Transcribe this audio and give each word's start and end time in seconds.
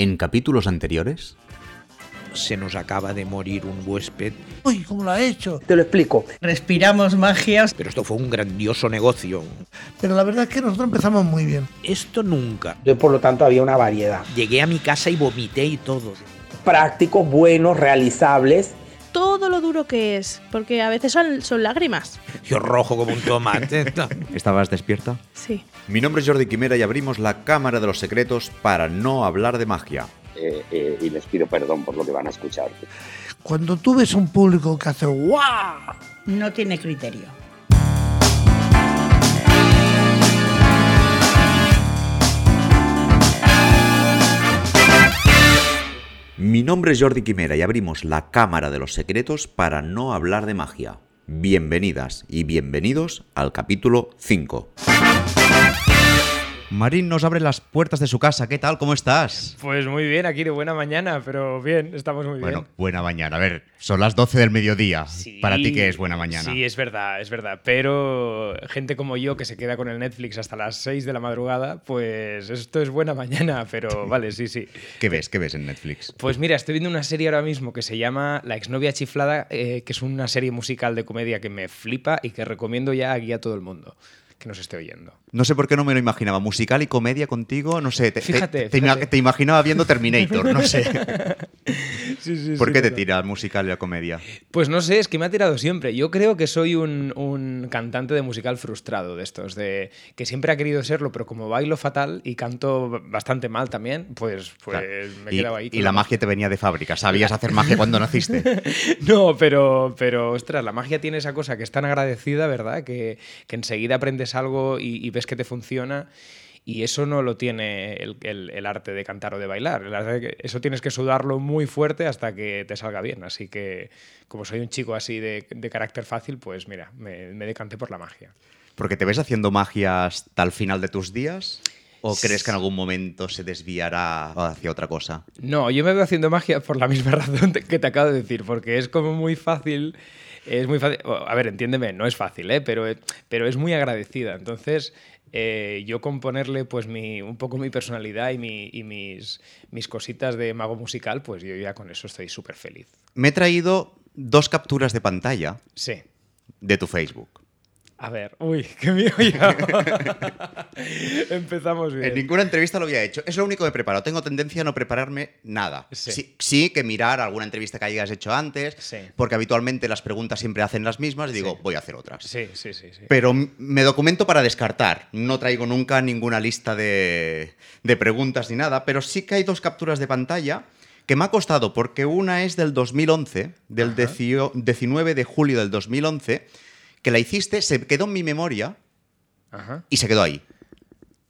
En 0.00 0.16
capítulos 0.16 0.66
anteriores, 0.66 1.36
Se 2.32 2.56
nos 2.56 2.74
acaba 2.74 3.12
de 3.12 3.26
morir 3.26 3.66
un 3.66 3.82
huésped, 3.84 4.32
Uy, 4.64 4.82
¿cómo 4.82 5.04
lo 5.04 5.10
ha 5.10 5.20
hecho? 5.20 5.60
Te 5.66 5.76
lo 5.76 5.82
explico. 5.82 6.24
Respiramos 6.40 7.14
magias. 7.16 7.74
pero 7.74 7.90
esto 7.90 8.02
fue 8.02 8.16
un 8.16 8.30
grandioso 8.30 8.88
negocio. 8.88 9.42
Pero 10.00 10.14
la 10.14 10.22
verdad 10.22 10.44
es 10.44 10.48
que 10.48 10.62
nosotros 10.62 10.86
empezamos 10.86 11.26
muy 11.26 11.44
bien. 11.44 11.68
Esto 11.82 12.22
nunca. 12.22 12.76
Entonces, 12.78 12.96
por 12.96 13.12
lo 13.12 13.20
tanto, 13.20 13.44
había 13.44 13.62
una 13.62 13.76
variedad. 13.76 14.22
Llegué 14.34 14.62
a 14.62 14.66
mi 14.66 14.78
casa 14.78 15.10
y 15.10 15.16
vomité 15.16 15.66
y 15.66 15.76
todo. 15.76 16.14
Prácticos, 16.64 17.28
buenos, 17.28 17.76
realizables. 17.78 18.70
Todo 19.12 19.48
lo 19.48 19.60
duro 19.60 19.86
que 19.86 20.16
es, 20.16 20.40
porque 20.52 20.82
a 20.82 20.88
veces 20.88 21.12
son, 21.12 21.42
son 21.42 21.62
lágrimas. 21.62 22.18
Yo 22.44 22.58
rojo 22.58 22.96
como 22.96 23.12
un 23.12 23.20
tomate. 23.20 23.92
¿estabas 24.34 24.70
despierta? 24.70 25.16
Sí. 25.34 25.64
Mi 25.88 26.00
nombre 26.00 26.22
es 26.22 26.28
Jordi 26.28 26.46
Quimera 26.46 26.76
y 26.76 26.82
abrimos 26.82 27.18
la 27.18 27.44
Cámara 27.44 27.80
de 27.80 27.86
los 27.86 27.98
Secretos 27.98 28.50
para 28.62 28.88
no 28.88 29.24
hablar 29.24 29.58
de 29.58 29.66
magia. 29.66 30.06
eh, 30.36 30.64
eh, 30.70 30.98
y 31.00 31.10
les 31.10 31.24
pido 31.26 31.46
perdón 31.46 31.84
por 31.84 31.96
lo 31.96 32.04
que 32.04 32.12
van 32.12 32.26
a 32.26 32.30
escuchar. 32.30 32.70
Cuando 33.42 33.76
tú 33.76 33.94
ves 33.94 34.14
un 34.14 34.28
público 34.28 34.78
que 34.78 34.88
hace 34.90 35.06
¡guau! 35.06 35.94
No 36.26 36.52
tiene 36.52 36.78
criterio. 36.78 37.39
Mi 46.40 46.62
nombre 46.62 46.92
es 46.92 47.02
Jordi 47.02 47.20
Quimera 47.20 47.54
y 47.54 47.60
abrimos 47.60 48.02
la 48.02 48.30
Cámara 48.30 48.70
de 48.70 48.78
los 48.78 48.94
Secretos 48.94 49.46
para 49.46 49.82
no 49.82 50.14
hablar 50.14 50.46
de 50.46 50.54
magia. 50.54 50.98
Bienvenidas 51.26 52.24
y 52.28 52.44
bienvenidos 52.44 53.26
al 53.34 53.52
capítulo 53.52 54.08
5. 54.16 54.72
Marín 56.70 57.08
nos 57.08 57.24
abre 57.24 57.40
las 57.40 57.60
puertas 57.60 57.98
de 57.98 58.06
su 58.06 58.20
casa. 58.20 58.48
¿Qué 58.48 58.56
tal? 58.56 58.78
¿Cómo 58.78 58.92
estás? 58.92 59.56
Pues 59.60 59.88
muy 59.88 60.08
bien, 60.08 60.24
aquí 60.24 60.44
de 60.44 60.50
buena 60.50 60.72
mañana, 60.72 61.20
pero 61.24 61.60
bien, 61.60 61.90
estamos 61.96 62.24
muy 62.26 62.38
Bueno, 62.38 62.60
bien. 62.60 62.72
buena 62.76 63.02
mañana. 63.02 63.36
A 63.36 63.40
ver, 63.40 63.64
son 63.78 63.98
las 63.98 64.14
12 64.14 64.38
del 64.38 64.50
mediodía. 64.50 65.04
Sí, 65.08 65.40
Para 65.42 65.56
ti, 65.56 65.72
¿qué 65.72 65.88
es 65.88 65.96
buena 65.96 66.16
mañana? 66.16 66.52
Sí, 66.52 66.62
es 66.62 66.76
verdad, 66.76 67.20
es 67.20 67.28
verdad. 67.28 67.60
Pero 67.64 68.54
gente 68.68 68.94
como 68.94 69.16
yo 69.16 69.36
que 69.36 69.44
se 69.44 69.56
queda 69.56 69.76
con 69.76 69.88
el 69.88 69.98
Netflix 69.98 70.38
hasta 70.38 70.54
las 70.54 70.76
6 70.76 71.04
de 71.04 71.12
la 71.12 71.18
madrugada, 71.18 71.82
pues 71.82 72.50
esto 72.50 72.80
es 72.80 72.88
buena 72.88 73.14
mañana, 73.14 73.66
pero 73.68 73.88
vale, 74.08 74.30
sí, 74.30 74.46
sí. 74.46 74.68
¿Qué 75.00 75.08
ves? 75.08 75.28
¿Qué 75.28 75.38
ves 75.38 75.54
en 75.56 75.66
Netflix? 75.66 76.14
Pues 76.18 76.38
mira, 76.38 76.54
estoy 76.54 76.74
viendo 76.74 76.88
una 76.88 77.02
serie 77.02 77.26
ahora 77.26 77.42
mismo 77.42 77.72
que 77.72 77.82
se 77.82 77.98
llama 77.98 78.42
La 78.44 78.54
exnovia 78.54 78.92
chiflada, 78.92 79.48
eh, 79.50 79.82
que 79.84 79.92
es 79.92 80.02
una 80.02 80.28
serie 80.28 80.52
musical 80.52 80.94
de 80.94 81.04
comedia 81.04 81.40
que 81.40 81.50
me 81.50 81.66
flipa 81.66 82.20
y 82.22 82.30
que 82.30 82.44
recomiendo 82.44 82.92
ya 82.92 83.12
aquí 83.12 83.32
a 83.32 83.40
todo 83.40 83.54
el 83.56 83.60
mundo 83.60 83.96
que 84.40 84.48
nos 84.48 84.58
esté 84.58 84.76
oyendo. 84.76 85.12
No 85.32 85.44
sé 85.44 85.54
por 85.54 85.68
qué 85.68 85.76
no 85.76 85.84
me 85.84 85.92
lo 85.92 86.00
imaginaba. 86.00 86.40
Musical 86.40 86.82
y 86.82 86.86
comedia 86.88 87.26
contigo, 87.28 87.80
no 87.80 87.90
sé. 87.92 88.10
Te, 88.10 88.20
te- 88.20 88.32
Fíjate, 88.32 88.68
te, 88.70 88.78
ima- 88.78 88.94
fíjate. 88.94 89.06
te 89.06 89.16
imaginaba 89.18 89.62
viendo 89.62 89.84
Terminator, 89.84 90.52
no 90.52 90.62
sé. 90.62 90.84
Sí, 92.20 92.36
sí, 92.36 92.56
¿Por 92.58 92.68
sí, 92.68 92.72
qué 92.74 92.82
te 92.82 92.90
tira 92.90 93.16
el 93.18 93.24
musical 93.24 93.64
y 93.66 93.68
la 93.68 93.76
comedia? 93.78 94.20
Pues 94.50 94.68
no 94.68 94.80
sé, 94.82 94.98
es 94.98 95.08
que 95.08 95.18
me 95.18 95.24
ha 95.26 95.30
tirado 95.30 95.56
siempre. 95.56 95.94
Yo 95.94 96.10
creo 96.10 96.36
que 96.36 96.46
soy 96.46 96.74
un, 96.74 97.12
un 97.16 97.68
cantante 97.70 98.12
de 98.14 98.20
musical 98.22 98.58
frustrado 98.58 99.16
de 99.16 99.22
estos, 99.22 99.54
de 99.54 99.90
que 100.16 100.26
siempre 100.26 100.52
ha 100.52 100.56
querido 100.56 100.82
serlo, 100.82 101.12
pero 101.12 101.24
como 101.26 101.48
bailo 101.48 101.76
fatal 101.76 102.20
y 102.24 102.34
canto 102.34 103.00
bastante 103.06 103.48
mal 103.48 103.70
también, 103.70 104.08
pues, 104.14 104.52
pues 104.64 104.78
Claro. 104.78 104.88
me 105.24 105.30
he 105.30 105.36
quedado 105.36 105.56
ahí. 105.56 105.70
y 105.72 105.80
la 105.82 105.92
magia 105.92 106.18
te 106.18 106.26
venía 106.26 106.48
de 106.48 106.56
fábrica. 106.56 106.96
¿Sabías 106.96 107.30
hacer 107.32 107.52
magia 107.52 107.76
cuando 107.76 107.98
naciste? 108.00 108.42
No, 109.06 109.36
pero, 109.36 109.94
pero 109.98 110.32
ostras, 110.32 110.64
la 110.64 110.72
magia 110.72 111.00
tiene 111.00 111.18
esa 111.18 111.32
cosa 111.32 111.56
que 111.56 111.62
es 111.62 111.70
tan 111.70 111.84
agradecida, 111.84 112.46
¿verdad? 112.48 112.84
Que, 112.84 113.18
que 113.46 113.56
enseguida 113.56 113.94
aprendes 113.96 114.29
algo 114.34 114.78
y, 114.80 115.04
y 115.04 115.10
ves 115.10 115.26
que 115.26 115.36
te 115.36 115.44
funciona. 115.44 116.08
Y 116.66 116.82
eso 116.82 117.06
no 117.06 117.22
lo 117.22 117.36
tiene 117.38 117.94
el, 117.94 118.16
el- 118.20 118.50
el 118.50 118.66
arte 118.66 118.92
de 118.92 119.02
cantar 119.02 119.32
o 119.34 119.38
de 119.38 119.46
bailar. 119.46 119.82
De 120.04 120.36
eso 120.40 120.60
tienes 120.60 120.80
que 120.82 120.90
sudarlo 120.90 121.38
muy 121.38 121.66
fuerte 121.66 122.06
hasta 122.06 122.34
que 122.34 122.64
te 122.68 122.76
salga 122.76 123.00
bien. 123.00 123.24
Así 123.24 123.48
que, 123.48 123.90
como 124.28 124.44
soy 124.44 124.60
un 124.60 124.68
chico 124.68 124.94
así 124.94 125.18
de, 125.20 125.46
de 125.50 125.70
carácter 125.70 126.04
fácil, 126.04 126.36
pues 126.38 126.68
mira, 126.68 126.92
me, 126.98 127.32
me 127.32 127.46
decanté 127.46 127.78
por 127.78 127.90
la 127.90 127.96
magia. 127.98 128.34
¿Porque 128.74 128.96
te 128.96 129.04
ves 129.06 129.18
haciendo 129.18 129.50
magia 129.50 130.04
hasta 130.04 130.42
el 130.42 130.52
final 130.52 130.80
de 130.82 130.88
tus 130.88 131.12
días? 131.14 131.62
¿O 132.02 132.14
crees 132.16 132.44
que 132.44 132.50
en 132.50 132.54
algún 132.56 132.74
momento 132.74 133.28
se 133.28 133.42
desviará 133.42 134.32
hacia 134.32 134.70
otra 134.70 134.86
cosa? 134.86 135.24
No, 135.40 135.70
yo 135.70 135.84
me 135.84 135.92
veo 135.92 136.02
haciendo 136.02 136.30
magia 136.30 136.60
por 136.60 136.76
la 136.78 136.88
misma 136.88 137.10
razón 137.12 137.52
que 137.52 137.78
te 137.78 137.86
acabo 137.86 138.10
de 138.10 138.22
decir, 138.22 138.44
porque 138.44 138.78
es 138.78 138.88
como 138.88 139.12
muy 139.14 139.34
fácil. 139.36 139.96
Es 140.46 140.66
muy 140.66 140.78
fácil. 140.78 140.98
A 141.04 141.34
ver, 141.34 141.46
entiéndeme, 141.48 141.92
no 141.92 142.06
es 142.06 142.16
fácil, 142.16 142.50
¿eh? 142.50 142.60
pero, 142.60 142.84
pero 143.28 143.46
es 143.46 143.56
muy 143.56 143.72
agradecida. 143.72 144.34
Entonces, 144.34 144.94
eh, 145.32 145.84
yo 145.86 146.00
con 146.00 146.20
ponerle 146.20 146.64
pues 146.64 146.86
mi, 146.86 147.22
un 147.22 147.36
poco 147.36 147.58
mi 147.58 147.70
personalidad 147.70 148.30
y, 148.30 148.38
mi- 148.38 148.70
y 148.72 148.82
mis, 148.82 149.40
mis 149.70 149.86
cositas 149.86 150.36
de 150.36 150.54
mago 150.54 150.76
musical, 150.76 151.22
pues 151.22 151.42
yo 151.42 151.54
ya 151.56 151.74
con 151.74 151.90
eso 151.90 152.06
estoy 152.06 152.28
súper 152.28 152.56
feliz. 152.56 152.88
Me 153.14 153.28
he 153.28 153.32
traído 153.32 153.94
dos 154.14 154.48
capturas 154.48 154.92
de 154.92 155.00
pantalla 155.00 155.60
Sí. 155.74 155.94
de 156.60 156.78
tu 156.78 156.86
Facebook. 156.86 157.39
A 158.02 158.08
ver, 158.08 158.34
uy, 158.38 158.64
qué 158.80 158.92
mío 158.92 159.12
ya. 159.18 159.54
Empezamos 161.30 161.92
bien. 161.92 162.06
En 162.06 162.14
ninguna 162.14 162.42
entrevista 162.42 162.78
lo 162.78 162.86
había 162.86 163.02
hecho. 163.02 163.22
Es 163.26 163.36
lo 163.36 163.44
único 163.44 163.64
que 163.64 163.68
he 163.68 163.72
preparado. 163.72 164.02
Tengo 164.02 164.22
tendencia 164.22 164.62
a 164.62 164.64
no 164.64 164.74
prepararme 164.74 165.32
nada. 165.42 165.86
Sí. 165.92 166.10
Sí, 166.12 166.34
sí 166.38 166.70
que 166.70 166.82
mirar 166.82 167.20
alguna 167.20 167.44
entrevista 167.44 167.78
que 167.78 167.84
hayas 167.84 168.10
hecho 168.10 168.32
antes, 168.32 168.76
Sí. 168.78 168.96
porque 169.16 169.34
habitualmente 169.34 169.88
las 169.88 170.02
preguntas 170.02 170.40
siempre 170.40 170.62
hacen 170.62 170.82
las 170.84 170.98
mismas 170.98 171.30
y 171.30 171.34
digo, 171.34 171.58
voy 171.62 171.74
a 171.74 171.78
hacer 171.78 171.94
otras. 171.94 172.24
Sí, 172.24 172.48
sí, 172.54 172.72
sí. 172.72 172.86
Pero 173.08 173.34
me 173.34 173.82
documento 173.82 174.26
para 174.26 174.42
descartar. 174.42 175.08
No 175.12 175.38
traigo 175.38 175.66
nunca 175.66 176.00
ninguna 176.00 176.40
lista 176.40 176.74
de, 176.74 177.52
de 177.82 177.96
preguntas 177.96 178.50
ni 178.50 178.56
nada, 178.56 178.84
pero 178.84 179.02
sí 179.02 179.22
que 179.22 179.34
hay 179.36 179.42
dos 179.42 179.60
capturas 179.60 179.98
de 179.98 180.06
pantalla 180.06 180.64
que 181.06 181.16
me 181.16 181.24
ha 181.24 181.30
costado, 181.30 181.74
porque 181.74 182.06
una 182.06 182.44
es 182.44 182.56
del 182.56 182.72
2011, 182.72 183.50
del 183.68 183.96
decio- 183.96 184.52
19 184.54 185.14
de 185.14 185.24
julio 185.24 185.58
del 185.58 185.70
2011, 185.70 186.46
que 187.02 187.10
la 187.10 187.18
hiciste, 187.18 187.62
se 187.62 187.86
quedó 187.86 188.04
en 188.04 188.12
mi 188.12 188.22
memoria 188.22 188.76
Ajá. 189.50 189.84
y 189.88 189.96
se 189.96 190.08
quedó 190.08 190.22
ahí. 190.22 190.42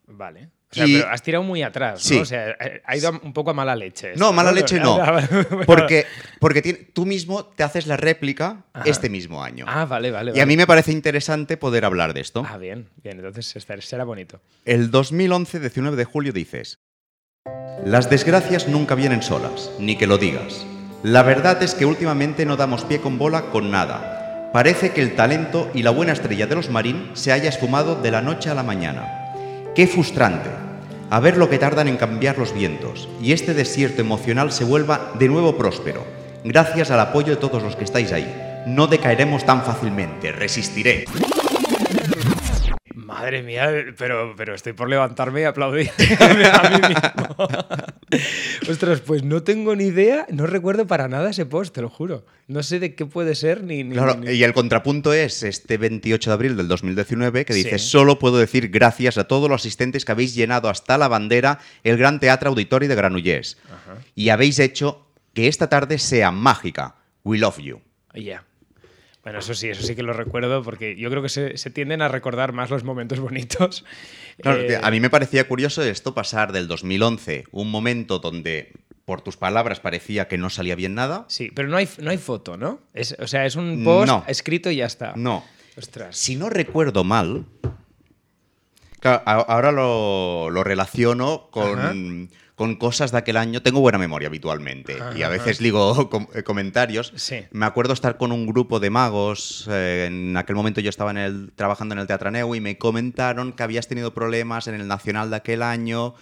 Vale. 0.07 0.49
O 0.71 0.75
sea, 0.75 0.87
Y- 0.87 0.99
pero 0.99 1.09
has 1.11 1.23
tirado 1.23 1.43
muy 1.43 1.63
atrás, 1.65 2.01
Sí. 2.01 2.15
¿no? 2.17 2.23
O 2.23 2.25
sea, 2.25 2.51
eh, 2.51 2.81
ha 2.85 2.97
ido 2.97 3.11
un 3.25 3.33
poco 3.33 3.51
a 3.51 3.55
mala 3.55 3.75
leche. 3.75 4.13
No, 4.17 4.33
mala 4.33 4.53
leche 4.53 4.79
no. 4.79 4.99
Porque, 5.67 6.07
porque 6.39 6.63
tú 6.93 7.07
mismo 7.07 7.45
te 7.45 7.65
haces 7.65 7.89
la 7.89 7.97
réplica 7.97 8.65
este 8.85 9.09
mismo 9.09 9.43
año. 9.43 9.65
Ah, 9.69 9.85
vale, 9.85 10.13
vale. 10.13 10.33
y 10.35 10.39
a 10.41 10.47
mí 10.47 10.57
me 10.57 10.69
parece 10.69 10.93
interesante 10.93 11.57
poder 11.57 11.85
hablar 11.85 12.15
de 12.15 12.21
esto. 12.21 12.45
Ah, 12.49 12.57
bien, 12.57 12.89
bien. 13.03 13.17
Entonces 13.19 13.57
estar- 13.57 13.83
será 13.83 14.05
bonito. 14.05 14.41
El 14.65 14.93
2011, 14.93 15.59
19 15.59 15.97
de 15.97 16.05
julio, 16.05 16.33
dices: 16.33 16.79
Las 17.85 18.09
desgracias 18.09 18.69
nunca 18.69 18.95
vienen 18.95 19.23
solas, 19.23 19.73
ni 19.81 19.97
que 19.97 20.07
lo 20.07 20.19
digas. 20.19 20.65
La 21.03 21.23
verdad 21.25 21.61
es 21.65 21.75
que 21.75 21.85
últimamente 21.87 22.45
no 22.47 22.57
damos 22.57 22.85
pie 22.85 23.01
con 23.01 23.19
bola 23.19 23.51
con 23.51 23.71
nada. 23.73 24.20
Parece 24.53 24.91
que 24.91 25.00
el 25.00 25.15
talento 25.15 25.71
y 25.75 25.84
la 25.84 25.91
buena 25.91 26.12
estrella 26.12 26.49
de 26.49 26.56
los 26.56 26.71
Marín 26.71 27.11
se 27.15 27.31
haya 27.31 27.49
esfumado 27.49 27.94
de 27.94 28.11
la 28.11 28.21
noche 28.21 28.50
a 28.50 28.55
la 28.55 28.65
mañana. 28.65 29.33
¡Qué 29.77 29.87
frustrante! 29.87 30.50
A 31.09 31.21
ver 31.21 31.37
lo 31.37 31.49
que 31.49 31.59
tardan 31.59 31.87
en 31.87 31.97
cambiar 31.97 32.37
los 32.37 32.53
vientos 32.53 33.09
y 33.22 33.33
este 33.33 33.55
desierto 33.55 34.00
emocional 34.00 34.50
se 34.50 34.65
vuelva 34.65 35.12
de 35.21 35.28
nuevo 35.28 35.56
próspero. 35.56 36.05
Gracias 36.43 36.91
al 36.91 36.99
apoyo 36.99 37.31
de 37.31 37.37
todos 37.37 37.62
los 37.62 37.77
que 37.77 37.84
estáis 37.84 38.10
ahí. 38.10 38.65
No 38.66 38.89
decaeremos 38.89 39.47
tan 39.47 39.62
fácilmente, 39.62 40.33
resistiré. 40.33 41.05
Madre 43.10 43.43
mía, 43.43 43.71
pero, 43.98 44.34
pero 44.37 44.54
estoy 44.54 44.72
por 44.72 44.88
levantarme 44.88 45.41
y 45.43 45.44
aplaudir 45.44 45.91
a 46.21 46.69
mí 46.71 46.76
mismo. 46.88 47.48
Ostras, 48.69 49.00
pues 49.00 49.22
no 49.22 49.43
tengo 49.43 49.75
ni 49.76 49.84
idea, 49.84 50.26
no 50.31 50.47
recuerdo 50.47 50.87
para 50.87 51.09
nada 51.09 51.31
ese 51.31 51.47
post, 51.47 51.75
te 51.75 51.82
lo 51.82 51.88
juro. 51.88 52.25
No 52.48 52.62
sé 52.62 52.78
de 52.81 52.94
qué 52.94 53.06
puede 53.06 53.34
ser 53.34 53.62
ni. 53.65 53.84
ni- 53.84 53.94
Claro, 53.94 54.15
ni- 54.16 54.32
y 54.32 54.43
el 54.44 54.53
contrapunto 54.53 55.12
es 55.12 55.43
este 55.43 55.76
28 55.78 56.31
de 56.31 56.34
abril 56.34 56.56
del 56.56 56.69
2019 56.69 57.44
que 57.44 57.54
dice, 57.54 57.78
Sí. 57.78 57.88
solo 57.91 58.19
puedo 58.19 58.38
decir 58.38 58.69
gracias 58.71 59.19
a 59.19 59.25
todos 59.25 59.48
los 59.48 59.60
asistentes 59.62 60.04
que 60.04 60.12
habéis 60.12 60.34
llenado 60.34 60.69
hasta 60.69 60.98
la 60.98 61.09
bandera 61.09 61.59
el 61.84 61.97
Gran 61.97 62.21
Teatro 62.21 62.50
Auditori 62.50 62.87
de 62.87 62.94
Granollers 62.94 63.59
y 64.15 64.28
habéis 64.31 64.59
hecho 64.59 65.06
que 65.34 65.47
esta 65.48 65.68
tarde 65.68 65.98
sea 65.98 66.30
mágica. 66.30 66.97
We 67.24 67.39
love 67.39 67.59
you. 67.59 67.80
Ya. 68.15 68.45
Bueno, 69.22 69.39
eso 69.41 69.53
sí, 69.55 69.69
eso 69.69 69.83
sí 69.83 69.95
que 69.95 70.03
lo 70.03 70.13
recuerdo 70.15 70.63
porque 70.63 70.97
yo 70.97 71.11
creo 71.11 71.22
que 71.22 71.28
se, 71.28 71.57
se 71.59 71.71
tienden 71.71 72.01
a 72.01 72.09
recordar 72.09 72.53
más 72.53 72.71
los 72.71 72.84
momentos 72.84 73.21
bonitos. 73.21 73.84
Eh, 74.39 74.78
a 74.83 74.91
mí 74.91 75.01
me 75.01 75.11
parecía 75.11 75.47
curioso 75.47 75.83
esto 75.83 76.15
pasar 76.15 76.53
del 76.53 76.69
2011, 76.69 77.45
un 77.53 77.71
momento 77.71 78.19
donde 78.19 78.72
por 79.05 79.21
tus 79.21 79.37
palabras 79.37 79.81
parecía 79.81 80.28
que 80.28 80.39
no 80.39 80.49
salía 80.51 80.75
bien 80.75 80.95
nada. 80.95 81.25
Sí, 81.28 81.51
pero 81.55 81.69
no 81.69 81.77
hay, 81.77 81.89
no 81.99 82.11
hay 82.11 82.19
foto, 82.19 82.57
¿no? 82.57 82.81
Es, 82.95 83.15
o 83.19 83.27
sea, 83.27 83.45
es 83.45 83.57
un 83.57 83.83
post 83.84 84.07
No. 84.07 84.25
escrito 84.27 84.71
y 84.71 84.77
ya 84.77 84.87
está. 84.87 85.13
No. 85.17 85.45
Ostras. 85.77 86.16
Si 86.16 86.37
no 86.37 86.49
recuerdo 86.49 87.05
mal, 87.05 87.45
claro, 89.01 89.23
ahora 89.27 89.73
lo, 89.73 90.49
lo 90.51 90.63
relaciono 90.65 91.49
con, 91.51 92.31
con 92.60 92.77
cosas 92.77 93.10
de 93.10 93.16
aquel 93.16 93.39
año. 93.39 93.62
Tengo 93.62 93.80
buena 93.80 93.97
memoria 93.97 94.28
habitualmente 94.28 94.98
y 95.16 95.22
a 95.22 95.28
Ajá. 95.28 95.36
veces 95.39 95.59
digo 95.60 96.10
com- 96.10 96.27
eh, 96.34 96.42
comentarios. 96.42 97.10
Sí. 97.16 97.36
Me 97.53 97.65
acuerdo 97.65 97.95
estar 97.95 98.18
con 98.18 98.33
un 98.33 98.45
grupo 98.47 98.80
de 98.80 98.91
magos. 98.91 99.66
eh, 99.71 100.04
en 100.09 100.36
aquel 100.36 100.57
momento 100.57 100.83
yo 100.83 100.91
estaba 100.91 101.10
en 101.10 101.16
el, 101.16 101.53
trabajando 101.54 101.95
en 101.95 102.01
el 102.01 102.07
Teatraneu 102.07 102.54
y 102.54 102.60
me 102.60 102.77
comentaron 102.77 103.54
que 103.54 103.62
habías 103.62 103.89
tenido 103.89 104.12
problemas 104.12 104.66
en 104.68 104.74
el 104.74 104.86
Nacional 104.86 105.30
de 105.30 105.36
aquel 105.36 105.62
año. 105.62 106.15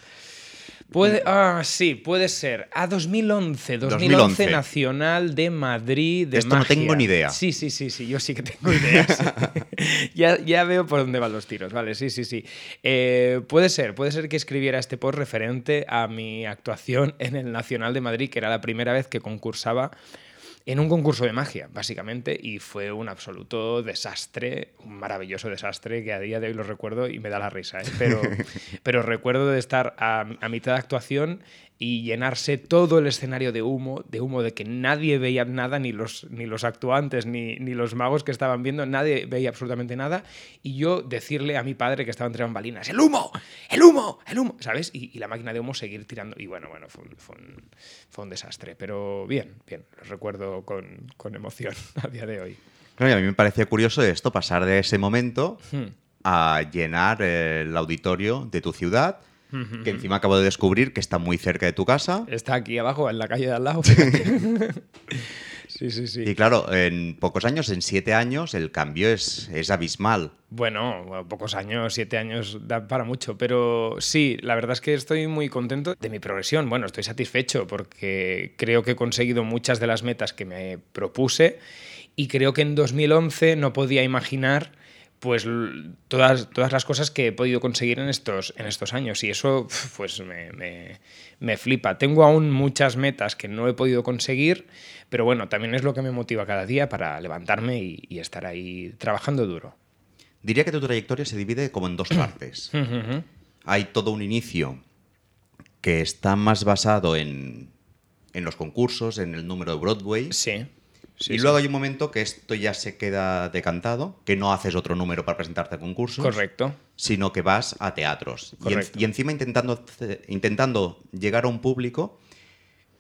Puede, 0.91 1.23
ah, 1.27 1.61
sí, 1.65 1.95
puede 1.95 2.29
ser. 2.29 2.69
A 2.73 2.87
2011, 2.87 3.77
2011, 3.79 4.17
2011. 4.17 4.51
Nacional 4.51 5.35
de 5.35 5.51
Madrid 5.51 6.27
de 6.29 6.39
Esto 6.39 6.57
no 6.57 6.65
tengo 6.65 6.97
ni 6.97 7.05
idea. 7.05 7.29
Sí, 7.29 7.53
sí, 7.53 7.69
sí, 7.69 7.91
sí, 7.91 8.07
yo 8.07 8.19
sí 8.19 8.35
que 8.35 8.43
tengo 8.43 8.73
ideas. 8.73 9.19
ya, 10.15 10.39
ya 10.39 10.65
veo 10.65 10.87
por 10.87 11.01
dónde 11.01 11.19
van 11.19 11.33
los 11.33 11.47
tiros, 11.47 11.75
vale, 11.75 11.95
sí, 11.95 12.09
sí, 12.09 12.25
sí. 12.25 12.45
Eh, 12.83 13.43
puede 13.49 13.69
ser, 13.69 13.95
puede 13.95 14.13
ser 14.13 14.31
que 14.31 14.37
escribiera 14.37 14.79
este 14.79 14.97
post 14.97 15.19
referente 15.19 15.85
a 15.89 16.09
mi 16.09 16.47
actuación 16.47 17.15
en 17.19 17.37
el 17.37 17.53
Nacional 17.53 17.93
de 17.93 18.01
Madrid, 18.01 18.31
que 18.31 18.39
era 18.39 18.49
la 18.49 18.63
primera 18.63 18.95
vez 18.95 19.09
que 19.09 19.21
concursaba 19.21 19.91
en 20.69 20.81
un 20.81 20.91
concurso 20.91 21.25
de 21.25 21.33
magia, 21.33 21.67
básicamente, 21.73 22.39
y 22.39 22.59
fue 22.59 22.93
un 22.93 23.09
absoluto 23.09 23.83
desastre, 23.83 24.75
un 24.85 24.99
maravilloso 24.99 25.49
desastre 25.49 26.05
que 26.05 26.13
a 26.13 26.21
día 26.21 26.41
de 26.41 26.49
hoy 26.49 26.53
lo 26.53 26.63
recuerdo 26.63 27.09
y 27.09 27.19
me 27.21 27.31
da 27.31 27.39
la 27.39 27.49
risa, 27.49 27.81
¿eh? 27.81 27.87
pero, 27.99 28.21
pero 28.83 29.01
recuerdo 29.01 29.49
de 29.49 29.59
estar 29.59 29.97
a, 29.97 30.27
a 30.39 30.49
mitad 30.51 30.73
de 30.73 30.79
actuación 30.79 31.43
y 31.79 32.03
llenarse 32.03 32.59
todo 32.59 32.99
el 32.99 33.07
escenario 33.07 33.53
de 33.53 33.63
humo, 33.63 34.05
de 34.09 34.21
humo 34.21 34.43
de 34.43 34.53
que 34.53 34.65
nadie 34.65 35.19
veía 35.19 35.45
nada, 35.45 35.79
ni 35.79 35.93
los, 35.93 36.27
ni 36.31 36.47
los 36.47 36.65
actuantes, 36.65 37.25
ni, 37.25 37.57
ni 37.57 37.75
los 37.75 37.95
magos 37.95 38.25
que 38.25 38.33
estaban 38.33 38.63
viendo, 38.63 38.85
nadie 38.85 39.27
veía 39.27 39.51
absolutamente 39.51 39.95
nada, 39.95 40.25
y 40.63 40.77
yo 40.77 41.03
decirle 41.03 41.57
a 41.57 41.63
mi 41.63 41.75
padre 41.75 42.05
que 42.05 42.11
estaba 42.11 42.27
entre 42.27 42.43
bambalinas, 42.43 42.89
¡el 42.89 42.99
humo! 42.99 43.31
¡el 43.71 43.83
humo! 43.83 44.19
¡el 44.27 44.39
humo! 44.39 44.57
¿Sabes? 44.59 44.91
Y, 44.93 45.11
y 45.15 45.19
la 45.21 45.29
máquina 45.29 45.53
de 45.53 45.61
humo 45.61 45.73
seguir 45.73 46.05
tirando, 46.05 46.35
y 46.39 46.47
bueno, 46.47 46.69
bueno, 46.69 46.89
fue 46.89 47.05
un, 47.05 47.11
fue 47.17 47.37
un, 47.37 47.63
fue 48.11 48.25
un 48.25 48.31
desastre, 48.31 48.75
pero 48.75 49.27
bien, 49.29 49.55
bien, 49.67 49.85
lo 49.99 50.05
recuerdo 50.05 50.63
con, 50.65 51.07
con 51.17 51.35
emoción 51.37 51.75
a 52.03 52.09
día 52.09 52.27
de 52.27 52.41
hoy. 52.41 52.57
Claro, 52.97 53.11
y 53.11 53.15
a 53.15 53.17
mí 53.21 53.23
me 53.23 53.35
parecía 53.35 53.67
curioso 53.67 54.03
esto, 54.03 54.33
pasar 54.33 54.65
de 54.65 54.81
ese 54.81 54.99
momento 54.99 55.59
Hmm. 55.71 55.87
a 56.25 56.63
llenar 56.73 57.19
eh, 57.23 57.61
el 57.63 57.77
auditorio 57.77 58.49
de 58.51 58.61
tu 58.61 58.73
ciudad, 58.73 59.21
que 59.85 59.91
encima 59.91 60.17
acabo 60.17 60.37
de 60.39 60.45
descubrir 60.45 60.93
que 60.93 61.01
está 61.01 61.19
muy 61.19 61.39
cerca 61.39 61.67
de 61.67 61.73
tu 61.73 61.85
casa. 61.85 62.25
Está 62.29 62.55
aquí 62.55 62.79
abajo, 62.79 63.09
en 63.09 63.19
la 63.19 63.29
calle 63.29 63.47
de 63.47 63.53
al 63.53 63.65
lado. 63.65 63.83
sí, 65.67 65.91
sí, 65.91 66.07
sí. 66.07 66.23
Y 66.27 66.35
claro, 66.35 66.73
en 66.73 67.17
pocos 67.19 67.45
años, 67.45 67.71
en 67.71 67.83
siete 67.83 68.15
años, 68.15 68.55
el 68.55 68.71
cambio 68.71 69.09
es, 69.09 69.49
es 69.53 69.71
abismal. 69.71 70.33
Bueno, 70.51 71.05
bueno, 71.05 71.29
pocos 71.29 71.55
años, 71.55 71.95
siete 71.95 72.19
años, 72.19 72.59
da 72.67 72.87
para 72.89 73.05
mucho, 73.05 73.39
pero 73.39 73.97
sí, 74.01 74.37
la 74.43 74.55
verdad 74.55 74.73
es 74.73 74.81
que 74.81 74.95
estoy 74.95 75.27
muy 75.27 75.49
contento 75.49 75.95
de 75.95 76.11
mi 76.11 76.19
progresión. 76.19 76.69
Bueno, 76.69 76.87
estoy 76.87 77.05
satisfecho 77.05 77.67
porque 77.67 78.55
creo 78.57 78.83
que 78.83 78.93
he 78.93 78.97
conseguido 78.97 79.45
muchas 79.45 79.81
de 79.81 79.87
las 79.87 80.03
metas 80.03 80.33
que 80.33 80.45
me 80.45 80.79
propuse 80.93 81.59
y 82.17 82.29
creo 82.29 82.53
que 82.53 82.63
en 82.63 82.75
2011 82.75 83.57
no 83.57 83.73
podía 83.73 84.03
imaginar 84.03 84.73
pues 85.21 85.47
todas, 86.09 86.49
todas 86.51 86.71
las 86.73 86.85
cosas 86.85 87.11
que 87.11 87.27
he 87.29 87.33
podido 87.33 87.61
conseguir 87.61 87.99
en 87.99 88.09
estos, 88.09 88.55
en 88.57 88.67
estos 88.67 88.95
años 88.95 89.25
y 89.25 89.31
eso 89.31 89.67
pues 89.97 90.21
me, 90.21 90.53
me- 90.53 91.01
me 91.41 91.57
flipa. 91.57 91.99
Tengo 91.99 92.25
aún 92.25 92.51
muchas 92.51 92.97
metas 92.97 93.35
que 93.37 93.49
no 93.49 93.67
he 93.69 93.75
podido 93.75 94.03
conseguir, 94.03 94.67
pero 95.09 95.25
bueno, 95.25 95.49
también 95.49 95.75
es 95.75 95.83
lo 95.83 95.95
que 95.95 96.03
me 96.03 96.11
motiva 96.13 96.47
cada 96.47 96.67
día 96.67 96.89
para 96.89 97.21
levantarme 97.21 97.83
y- 97.83 98.03
y 98.09 98.19
estar 98.21 98.47
ahí 98.47 98.95
trabajando 98.99 99.47
duro. 99.47 99.77
Diría 100.43 100.65
que 100.65 100.71
tu 100.73 100.81
trayectoria 100.81 101.25
se 101.25 101.37
divide 101.37 101.71
como 101.73 101.89
en 101.89 101.97
dos 101.97 102.09
partes. 102.11 102.71
Hay 103.65 103.85
todo 103.87 104.13
un 104.13 104.23
inicio 104.23 104.79
que 105.81 106.01
está 106.01 106.37
más 106.37 106.65
basado 106.65 107.17
en, 107.17 107.71
en 108.33 108.45
los 108.45 108.57
concursos, 108.57 109.19
en 109.19 109.35
el 109.35 109.47
número 109.47 109.75
de 109.75 109.81
Broadway. 109.81 110.33
Sí. 110.33 110.67
Sí, 111.17 111.35
y 111.35 111.39
sí. 111.39 111.43
luego 111.43 111.57
hay 111.59 111.67
un 111.67 111.73
momento 111.73 112.11
que 112.11 112.21
esto 112.23 112.55
ya 112.55 112.75
se 112.75 112.97
queda 112.97 113.49
decantado, 113.49 114.21
que 114.25 114.37
no 114.37 114.53
haces 114.53 114.75
otro 114.75 114.95
número 114.95 115.25
para 115.25 115.37
presentarte 115.37 115.77
a 115.77 115.79
concursos. 115.79 116.25
Correcto. 116.25 116.75
Sino 116.97 117.33
que 117.33 117.43
vas 117.43 117.77
a 117.79 117.95
teatros. 117.95 118.55
Y, 118.65 118.69
en- 118.69 118.75
Correcto. 118.75 118.99
y 118.99 119.05
encima 119.05 119.33
intentando, 119.33 119.85
intentando 120.29 120.99
llegar 121.13 121.45
a 121.45 121.49
un 121.49 121.61
público 121.61 122.19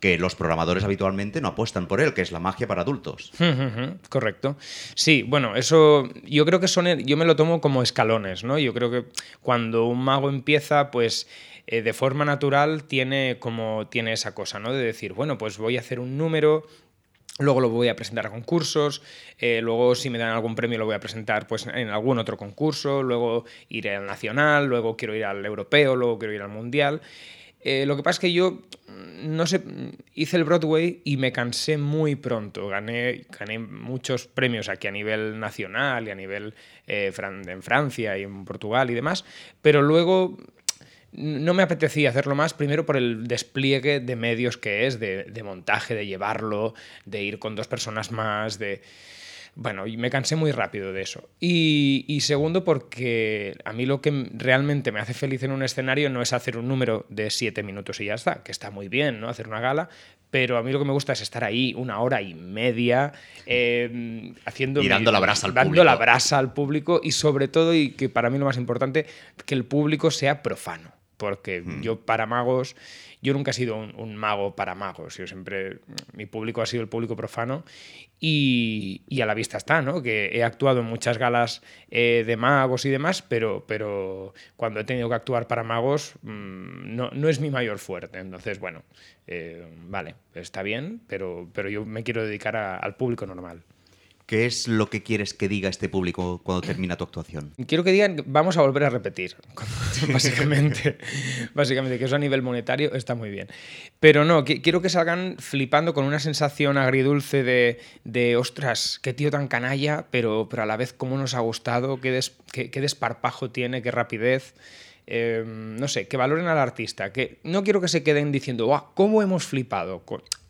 que 0.00 0.16
los 0.16 0.36
programadores 0.36 0.84
habitualmente 0.84 1.40
no 1.40 1.48
apuestan 1.48 1.88
por 1.88 2.00
él, 2.00 2.14
que 2.14 2.22
es 2.22 2.30
la 2.30 2.38
magia 2.38 2.68
para 2.68 2.82
adultos. 2.82 3.32
Correcto. 4.08 4.56
Sí, 4.94 5.24
bueno, 5.26 5.56
eso 5.56 6.08
yo 6.24 6.44
creo 6.46 6.60
que 6.60 6.68
son, 6.68 6.86
yo 7.00 7.16
me 7.16 7.24
lo 7.24 7.34
tomo 7.34 7.60
como 7.60 7.82
escalones, 7.82 8.44
¿no? 8.44 8.58
Yo 8.60 8.72
creo 8.74 8.90
que 8.92 9.06
cuando 9.42 9.86
un 9.86 9.98
mago 10.04 10.28
empieza, 10.28 10.92
pues 10.92 11.26
eh, 11.66 11.82
de 11.82 11.92
forma 11.92 12.24
natural 12.24 12.84
tiene 12.84 13.38
como 13.40 13.88
tiene 13.90 14.12
esa 14.12 14.34
cosa, 14.36 14.60
¿no? 14.60 14.72
De 14.72 14.84
decir, 14.84 15.14
bueno, 15.14 15.36
pues 15.36 15.58
voy 15.58 15.76
a 15.76 15.80
hacer 15.80 15.98
un 15.98 16.16
número, 16.16 16.64
Luego 17.38 17.60
lo 17.60 17.68
voy 17.68 17.88
a 17.88 17.94
presentar 17.94 18.26
a 18.26 18.30
concursos, 18.30 19.00
eh, 19.38 19.60
luego 19.62 19.94
si 19.94 20.10
me 20.10 20.18
dan 20.18 20.30
algún 20.30 20.56
premio 20.56 20.76
lo 20.76 20.86
voy 20.86 20.96
a 20.96 21.00
presentar 21.00 21.46
pues, 21.46 21.66
en 21.66 21.88
algún 21.88 22.18
otro 22.18 22.36
concurso, 22.36 23.04
luego 23.04 23.44
iré 23.68 23.94
al 23.94 24.06
nacional, 24.06 24.66
luego 24.66 24.96
quiero 24.96 25.14
ir 25.14 25.24
al 25.24 25.46
europeo, 25.46 25.94
luego 25.94 26.18
quiero 26.18 26.34
ir 26.34 26.42
al 26.42 26.48
mundial. 26.48 27.00
Eh, 27.60 27.86
lo 27.86 27.96
que 27.96 28.02
pasa 28.02 28.16
es 28.16 28.20
que 28.20 28.32
yo, 28.32 28.62
mm, 28.86 29.36
no 29.36 29.46
sé, 29.46 29.58
mm, 29.58 29.90
hice 30.14 30.36
el 30.36 30.44
Broadway 30.44 31.00
y 31.04 31.16
me 31.16 31.32
cansé 31.32 31.76
muy 31.76 32.16
pronto. 32.16 32.68
Gané, 32.68 33.26
gané 33.38 33.58
muchos 33.58 34.26
premios 34.26 34.68
aquí 34.68 34.86
a 34.88 34.92
nivel 34.92 35.38
nacional 35.40 36.06
y 36.08 36.10
a 36.10 36.14
nivel 36.14 36.54
eh, 36.86 37.12
en 37.16 37.62
Francia 37.62 38.18
y 38.18 38.22
en 38.22 38.44
Portugal 38.44 38.90
y 38.90 38.94
demás, 38.94 39.24
pero 39.62 39.82
luego 39.82 40.38
no 41.18 41.52
me 41.52 41.62
apetecía 41.62 42.10
hacerlo 42.10 42.34
más, 42.34 42.54
primero 42.54 42.86
por 42.86 42.96
el 42.96 43.26
despliegue 43.26 44.00
de 44.00 44.16
medios 44.16 44.56
que 44.56 44.86
es, 44.86 45.00
de, 45.00 45.24
de 45.24 45.42
montaje, 45.42 45.94
de 45.94 46.06
llevarlo, 46.06 46.74
de 47.04 47.22
ir 47.22 47.38
con 47.38 47.56
dos 47.56 47.66
personas 47.66 48.12
más, 48.12 48.58
de... 48.58 48.82
Bueno, 49.56 49.88
y 49.88 49.96
me 49.96 50.08
cansé 50.08 50.36
muy 50.36 50.52
rápido 50.52 50.92
de 50.92 51.02
eso. 51.02 51.28
Y, 51.40 52.04
y 52.06 52.20
segundo, 52.20 52.62
porque 52.62 53.56
a 53.64 53.72
mí 53.72 53.86
lo 53.86 54.00
que 54.00 54.28
realmente 54.32 54.92
me 54.92 55.00
hace 55.00 55.14
feliz 55.14 55.42
en 55.42 55.50
un 55.50 55.64
escenario 55.64 56.10
no 56.10 56.22
es 56.22 56.32
hacer 56.32 56.56
un 56.56 56.68
número 56.68 57.06
de 57.08 57.28
siete 57.30 57.64
minutos 57.64 58.00
y 58.00 58.04
ya 58.04 58.14
está, 58.14 58.44
que 58.44 58.52
está 58.52 58.70
muy 58.70 58.88
bien, 58.88 59.18
¿no? 59.18 59.28
Hacer 59.28 59.48
una 59.48 59.58
gala, 59.58 59.88
pero 60.30 60.58
a 60.58 60.62
mí 60.62 60.70
lo 60.70 60.78
que 60.78 60.84
me 60.84 60.92
gusta 60.92 61.12
es 61.12 61.22
estar 61.22 61.42
ahí 61.42 61.74
una 61.76 61.98
hora 61.98 62.22
y 62.22 62.34
media 62.34 63.12
eh, 63.46 64.32
haciendo... 64.44 64.80
Y 64.80 64.86
dando 64.86 65.10
la 65.10 65.18
brasa 65.18 65.48
al 65.48 65.54
dando 65.54 65.70
público. 65.70 65.84
la 65.84 65.96
brasa 65.96 66.38
al 66.38 66.52
público 66.52 67.00
y 67.02 67.10
sobre 67.10 67.48
todo, 67.48 67.74
y 67.74 67.90
que 67.90 68.08
para 68.08 68.30
mí 68.30 68.38
lo 68.38 68.44
más 68.44 68.58
importante, 68.58 69.06
que 69.44 69.54
el 69.56 69.64
público 69.64 70.12
sea 70.12 70.40
profano. 70.40 70.97
Porque 71.18 71.60
Hmm. 71.60 71.82
yo 71.82 72.00
para 72.00 72.24
magos, 72.26 72.74
yo 73.20 73.34
nunca 73.34 73.50
he 73.50 73.54
sido 73.54 73.76
un, 73.76 73.92
un 73.96 74.16
mago 74.16 74.56
para 74.56 74.74
magos. 74.74 75.18
Yo 75.18 75.26
siempre, 75.26 75.80
mi 76.14 76.24
público 76.26 76.62
ha 76.62 76.66
sido 76.66 76.82
el 76.82 76.88
público 76.88 77.14
profano 77.16 77.64
y, 78.20 79.02
y 79.08 79.20
a 79.20 79.26
la 79.26 79.34
vista 79.34 79.56
está, 79.56 79.82
¿no? 79.82 80.02
Que 80.02 80.30
he 80.32 80.42
actuado 80.44 80.80
en 80.80 80.86
muchas 80.86 81.18
galas 81.18 81.62
eh, 81.90 82.24
de 82.26 82.36
magos 82.36 82.84
y 82.84 82.90
demás, 82.90 83.22
pero, 83.22 83.64
pero 83.66 84.34
cuando 84.56 84.80
he 84.80 84.84
tenido 84.84 85.08
que 85.08 85.14
actuar 85.16 85.46
para 85.46 85.62
magos 85.64 86.14
mm, 86.22 86.96
no, 86.96 87.10
no 87.10 87.28
es 87.28 87.40
mi 87.40 87.50
mayor 87.50 87.78
fuerte. 87.78 88.18
Entonces, 88.18 88.58
bueno, 88.60 88.82
eh, 89.26 89.66
vale, 89.88 90.14
está 90.34 90.62
bien, 90.62 91.00
pero, 91.06 91.48
pero 91.52 91.68
yo 91.68 91.84
me 91.84 92.02
quiero 92.02 92.24
dedicar 92.24 92.56
a- 92.56 92.76
al 92.76 92.96
público 92.96 93.26
normal. 93.26 93.62
¿Qué 94.28 94.44
es 94.44 94.68
lo 94.68 94.90
que 94.90 95.02
quieres 95.02 95.32
que 95.32 95.48
diga 95.48 95.70
este 95.70 95.88
público 95.88 96.42
cuando 96.44 96.60
termina 96.60 96.98
tu 96.98 97.04
actuación? 97.04 97.54
Quiero 97.66 97.82
que 97.82 97.92
digan, 97.92 98.22
vamos 98.26 98.58
a 98.58 98.60
volver 98.60 98.84
a 98.84 98.90
repetir, 98.90 99.34
básicamente. 100.12 100.98
básicamente, 101.54 101.98
que 101.98 102.04
eso 102.04 102.16
a 102.16 102.18
nivel 102.18 102.42
monetario 102.42 102.92
está 102.94 103.14
muy 103.14 103.30
bien. 103.30 103.48
Pero 104.00 104.26
no, 104.26 104.44
qui- 104.44 104.60
quiero 104.60 104.82
que 104.82 104.90
salgan 104.90 105.36
flipando 105.38 105.94
con 105.94 106.04
una 106.04 106.20
sensación 106.20 106.76
agridulce 106.76 107.42
de, 107.42 108.36
ostras, 108.36 108.98
qué 109.02 109.14
tío 109.14 109.30
tan 109.30 109.48
canalla, 109.48 110.06
pero, 110.10 110.46
pero 110.50 110.62
a 110.62 110.66
la 110.66 110.76
vez 110.76 110.92
cómo 110.92 111.16
nos 111.16 111.32
ha 111.32 111.40
gustado, 111.40 111.98
qué, 112.00 112.10
des- 112.10 112.36
qué- 112.52 112.70
qué 112.70 112.82
desparpajo 112.82 113.50
tiene, 113.50 113.80
qué 113.80 113.90
rapidez. 113.90 114.54
Eh, 115.06 115.42
no 115.46 115.88
sé, 115.88 116.06
que 116.06 116.18
valoren 116.18 116.48
al 116.48 116.58
artista. 116.58 117.14
Que 117.14 117.38
no 117.44 117.64
quiero 117.64 117.80
que 117.80 117.88
se 117.88 118.02
queden 118.02 118.30
diciendo, 118.30 118.66
"Buah, 118.66 118.92
¿cómo 118.92 119.22
hemos 119.22 119.46
flipado? 119.46 120.02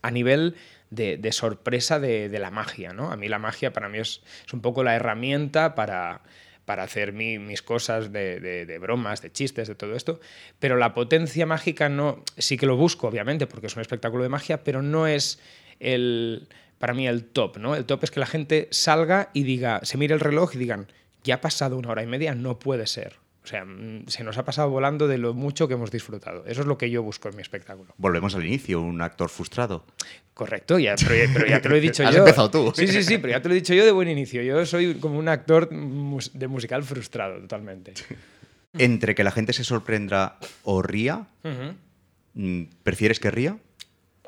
A 0.03 0.11
nivel 0.11 0.57
de, 0.91 1.19
sorpresa 1.33 1.99
de, 2.01 2.29
la 2.39 2.51
magia, 2.51 2.93
¿no? 2.93 3.11
A 3.13 3.17
mí 3.17 3.29
la 3.29 3.39
magia 3.39 3.73
para 3.73 3.89
mí 3.89 3.99
es, 3.99 4.23
es 4.47 4.53
un 4.53 4.61
poco 4.61 4.83
la 4.85 4.95
herramienta 4.95 5.75
para, 5.75 6.23
para 6.65 6.83
hacer 6.83 7.13
mi- 7.13 7.39
mis 7.39 7.63
cosas 7.63 8.13
de, 8.13 8.41
de- 8.41 8.67
de 8.67 8.79
bromas, 8.79 9.21
de 9.23 9.31
chistes, 9.33 9.69
de 9.69 9.75
todo 9.75 9.95
esto. 9.95 10.21
Pero 10.59 10.77
la 10.77 10.95
potencia 10.95 11.47
mágica 11.47 11.89
no. 11.89 12.23
Sí 12.37 12.57
que 12.57 12.67
lo 12.67 12.77
busco, 12.77 13.09
obviamente, 13.09 13.47
porque 13.47 13.67
es 13.69 13.77
un 13.77 13.83
espectáculo 13.83 14.23
de 14.23 14.29
magia, 14.31 14.65
pero 14.65 14.83
no 14.83 15.07
es 15.07 15.39
el. 15.81 16.49
Para 16.79 16.95
mí 16.95 17.09
el 17.09 17.25
top, 17.25 17.57
¿no? 17.59 17.75
El 17.75 17.85
top 17.87 18.05
es 18.05 18.11
que 18.13 18.21
la 18.21 18.27
gente 18.27 18.69
salga 18.71 19.31
y 19.35 19.43
diga, 19.43 19.81
se 19.83 19.99
mire 19.99 20.15
el 20.15 20.21
reloj 20.21 20.55
y 20.55 20.59
digan, 20.59 20.87
ya 21.25 21.35
ha 21.37 21.41
pasado 21.41 21.77
una 21.77 21.91
hora 21.91 22.05
y 22.05 22.07
media, 22.07 22.35
no 22.37 22.59
puede 22.61 22.87
ser. 22.87 23.17
O 23.49 23.51
sea, 23.51 23.65
mm, 23.65 24.05
se 24.09 24.25
nos 24.25 24.37
ha 24.37 24.45
pasado 24.45 24.69
volando 24.69 25.09
de 25.09 25.17
lo 25.17 25.33
mucho 25.33 25.69
que 25.69 25.73
hemos 25.75 25.91
disfrutado. 25.91 26.45
Eso 26.47 26.61
es 26.61 26.67
lo 26.67 26.77
que 26.77 26.91
yo 26.91 27.03
busco 27.03 27.31
en 27.31 27.37
mi 27.37 27.41
espectáculo. 27.41 27.95
Volvemos 27.97 28.35
al 28.35 28.45
inicio, 28.45 28.79
un 28.83 29.01
actor 29.01 29.31
frustrado. 29.31 29.87
Correcto, 30.35 30.79
ya, 30.79 30.95
pero, 30.97 31.15
ya- 31.17 31.31
pero 31.33 31.47
ya 31.47 31.63
te 31.63 31.71
lo 31.71 31.77
he 31.77 31.81
dicho 31.89 32.07
Has 32.07 32.13
yo. 32.15 32.19
empezado 32.19 32.51
tú. 32.51 32.73
Sí, 32.77 32.87
sí, 32.87 33.03
sí, 33.03 33.17
pero 33.17 33.31
ya 33.31 33.41
te 33.41 33.49
lo 33.49 33.55
he 33.55 33.57
dicho 33.57 33.73
yo 33.73 33.87
de 33.87 33.93
buen 33.93 34.07
inicio. 34.11 34.43
Yo 34.43 34.67
soy 34.67 34.97
como 34.97 35.19
un 35.19 35.29
actor 35.29 35.71
de 35.71 36.47
musical 36.49 36.83
frustrado, 36.85 37.41
totalmente. 37.41 37.95
Entre 38.75 39.15
que 39.15 39.25
la 39.25 39.31
gente 39.31 39.55
se 39.55 39.65
sorprenda 39.65 40.37
o 40.63 40.83
ría, 40.83 41.27
mm, 42.35 42.63
¿prefieres 42.83 43.19
que 43.19 43.31
ría? 43.31 43.57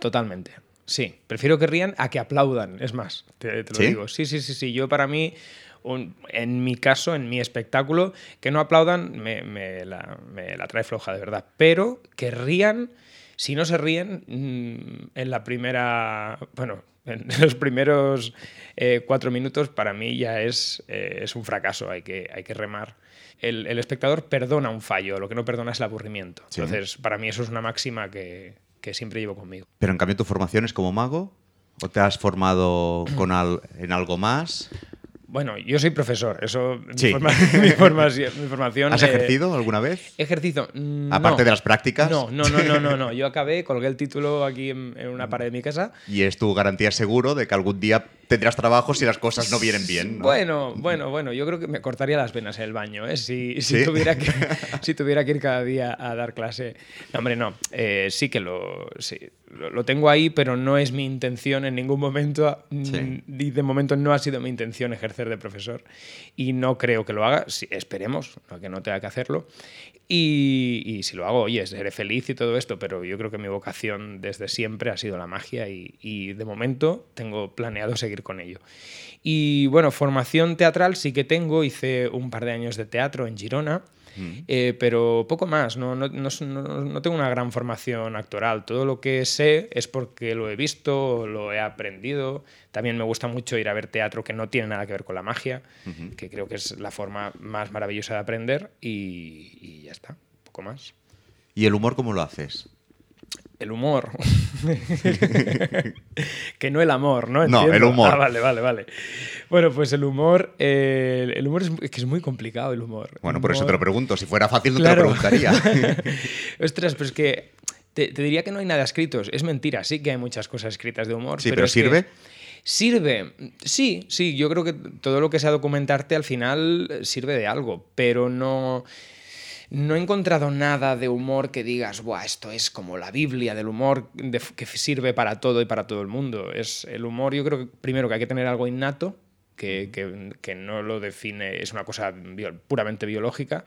Totalmente. 0.01 0.53
Sí, 0.87 1.15
prefiero 1.27 1.59
que 1.59 1.67
rían 1.67 1.95
a 1.99 2.09
que 2.09 2.19
aplaudan, 2.19 2.83
es 2.83 2.95
más, 2.95 3.27
te, 3.39 3.65
te 3.65 3.73
lo 3.75 3.79
¿Sí? 3.81 3.87
digo. 3.87 4.09
Sí, 4.09 4.25
sí, 4.25 4.41
sí, 4.41 4.55
sí. 4.55 4.73
Yo 4.73 4.89
para 4.89 5.07
mí, 5.07 5.35
un- 5.83 6.15
en 6.29 6.63
mi 6.65 6.77
caso, 6.77 7.15
en 7.15 7.29
mi 7.29 7.41
espectáculo, 7.41 8.13
que 8.41 8.51
no 8.51 8.61
aplaudan 8.61 9.13
me, 9.19 9.43
me 9.43 9.85
la, 9.85 10.19
me 10.33 10.57
la 10.57 10.67
trae 10.67 10.85
floja, 10.85 11.13
de 11.13 11.21
verdad. 11.21 11.45
Pero 11.57 12.03
que 12.17 12.31
rían, 12.31 12.91
si 13.37 13.55
no 13.55 13.65
se 13.65 13.79
ríen, 13.79 14.25
mm, 14.27 15.19
en 15.19 15.31
la 15.31 15.45
primera, 15.45 16.39
bueno, 16.55 16.83
en 17.07 17.27
los 17.41 17.55
primeros 17.55 18.35
eh, 18.77 19.03
cuatro 19.07 19.31
minutos 19.31 19.69
para 19.69 19.93
mí 19.93 20.17
ya 20.17 20.41
es, 20.43 20.83
eh, 20.89 21.21
es 21.23 21.35
un 21.37 21.45
fracaso, 21.45 21.91
hay 21.91 22.03
que, 22.03 22.31
hay 22.35 22.45
que 22.45 22.55
remar. 22.55 22.97
El, 23.41 23.67
el 23.67 23.79
espectador 23.79 24.27
perdona 24.27 24.69
un 24.69 24.83
fallo, 24.83 25.19
lo 25.19 25.29
que 25.29 25.35
no 25.35 25.47
perdona 25.47 25.73
es 25.73 25.81
el 25.81 25.85
aburrimiento. 25.85 26.43
Sí. 26.51 26.61
Entonces, 26.61 26.99
para 26.99 27.17
mí 27.17 27.29
eso 27.29 27.43
es 27.43 27.49
una 27.49 27.63
máxima 27.63 28.11
que, 28.11 28.55
que 28.83 28.93
siempre 28.93 29.21
llevo 29.21 29.35
conmigo. 29.35 29.67
Pero 29.79 29.93
en 29.93 29.99
cambio, 29.99 30.15
¿tu 30.17 30.25
formación 30.27 30.67
es 30.67 30.75
como 30.75 30.93
mago? 30.93 31.33
¿O 31.83 31.89
te 31.89 32.01
has 32.01 32.19
formado 32.19 33.07
con 33.17 33.33
al- 33.33 33.63
en 33.79 33.93
algo 33.93 34.19
más? 34.19 34.69
Bueno, 35.33 35.57
yo 35.59 35.79
soy 35.79 35.91
profesor, 35.91 36.39
eso 36.43 36.81
mi, 36.85 36.93
Sí. 36.99 37.13
forma- 37.13 37.31
mi 37.63 37.71
formación, 37.71 38.33
mi 38.43 38.49
formación, 38.49 38.93
¿Has 38.93 39.03
eh, 39.05 39.07
ejercido 39.07 39.55
alguna 39.55 39.79
vez? 39.79 40.13
Ejercicio. 40.19 40.69
mm, 40.75 41.13
Aparte 41.13 41.43
no. 41.43 41.45
de 41.45 41.51
las 41.53 41.63
prácticas. 41.63 42.11
No, 42.11 42.29
no, 42.33 42.49
no, 42.49 42.63
no, 42.65 42.81
no, 42.81 42.97
no. 42.97 43.13
Yo 43.21 43.27
acabé, 43.27 43.63
colgué 43.63 43.87
el 43.87 43.97
título 43.97 44.45
aquí 44.45 44.71
en, 44.71 44.95
en 44.99 45.09
una 45.09 45.29
pared 45.29 45.45
de 45.47 45.51
mi 45.53 45.63
casa. 45.63 45.93
Y 46.09 46.23
es 46.23 46.37
tu 46.37 46.53
garantía 46.53 46.91
seguro 46.91 47.37
de 47.37 47.47
que 47.47 47.55
algún 47.55 47.79
día 47.79 48.07
tendrás 48.31 48.55
trabajo 48.55 48.95
si 48.95 49.05
las 49.05 49.19
cosas 49.19 49.51
no 49.51 49.59
vienen 49.59 49.85
bien. 49.89 50.19
¿no? 50.19 50.23
Bueno, 50.25 50.73
bueno, 50.77 51.11
bueno, 51.11 51.33
yo 51.33 51.45
creo 51.47 51.59
que 51.59 51.67
me 51.67 51.81
cortaría 51.81 52.17
las 52.17 52.33
venas 52.33 52.57
en 52.59 52.65
el 52.65 52.73
baño, 52.73 53.07
¿eh? 53.09 53.17
Si, 53.17 53.61
si 53.61 53.79
¿Sí? 53.81 53.85
tuviera, 53.85 54.17
que, 54.17 54.31
si 54.83 54.95
tuviera 54.95 55.25
que 55.25 55.33
ir 55.33 55.41
cada 55.41 55.65
día 55.65 55.97
a 55.99 56.15
dar 56.15 56.33
clase. 56.33 56.77
No, 57.13 57.19
hombre, 57.19 57.35
no. 57.35 57.55
Eh, 57.73 58.07
sí 58.13 58.29
que 58.29 58.39
lo, 58.39 58.89
sí, 59.01 59.19
lo, 59.49 59.71
lo 59.71 59.85
tengo 59.85 60.09
ahí, 60.09 60.31
pero 60.31 60.57
no 60.57 60.79
es 60.79 60.93
mi 60.93 61.05
intención 61.05 61.65
en 61.65 61.75
ningún 61.75 61.99
momento. 61.99 62.65
mm, 62.71 62.85
Sí. 62.85 63.23
Y 63.27 63.51
de 63.51 63.63
momento 63.65 63.97
no 63.97 64.13
ha 64.15 64.19
sido 64.21 64.41
mi 64.41 64.49
intención 64.49 64.93
ejercer 64.93 65.29
de 65.29 65.37
profesor. 65.37 65.83
Y 66.37 66.53
no 66.53 66.79
creo 66.79 67.05
que 67.05 67.13
lo 67.13 67.25
haga. 67.25 67.45
Esperemos 67.71 68.37
que 68.61 68.69
no 68.69 68.81
tenga 68.81 69.01
que 69.01 69.07
hacerlo. 69.09 69.49
Y, 70.13 71.03
si 71.05 71.17
lo 71.17 71.25
hago, 71.25 71.43
oye, 71.43 71.65
seré 71.69 71.93
feliz 71.93 72.29
y 72.31 72.35
todo 72.35 72.57
esto, 72.57 72.81
pero 72.81 73.05
yo 73.05 73.17
creo 73.17 73.31
que 73.31 73.39
mi 73.39 73.47
vocación 73.47 74.21
desde 74.21 74.49
siempre 74.49 74.91
ha 74.91 74.97
sido 74.97 75.17
la 75.17 75.29
magia 75.29 75.69
y, 75.69 75.95
y 76.01 76.33
de 76.33 76.45
momento 76.45 77.07
tengo 77.15 77.55
planeado 77.55 77.95
seguir 77.95 78.25
con 78.25 78.41
ello. 78.41 78.59
Y 79.23 79.69
bueno, 79.69 79.93
formación 79.93 80.57
teatral 80.57 80.97
sí 80.97 81.13
que 81.13 81.23
tengo, 81.23 81.63
hice 81.63 82.09
un 82.09 82.31
par 82.31 82.45
de 82.45 82.51
años 82.51 82.77
de 82.77 82.87
teatro 82.87 83.29
en 83.29 83.39
Girona. 83.39 83.83
Eh, 84.49 84.77
pero 84.79 85.27
poco 85.29 85.47
más, 85.47 85.77
no, 85.77 85.95
no, 85.95 86.09
no, 86.09 86.29
no- 86.41 87.03
tengo 87.03 87.17
una 87.17 87.29
gran 87.31 87.53
formación 87.53 88.17
actoral. 88.17 88.65
Todo 88.65 88.85
lo 88.85 89.01
que 89.01 89.25
sé 89.25 89.69
es 89.73 89.89
porque 89.89 90.35
lo 90.35 90.49
he 90.51 90.57
visto, 90.57 91.27
lo 91.27 91.53
he 91.53 91.61
aprendido. 91.61 92.45
También 92.71 92.97
me 92.99 93.05
gusta 93.05 93.29
mucho 93.29 93.57
ir 93.59 93.69
a 93.69 93.73
ver 93.73 93.87
teatro 93.87 94.23
que 94.25 94.33
no 94.33 94.49
tiene 94.49 94.69
nada 94.69 94.87
que 94.87 94.93
ver 94.93 95.05
con 95.05 95.15
la 95.15 95.23
magia, 95.23 95.63
que 96.17 96.29
creo 96.31 96.47
que 96.49 96.55
es 96.57 96.79
la 96.79 96.91
forma 96.91 97.33
más 97.41 97.71
maravillosa 97.73 98.15
de 98.15 98.21
aprender 98.21 98.71
y, 98.81 99.59
y 99.61 99.83
ya 99.83 99.93
está, 99.93 100.17
poco 100.45 100.63
más. 100.63 100.95
¿Y 101.55 101.67
el 101.67 101.75
humor 101.75 101.97
cómo 101.97 102.13
lo 102.13 102.23
haces? 102.23 102.69
El 103.59 103.73
humor. 103.73 104.11
que 106.59 106.71
no 106.71 106.81
el 106.81 106.91
amor, 106.91 107.29
¿no? 107.29 107.47
No, 107.47 107.71
el 107.73 107.83
humor. 107.85 108.11
Ah, 108.13 108.17
vale, 108.17 108.41
vale, 108.41 108.61
vale. 108.61 108.87
Bueno, 109.49 109.71
pues 109.71 109.93
el 109.93 110.05
humor. 110.05 110.55
eh, 110.59 111.33
el 111.37 111.47
humor 111.47 111.63
es, 111.63 111.71
es 111.83 111.91
que 111.91 112.01
es 112.01 112.07
muy 112.07 112.21
complicado 112.21 112.73
el 112.73 112.81
humor. 112.83 113.11
Bueno, 113.23 113.39
El 113.39 113.43
por 113.43 113.53
eso 113.53 113.67
te 113.67 113.73
lo 113.73 113.79
pregunto. 113.81 114.17
Si 114.17 114.27
fuera 114.27 114.49
fácil, 114.49 114.75
no 114.75 114.81
Claro. 114.81 115.03
te 115.03 115.09
lo 115.11 115.15
preguntaría. 115.15 115.53
Ostras, 116.61 116.95
pero 116.95 117.05
es 117.07 117.13
que 117.13 117.51
te, 117.95 118.09
te 118.09 118.23
diría 118.23 118.43
que 118.43 118.51
no 118.51 118.59
hay 118.61 118.67
nada 118.67 118.83
escrito. 118.83 119.21
Es 119.31 119.43
mentira, 119.43 119.85
sí 119.85 120.01
que 120.03 120.11
hay 120.13 120.17
muchas 120.17 120.49
cosas 120.49 120.73
escritas 120.75 121.07
de 121.09 121.15
humor. 121.15 121.41
Sí, 121.43 121.51
pero 121.51 121.63
que- 121.63 121.69
¿sirve? 121.69 122.05
Sirve, 122.63 123.33
sí, 123.65 124.05
sí, 124.09 124.37
yo 124.37 124.51
creo 124.51 124.63
que 124.65 124.75
todo 124.75 125.19
lo 125.23 125.31
que 125.31 125.39
sea 125.39 125.51
documentarte 125.51 126.15
al 126.15 126.25
final 126.25 126.89
eh, 126.91 127.05
sirve 127.07 127.33
de 127.39 127.47
algo, 127.47 127.87
pero 127.95 128.29
no, 128.29 128.85
no 129.71 129.95
he 129.95 130.01
encontrado 130.01 130.51
nada 130.51 130.97
de 130.97 131.09
humor 131.09 131.51
que 131.51 131.65
digas, 131.65 132.03
Buah, 132.03 132.25
esto 132.25 132.51
es 132.51 132.71
como 132.71 132.99
la 132.99 133.11
Biblia 133.11 133.55
del 133.55 133.69
humor 133.69 134.11
de- 134.15 134.41
que 134.57 134.67
sirve 134.67 135.15
para 135.15 135.41
todo 135.41 135.61
y 135.61 135.65
para 135.65 135.87
todo 135.87 136.01
el 136.03 136.09
mundo. 136.09 136.53
Es 136.53 136.85
el 136.85 137.05
humor, 137.05 137.35
yo 137.35 137.45
creo 137.45 137.59
que 137.61 137.67
primero 137.67 138.09
que 138.09 138.15
hay 138.15 138.21
que 138.21 138.27
tener 138.27 138.47
algo 138.47 138.67
innato, 138.67 139.17
que, 139.57 139.91
que- 139.93 140.33
que 140.41 140.55
no 140.55 140.83
lo 140.83 141.01
define, 141.01 141.63
es 141.63 141.73
una 141.73 141.85
cosa 141.85 142.11
bio- 142.13 142.59
puramente 142.67 143.07
biológica. 143.07 143.65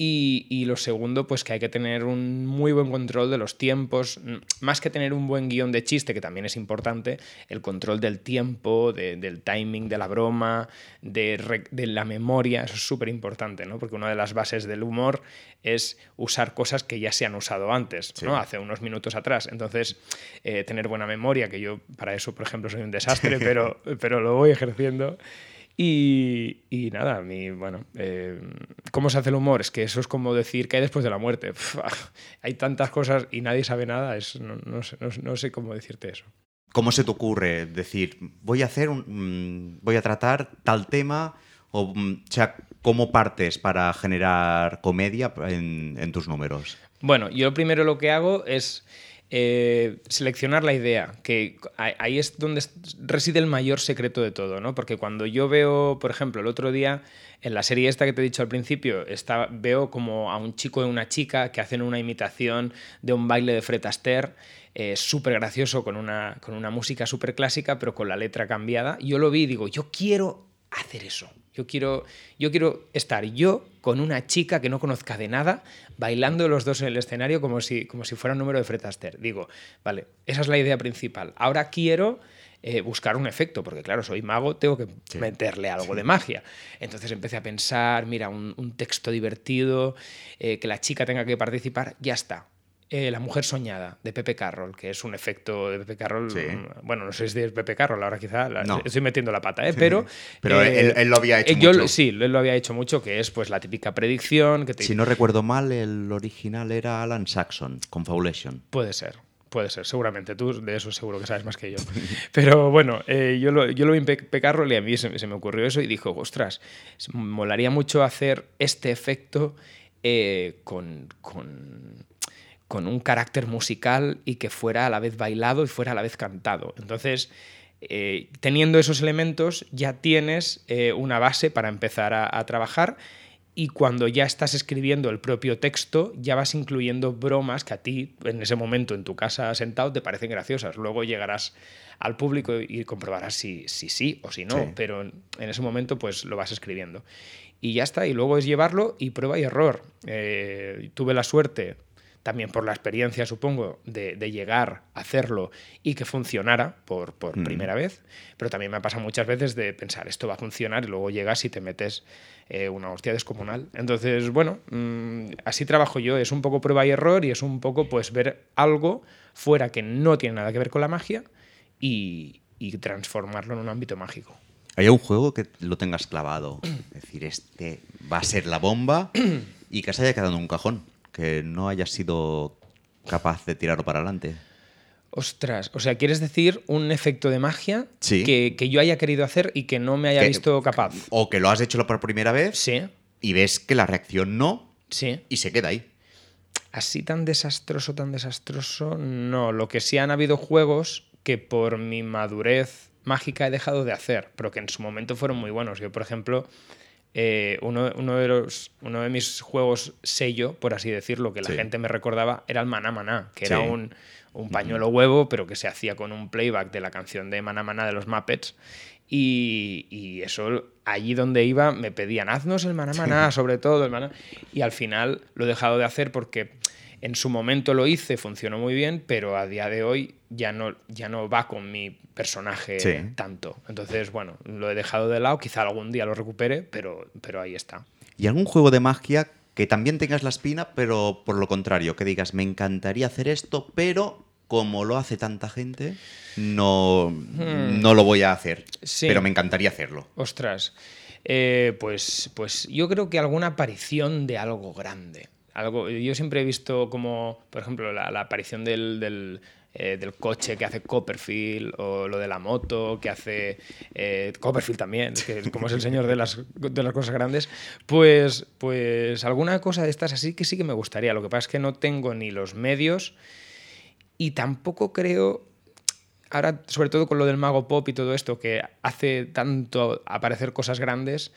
Y, 0.00 0.46
y 0.48 0.64
lo 0.66 0.76
segundo, 0.76 1.26
pues 1.26 1.42
que 1.42 1.54
hay 1.54 1.58
que 1.58 1.68
tener 1.68 2.04
un 2.04 2.46
muy 2.46 2.70
buen 2.70 2.88
control 2.92 3.32
de 3.32 3.36
los 3.38 3.58
tiempos, 3.58 4.20
más 4.60 4.80
que 4.80 4.90
tener 4.90 5.12
un 5.12 5.26
buen 5.26 5.48
guion 5.48 5.72
de 5.72 5.82
chiste, 5.82 6.14
que 6.14 6.20
también 6.20 6.46
es 6.46 6.54
importante, 6.56 7.18
el 7.48 7.60
control 7.62 7.98
del 7.98 8.20
tiempo, 8.20 8.92
de- 8.92 9.16
del 9.16 9.42
timing 9.42 9.88
de 9.88 9.98
la 9.98 10.06
broma, 10.06 10.68
de 11.02 11.86
la 11.88 12.04
memoria, 12.04 12.62
eso 12.62 12.74
es 12.74 12.86
súper 12.86 13.08
importante, 13.08 13.66
¿no? 13.66 13.80
Porque 13.80 13.96
una 13.96 14.08
de 14.08 14.14
las 14.14 14.34
bases 14.34 14.64
del 14.68 14.84
humor 14.84 15.20
es 15.64 15.98
usar 16.16 16.54
cosas 16.54 16.84
que 16.84 17.00
ya 17.00 17.10
se 17.10 17.26
han 17.26 17.34
usado 17.34 17.72
antes, 17.72 18.12
¿no? 18.22 18.36
Hace 18.36 18.58
unos 18.60 18.80
minutos 18.80 19.16
atrás. 19.16 19.48
Entonces, 19.50 19.96
eh, 20.44 20.62
tener 20.62 20.86
buena 20.86 21.06
memoria, 21.08 21.48
que 21.48 21.58
yo 21.58 21.80
para 21.96 22.14
eso, 22.14 22.34
por 22.36 22.46
ejemplo, 22.46 22.70
soy 22.70 22.82
un 22.82 22.92
desastre, 22.92 23.38
pero, 23.40 23.80
pero 23.98 24.20
lo 24.20 24.36
voy 24.36 24.50
ejerciendo. 24.52 25.18
Y, 25.80 26.64
y 26.70 26.90
nada, 26.90 27.22
mi, 27.22 27.50
bueno, 27.50 27.84
eh, 27.94 28.40
¿cómo 28.90 29.10
se 29.10 29.18
hace 29.18 29.28
el 29.28 29.36
humor? 29.36 29.60
Es 29.60 29.70
que 29.70 29.84
eso 29.84 30.00
es 30.00 30.08
como 30.08 30.34
decir 30.34 30.66
que 30.66 30.76
hay 30.76 30.82
después 30.82 31.04
de 31.04 31.10
la 31.10 31.18
muerte. 31.18 31.48
Pf, 31.52 31.78
hay 32.42 32.54
tantas 32.54 32.90
cosas 32.90 33.28
y 33.30 33.42
nadie 33.42 33.62
sabe 33.62 33.86
nada, 33.86 34.16
es, 34.16 34.40
no, 34.40 34.56
no 34.66 34.82
sé, 34.82 34.96
no- 35.00 35.08
no 35.22 35.36
sé 35.36 35.52
cómo 35.52 35.72
decirte 35.74 36.10
eso. 36.10 36.24
¿Cómo 36.72 36.90
se 36.90 37.04
te 37.04 37.10
ocurre 37.12 37.64
decir, 37.66 38.18
voy 38.42 38.62
a 38.62 38.66
hacer 38.66 38.88
un, 38.88 39.04
mm, 39.06 39.78
voy 39.82 39.94
a 39.94 40.02
tratar 40.02 40.50
tal 40.64 40.88
tema? 40.88 41.36
O, 41.70 41.94
mm, 41.94 42.24
o 42.28 42.32
sea, 42.32 42.56
¿cómo 42.82 43.12
partes 43.12 43.56
para 43.58 43.92
generar 43.94 44.80
comedia 44.80 45.32
en, 45.46 45.96
en 46.00 46.10
tus 46.10 46.26
números? 46.26 46.76
Bueno, 47.00 47.30
yo 47.30 47.54
primero 47.54 47.84
lo 47.84 47.98
que 47.98 48.10
hago 48.10 48.44
es 48.46 48.84
eh, 49.30 49.98
seleccionar 50.08 50.64
la 50.64 50.72
idea, 50.72 51.12
que 51.22 51.56
ahí- 51.76 52.18
es 52.18 52.38
donde 52.38 52.62
reside 53.04 53.38
el 53.38 53.46
mayor 53.46 53.78
secreto 53.80 54.22
de 54.22 54.30
todo, 54.30 54.60
¿no? 54.60 54.74
Porque 54.74 54.96
cuando 54.96 55.26
yo 55.26 55.48
veo, 55.48 55.98
por 56.00 56.10
ejemplo, 56.10 56.40
el 56.40 56.46
otro 56.46 56.72
día, 56.72 57.02
en 57.42 57.54
la 57.54 57.62
serie 57.62 57.88
esta 57.88 58.04
que 58.06 58.12
te 58.12 58.20
he 58.22 58.24
dicho 58.24 58.42
al 58.42 58.48
principio, 58.48 59.06
está, 59.06 59.48
veo 59.50 59.90
como 59.90 60.32
a 60.32 60.38
un 60.38 60.56
chico 60.56 60.82
y 60.84 60.88
una 60.88 61.08
chica 61.08 61.52
que 61.52 61.60
hacen 61.60 61.82
una 61.82 61.98
imitación 61.98 62.72
de 63.02 63.12
un 63.12 63.28
baile 63.28 63.52
de 63.52 63.62
Fred 63.62 63.84
Astaire, 63.86 64.30
eh, 64.74 64.96
súper 64.96 65.34
gracioso, 65.34 65.84
con 65.84 65.96
una, 65.96 66.38
con 66.40 66.54
una 66.54 66.70
música 66.70 67.04
súper 67.06 67.34
clásica, 67.34 67.78
pero 67.78 67.94
con 67.94 68.08
la 68.08 68.16
letra 68.16 68.46
cambiada. 68.46 68.96
Yo 69.00 69.18
lo 69.18 69.30
vi 69.30 69.42
y 69.42 69.46
digo, 69.46 69.68
yo 69.68 69.90
quiero 69.90 70.46
hacer 70.70 71.04
eso. 71.04 71.30
Yo 71.58 71.66
quiero, 71.66 72.04
yo 72.38 72.52
quiero 72.52 72.84
estar 72.92 73.24
yo 73.24 73.66
con 73.80 73.98
una 73.98 74.28
chica 74.28 74.60
que 74.60 74.68
no 74.68 74.78
conozca 74.78 75.18
de 75.18 75.26
nada, 75.26 75.64
bailando 75.96 76.46
los 76.46 76.64
dos 76.64 76.82
en 76.82 76.86
el 76.86 76.96
escenario 76.96 77.40
como 77.40 77.60
si, 77.60 77.84
como 77.86 78.04
si 78.04 78.14
fuera 78.14 78.32
un 78.34 78.38
número 78.38 78.58
de 78.60 78.64
Fred 78.64 78.86
Astaire. 78.86 79.18
Digo, 79.20 79.48
vale, 79.82 80.06
esa 80.24 80.42
es 80.42 80.46
la 80.46 80.56
idea 80.56 80.78
principal. 80.78 81.32
Ahora 81.34 81.68
quiero 81.68 82.20
eh, 82.62 82.80
buscar 82.80 83.16
un 83.16 83.26
efecto, 83.26 83.64
porque 83.64 83.82
claro, 83.82 84.04
soy 84.04 84.22
mago, 84.22 84.54
tengo 84.54 84.76
que 84.76 84.86
Sí. 85.10 85.18
meterle 85.18 85.68
algo 85.68 85.96
de 85.96 86.04
magia. 86.04 86.44
Entonces 86.78 87.10
empecé 87.10 87.36
a 87.36 87.42
pensar, 87.42 88.06
mira, 88.06 88.28
un, 88.28 88.54
un 88.56 88.76
texto 88.76 89.10
divertido, 89.10 89.96
eh, 90.38 90.60
que 90.60 90.68
la 90.68 90.80
chica 90.80 91.04
tenga 91.06 91.24
que 91.24 91.36
participar, 91.36 91.96
ya 91.98 92.14
está. 92.14 92.46
Eh, 92.90 93.10
la 93.10 93.18
mujer 93.20 93.44
soñada, 93.44 93.98
de 94.02 94.14
Pepe 94.14 94.34
Carroll, 94.34 94.74
que 94.74 94.88
es 94.88 95.04
un 95.04 95.14
efecto 95.14 95.70
de 95.70 95.78
Pepe 95.80 95.96
Carroll. 95.98 96.30
Sí. 96.30 96.40
Bueno, 96.82 97.04
no 97.04 97.12
sé 97.12 97.28
si 97.28 97.38
es 97.38 97.52
Pepe 97.52 97.76
Carroll, 97.76 98.02
ahora 98.02 98.18
quizá 98.18 98.48
la- 98.48 98.64
No. 98.64 98.80
estoy 98.82 99.02
metiendo 99.02 99.30
la 99.30 99.42
pata, 99.42 99.68
¿eh? 99.68 99.74
pero. 99.74 100.06
Pero 100.40 100.62
eh, 100.62 100.80
él, 100.80 100.92
él 100.96 101.08
lo 101.08 101.16
había 101.18 101.40
hecho 101.40 101.52
eh, 101.52 101.58
yo- 101.60 101.72
mucho. 101.74 101.86
Sí, 101.88 102.08
él 102.08 102.32
lo 102.32 102.38
había 102.38 102.54
hecho 102.54 102.72
mucho, 102.72 103.02
que 103.02 103.20
es 103.20 103.30
pues 103.30 103.50
la 103.50 103.60
típica 103.60 103.92
predicción 103.94 104.64
que 104.64 104.72
te, 104.72 104.84
Si 104.84 104.94
no 104.94 105.04
recuerdo 105.04 105.42
mal, 105.42 105.70
el 105.70 106.10
original 106.12 106.72
era 106.72 107.02
Alan 107.02 107.26
Saxon, 107.26 107.78
Confabulation. 107.90 108.62
Puede 108.70 108.94
ser, 108.94 109.16
puede 109.50 109.68
ser, 109.68 109.84
seguramente. 109.84 110.34
Tú 110.34 110.58
de 110.64 110.74
eso 110.76 110.90
seguro 110.90 111.20
que 111.20 111.26
sabes 111.26 111.44
más 111.44 111.58
que 111.58 111.70
yo. 111.72 111.76
Pero 112.32 112.70
bueno, 112.70 113.02
eh, 113.06 113.38
yo, 113.38 113.52
lo, 113.52 113.70
yo 113.70 113.84
lo 113.84 113.92
vi 113.92 113.98
en 113.98 114.06
Pe- 114.06 114.16
Pecarroll 114.16 114.72
y 114.72 114.76
a 114.76 114.80
mí 114.80 114.96
se, 114.96 115.18
se 115.18 115.26
me 115.26 115.34
ocurrió 115.34 115.66
eso 115.66 115.82
y 115.82 115.86
dijo, 115.86 116.14
ostras, 116.16 116.62
molaría 117.12 117.68
mucho 117.68 118.02
hacer 118.02 118.46
este 118.58 118.90
efecto 118.90 119.54
eh, 120.02 120.60
con, 120.64 121.08
con, 121.20 122.06
con 122.68 122.86
un 122.86 123.00
carácter 123.00 123.46
musical 123.46 124.18
y 124.24 124.36
que 124.36 124.50
fuera 124.50 124.86
a 124.86 124.90
la 124.90 125.00
vez 125.00 125.16
bailado 125.16 125.64
y 125.64 125.68
fuera 125.68 125.92
a 125.92 125.94
la 125.94 126.02
vez 126.02 126.16
cantado. 126.16 126.74
Entonces, 126.78 127.30
eh, 127.80 128.28
teniendo 128.40 128.78
esos 128.78 129.00
elementos, 129.00 129.66
ya 129.72 129.94
tienes 129.94 130.64
eh, 130.68 130.92
una 130.92 131.18
base 131.18 131.50
para 131.50 131.68
empezar 131.68 132.12
a, 132.12 132.28
a 132.38 132.44
trabajar 132.46 132.96
y 133.54 133.68
cuando 133.68 134.06
ya 134.06 134.24
estás 134.24 134.54
escribiendo 134.54 135.10
el 135.10 135.18
propio 135.18 135.58
texto, 135.58 136.12
ya 136.16 136.34
vas 136.36 136.54
incluyendo 136.54 137.12
bromas 137.12 137.64
que 137.64 137.74
a 137.74 137.78
ti, 137.82 138.14
en 138.24 138.40
ese 138.42 138.54
momento, 138.54 138.94
en 138.94 139.02
tu 139.02 139.16
casa 139.16 139.52
sentado, 139.56 139.92
te 139.92 140.00
parecen 140.00 140.30
graciosas. 140.30 140.76
Luego 140.76 141.02
llegarás 141.02 141.54
al 141.98 142.16
público 142.16 142.52
y 142.60 142.84
comprobarás 142.84 143.34
si 143.34 143.66
si 143.66 143.88
sí 143.88 144.20
o 144.22 144.30
si 144.30 144.44
no, 144.44 144.56
Sí. 144.58 144.72
pero 144.76 145.00
en, 145.02 145.12
en 145.40 145.48
ese 145.48 145.62
momento 145.62 145.98
pues 145.98 146.24
lo 146.24 146.36
vas 146.36 146.52
escribiendo. 146.52 147.02
Y 147.60 147.72
ya 147.72 147.82
está, 147.82 148.06
y 148.06 148.12
luego 148.14 148.38
es 148.38 148.44
llevarlo 148.44 148.94
y 149.00 149.10
prueba 149.10 149.36
y 149.36 149.42
error. 149.42 149.82
Eh, 150.06 150.90
tuve 150.94 151.12
la 151.12 151.24
suerte, 151.24 151.74
también 152.22 152.50
por 152.50 152.64
la 152.64 152.72
experiencia, 152.72 153.24
supongo, 153.26 153.78
de, 153.84 154.16
de 154.16 154.30
llegar 154.30 154.82
a 154.94 155.00
hacerlo 155.00 155.50
y 155.82 155.94
que 155.94 156.04
funcionara 156.04 156.76
por, 156.84 157.14
por 157.14 157.38
Mm. 157.38 157.44
primera 157.44 157.74
vez, 157.74 158.02
pero 158.36 158.50
también 158.50 158.70
me 158.70 158.76
ha 158.76 158.82
pasado 158.82 159.02
muchas 159.02 159.26
veces 159.26 159.54
de 159.54 159.72
pensar, 159.72 160.08
esto 160.08 160.28
va 160.28 160.34
a 160.34 160.36
funcionar 160.36 160.84
y 160.84 160.88
luego 160.88 161.10
llegas 161.10 161.44
y 161.44 161.50
te 161.50 161.60
metes 161.60 162.04
eh, 162.50 162.68
una 162.68 162.90
hostia 162.90 163.12
descomunal. 163.12 163.68
Entonces, 163.74 164.30
bueno, 164.30 164.58
mm, 164.70 165.32
así 165.44 165.64
trabajo 165.66 165.98
yo, 166.00 166.16
es 166.18 166.32
un 166.32 166.42
poco 166.42 166.60
prueba 166.60 166.84
y 166.86 166.90
error 166.90 167.24
y 167.24 167.30
es 167.30 167.42
un 167.42 167.60
poco 167.60 167.88
pues 167.88 168.12
ver 168.12 168.44
algo 168.56 169.02
fuera 169.34 169.70
que 169.70 169.82
no 169.82 170.18
tiene 170.18 170.36
nada 170.36 170.52
que 170.52 170.58
ver 170.58 170.70
con 170.70 170.80
la 170.80 170.88
magia 170.88 171.22
y, 171.80 172.40
y 172.58 172.76
transformarlo 172.78 173.54
en 173.54 173.60
un 173.60 173.68
ámbito 173.68 173.96
mágico. 173.96 174.34
¿Hay 174.76 174.88
un 174.88 174.98
juego 174.98 175.34
que 175.34 175.46
lo 175.60 175.76
tengas 175.76 176.06
clavado? 176.06 176.60
Es 176.62 177.02
decir, 177.02 177.24
este 177.24 177.80
va 178.12 178.18
a 178.18 178.22
ser 178.22 178.46
la 178.46 178.58
bomba 178.58 179.10
y 179.70 179.82
que 179.82 179.92
se 179.92 180.02
haya 180.02 180.14
quedado 180.14 180.32
en 180.32 180.38
un 180.38 180.48
cajón, 180.48 180.82
que 181.18 181.42
no 181.42 181.68
hayas 181.68 181.90
sido 181.90 182.60
capaz 183.08 183.44
de 183.44 183.56
tirarlo 183.56 183.84
para 183.84 183.98
adelante. 183.98 184.36
Ostras, 185.10 185.70
o 185.74 185.80
sea, 185.80 185.96
¿quieres 185.96 186.20
decir 186.20 186.62
un 186.68 186.92
efecto 186.92 187.28
de 187.30 187.40
magia 187.40 187.86
Sí. 187.98 188.22
que, 188.22 188.54
que 188.56 188.68
yo 188.68 188.80
haya 188.80 188.98
querido 188.98 189.24
hacer 189.24 189.50
y 189.52 189.64
que 189.64 189.80
no 189.80 189.96
me 189.96 190.10
haya 190.10 190.20
Que- 190.20 190.28
visto 190.28 190.62
capaz? 190.62 190.94
O 191.10 191.28
que 191.28 191.40
lo 191.40 191.50
has 191.50 191.60
hecho 191.60 191.84
por 191.88 191.98
primera 191.98 192.30
vez 192.30 192.56
Sí, 192.56 192.82
y 193.20 193.32
ves 193.32 193.58
que 193.58 193.74
la 193.74 193.86
reacción 193.86 194.38
no 194.38 194.72
sí. 194.90 195.20
y 195.28 195.38
se 195.38 195.50
queda 195.50 195.68
ahí. 195.68 195.90
Así 196.70 197.02
tan 197.02 197.24
desastroso, 197.24 197.94
tan 197.96 198.12
desastroso, 198.12 198.96
no. 198.96 199.50
Lo 199.50 199.66
que 199.68 199.80
sí 199.80 199.98
han 199.98 200.12
habido 200.12 200.36
juegos 200.36 201.08
que 201.24 201.36
por 201.38 201.78
mi 201.78 202.02
madurez 202.04 202.90
mágica 203.02 203.46
he 203.46 203.50
dejado 203.50 203.84
de 203.84 203.92
hacer, 203.92 204.30
pero 204.36 204.50
que 204.52 204.60
en 204.60 204.68
su 204.68 204.82
momento 204.82 205.16
fueron 205.16 205.38
muy 205.38 205.50
buenos. 205.50 205.80
Yo, 205.80 205.90
por 205.90 206.02
ejemplo, 206.02 206.46
eh, 207.14 207.58
uno, 207.62 207.90
uno 207.96 208.16
de 208.16 208.28
los, 208.28 208.70
uno 208.82 209.02
de 209.02 209.08
mis 209.08 209.40
juegos 209.40 209.94
sello, 210.02 210.54
por 210.54 210.74
así 210.74 210.90
decirlo, 210.90 211.32
que 211.32 211.40
la 211.42 211.48
Sí. 211.48 211.56
gente 211.56 211.78
me 211.78 211.88
recordaba, 211.88 212.44
era 212.48 212.60
el 212.60 212.66
Maná 212.66 212.92
Maná, 212.92 213.30
que 213.34 213.46
Sí. 213.46 213.52
era 213.52 213.60
un, 213.60 213.94
un 214.34 214.50
pañuelo 214.50 214.88
huevo, 214.88 215.28
pero 215.28 215.46
que 215.46 215.56
se 215.56 215.66
hacía 215.68 215.96
con 215.96 216.12
un 216.12 216.30
playback 216.30 216.70
de 216.70 216.80
la 216.80 216.90
canción 216.90 217.30
de 217.30 217.42
Maná 217.42 217.62
Maná 217.62 217.86
de 217.86 217.92
los 217.92 218.06
Muppets. 218.06 218.54
Y, 219.10 219.86
y 219.90 220.20
eso, 220.22 220.64
allí 220.84 221.14
donde 221.14 221.42
iba, 221.44 221.72
me 221.72 221.90
pedían, 221.90 222.28
haznos 222.28 222.64
el 222.66 222.74
Maná 222.74 222.92
Maná, 222.92 223.30
sobre 223.32 223.56
todo 223.56 223.84
el 223.84 223.90
Maná. 223.90 224.10
Y 224.52 224.60
al 224.60 224.70
final 224.72 225.22
lo 225.34 225.44
he 225.46 225.48
dejado 225.48 225.78
de 225.78 225.84
hacer 225.84 226.12
porque 226.12 226.50
en 227.00 227.14
su 227.14 227.28
momento 227.28 227.74
lo 227.74 227.86
hice, 227.86 228.16
funcionó 228.16 228.58
muy 228.58 228.74
bien, 228.74 229.02
pero 229.06 229.36
a 229.36 229.46
día 229.46 229.68
de 229.68 229.82
hoy 229.82 230.14
ya 230.30 230.52
no, 230.52 230.76
ya 230.88 231.08
no 231.08 231.28
va 231.28 231.46
con 231.48 231.70
mi 231.70 231.90
personaje 232.14 232.80
Sí. 232.80 232.94
tanto. 233.14 233.56
Entonces, 233.68 234.10
bueno, 234.10 234.36
lo 234.44 234.70
he 234.70 234.74
dejado 234.74 235.08
de 235.08 235.20
lado, 235.20 235.38
quizá 235.38 235.62
algún 235.62 235.92
día 235.92 236.04
lo 236.06 236.14
recupere, 236.14 236.62
pero, 236.62 237.10
pero 237.20 237.40
ahí 237.40 237.54
está. 237.54 237.84
¿Y 238.16 238.26
algún 238.26 238.44
juego 238.44 238.70
de 238.70 238.80
magia 238.80 239.28
que 239.54 239.66
también 239.66 239.98
tengas 239.98 240.22
la 240.22 240.28
espina, 240.28 240.70
pero 240.74 241.22
por 241.24 241.36
lo 241.36 241.48
contrario, 241.48 241.96
que 241.96 242.04
digas, 242.04 242.34
me 242.34 242.42
encantaría 242.42 243.06
hacer 243.06 243.28
esto, 243.28 243.70
pero 243.74 244.24
como 244.46 244.84
lo 244.84 244.96
hace 244.96 245.16
tanta 245.16 245.48
gente, 245.48 245.96
no, 246.36 247.10
no 247.10 247.94
lo 247.94 248.04
voy 248.04 248.22
a 248.22 248.32
hacer. 248.32 248.60
Hmm. 248.60 248.86
Sí. 248.86 249.06
Pero 249.08 249.20
me 249.22 249.28
encantaría 249.28 249.68
hacerlo. 249.68 250.08
Ostras, 250.14 250.74
eh, 251.24 251.76
pues, 251.78 252.30
pues 252.34 252.66
yo 252.70 252.88
creo 252.88 253.10
que 253.10 253.18
alguna 253.18 253.48
aparición 253.48 254.26
de 254.26 254.38
algo 254.38 254.72
grande. 254.72 255.28
Algo, 255.54 255.88
yo 255.88 256.14
siempre 256.14 256.40
he 256.40 256.44
visto 256.44 256.88
como, 256.88 257.40
por 257.50 257.62
ejemplo, 257.62 257.92
la, 257.92 258.20
aparición 258.20 258.64
del, 258.64 259.00
del, 259.00 259.40
eh, 259.74 259.96
del 259.98 260.14
coche 260.14 260.56
que 260.56 260.64
hace 260.64 260.80
Copperfield 260.80 261.74
o 261.78 262.08
lo 262.08 262.18
de 262.18 262.28
la 262.28 262.38
moto 262.38 262.98
que 263.00 263.10
hace 263.10 263.58
eh, 263.94 264.32
Copperfield 264.38 264.78
también, 264.78 265.14
que 265.14 265.50
como 265.50 265.66
es 265.66 265.72
el 265.72 265.80
señor 265.80 266.06
de 266.06 266.16
las, 266.16 266.38
de 266.54 266.82
las 266.82 266.92
cosas 266.92 267.12
grandes, 267.12 267.48
pues, 267.86 268.46
pues 268.58 269.24
alguna 269.24 269.60
cosa 269.60 269.82
de 269.82 269.90
estas 269.90 270.12
así 270.12 270.34
que 270.34 270.44
sí 270.44 270.56
que 270.56 270.64
me 270.64 270.72
gustaría. 270.72 271.12
Lo 271.12 271.22
que 271.22 271.28
pasa 271.28 271.40
es 271.40 271.48
que 271.48 271.58
no 271.58 271.74
tengo 271.74 272.14
ni 272.14 272.30
los 272.30 272.54
medios 272.54 273.14
y 274.16 274.32
tampoco 274.32 274.92
creo 274.92 275.48
ahora, 276.30 276.62
sobre 276.66 276.88
todo 276.88 277.06
con 277.06 277.18
lo 277.18 277.26
del 277.26 277.36
mago 277.36 277.68
pop 277.68 277.88
y 277.88 277.92
todo 277.92 278.14
esto, 278.14 278.38
que 278.38 278.62
hace 278.82 279.24
tanto 279.26 280.02
aparecer 280.06 280.52
cosas 280.52 280.80
grandes, 280.80 281.32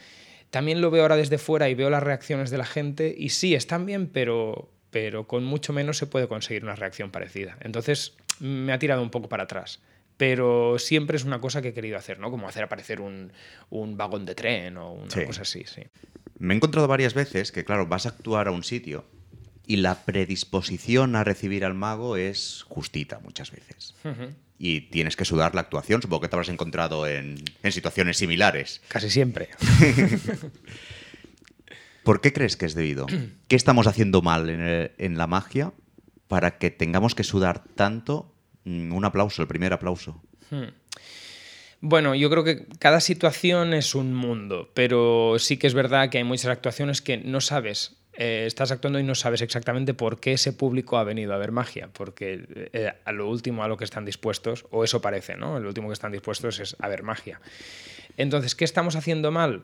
también 0.51 0.79
lo 0.81 0.91
veo 0.91 1.01
ahora 1.01 1.15
desde 1.17 1.37
fuera 1.39 1.67
y 1.69 1.73
veo 1.75 1.89
las 1.89 2.03
reacciones 2.03 2.51
de 2.51 2.57
la 2.59 2.65
gente 2.65 3.13
y 3.17 3.29
sí, 3.29 3.55
están 3.55 3.85
bien, 3.87 4.07
pero, 4.07 4.69
pero 4.91 5.27
con 5.27 5.43
mucho 5.43 5.73
menos 5.73 5.97
se 5.97 6.05
puede 6.05 6.27
conseguir 6.27 6.63
una 6.63 6.75
reacción 6.75 7.09
parecida. 7.09 7.57
Entonces 7.61 8.13
me 8.39 8.71
ha 8.73 8.77
tirado 8.79 9.01
un 9.01 9.09
poco 9.09 9.27
para 9.29 9.43
atrás. 9.43 9.79
Pero 10.17 10.77
siempre 10.77 11.17
es 11.17 11.23
una 11.23 11.41
cosa 11.41 11.63
que 11.63 11.69
he 11.69 11.73
querido 11.73 11.97
hacer, 11.97 12.19
¿no? 12.19 12.29
Como 12.29 12.47
hacer 12.47 12.61
aparecer 12.63 13.01
un, 13.01 13.31
un 13.71 13.97
vagón 13.97 14.25
de 14.27 14.35
tren 14.35 14.77
o 14.77 14.91
una 14.91 15.09
Sí. 15.09 15.25
cosa 15.25 15.41
así, 15.41 15.63
sí. 15.65 15.81
Me 16.37 16.53
he 16.53 16.57
encontrado 16.57 16.87
varias 16.87 17.15
veces 17.15 17.51
que, 17.51 17.63
claro, 17.65 17.87
vas 17.87 18.05
a 18.05 18.09
actuar 18.09 18.47
a 18.47 18.51
un 18.51 18.63
sitio 18.63 19.03
y 19.65 19.77
la 19.77 20.03
predisposición 20.05 21.15
a 21.15 21.23
recibir 21.23 21.65
al 21.65 21.73
mago 21.73 22.17
es 22.17 22.65
justita 22.67 23.19
muchas 23.19 23.51
veces. 23.51 23.95
Y 24.63 24.81
tienes 24.91 25.15
que 25.15 25.25
sudar 25.25 25.55
la 25.55 25.61
actuación. 25.61 26.03
Supongo 26.03 26.21
que 26.21 26.27
te 26.27 26.35
habrás 26.35 26.49
encontrado 26.49 27.07
en, 27.07 27.43
en 27.63 27.71
situaciones 27.71 28.17
similares. 28.17 28.81
Casi 28.89 29.09
siempre. 29.09 29.49
¿Por 32.03 32.21
qué 32.21 32.33
crees 32.33 32.57
que 32.57 32.65
es 32.65 32.75
debido? 32.75 33.05
¿Qué 33.47 33.55
estamos 33.55 33.87
haciendo 33.87 34.21
mal 34.21 34.49
en, 34.49 34.61
el- 34.61 34.91
en 34.97 35.17
la 35.17 35.27
magia 35.27 35.73
para 36.27 36.57
que 36.57 36.71
tengamos 36.71 37.15
que 37.15 37.23
sudar 37.23 37.63
tanto? 37.75 38.33
Mm, 38.63 38.93
Un 38.93 39.05
aplauso, 39.05 39.41
el 39.41 39.47
primer 39.47 39.73
aplauso. 39.73 40.21
Bueno, 41.79 42.13
yo 42.15 42.29
creo 42.29 42.43
que 42.43 42.67
cada 42.79 42.99
situación 42.99 43.73
es 43.73 43.95
un 43.95 44.13
mundo, 44.13 44.71
pero 44.73 45.35
sí 45.39 45.57
que 45.57 45.67
es 45.67 45.73
verdad 45.73 46.09
que 46.09 46.17
hay 46.19 46.23
muchas 46.23 46.47
actuaciones 46.51 47.01
que 47.01 47.17
no 47.17 47.41
sabes. 47.41 47.97
Eh, 48.13 48.43
estás 48.45 48.71
actuando 48.71 48.99
y 48.99 49.03
no 49.03 49.15
sabes 49.15 49.41
exactamente 49.41 49.93
por 49.93 50.19
qué 50.19 50.33
ese 50.33 50.53
público 50.53 50.97
ha 50.97 51.03
venido 51.03 51.33
a 51.33 51.37
ver 51.37 51.51
magia, 51.51 51.89
porque 51.93 52.45
eh, 52.73 52.93
a 53.05 53.11
lo 53.11 53.29
último 53.29 53.63
a 53.63 53.67
lo 53.67 53.77
que 53.77 53.85
están 53.85 54.05
dispuestos, 54.05 54.65
o 54.71 54.83
eso 54.83 55.01
parece, 55.01 55.35
¿no? 55.35 55.59
Lo 55.59 55.69
último 55.69 55.87
que 55.87 55.93
están 55.93 56.11
dispuestos 56.11 56.59
es 56.59 56.75
a 56.79 56.87
ver 56.87 57.03
magia. 57.03 57.39
Entonces, 58.17 58.55
¿qué 58.55 58.65
estamos 58.65 58.95
haciendo 58.95 59.31
mal? 59.31 59.63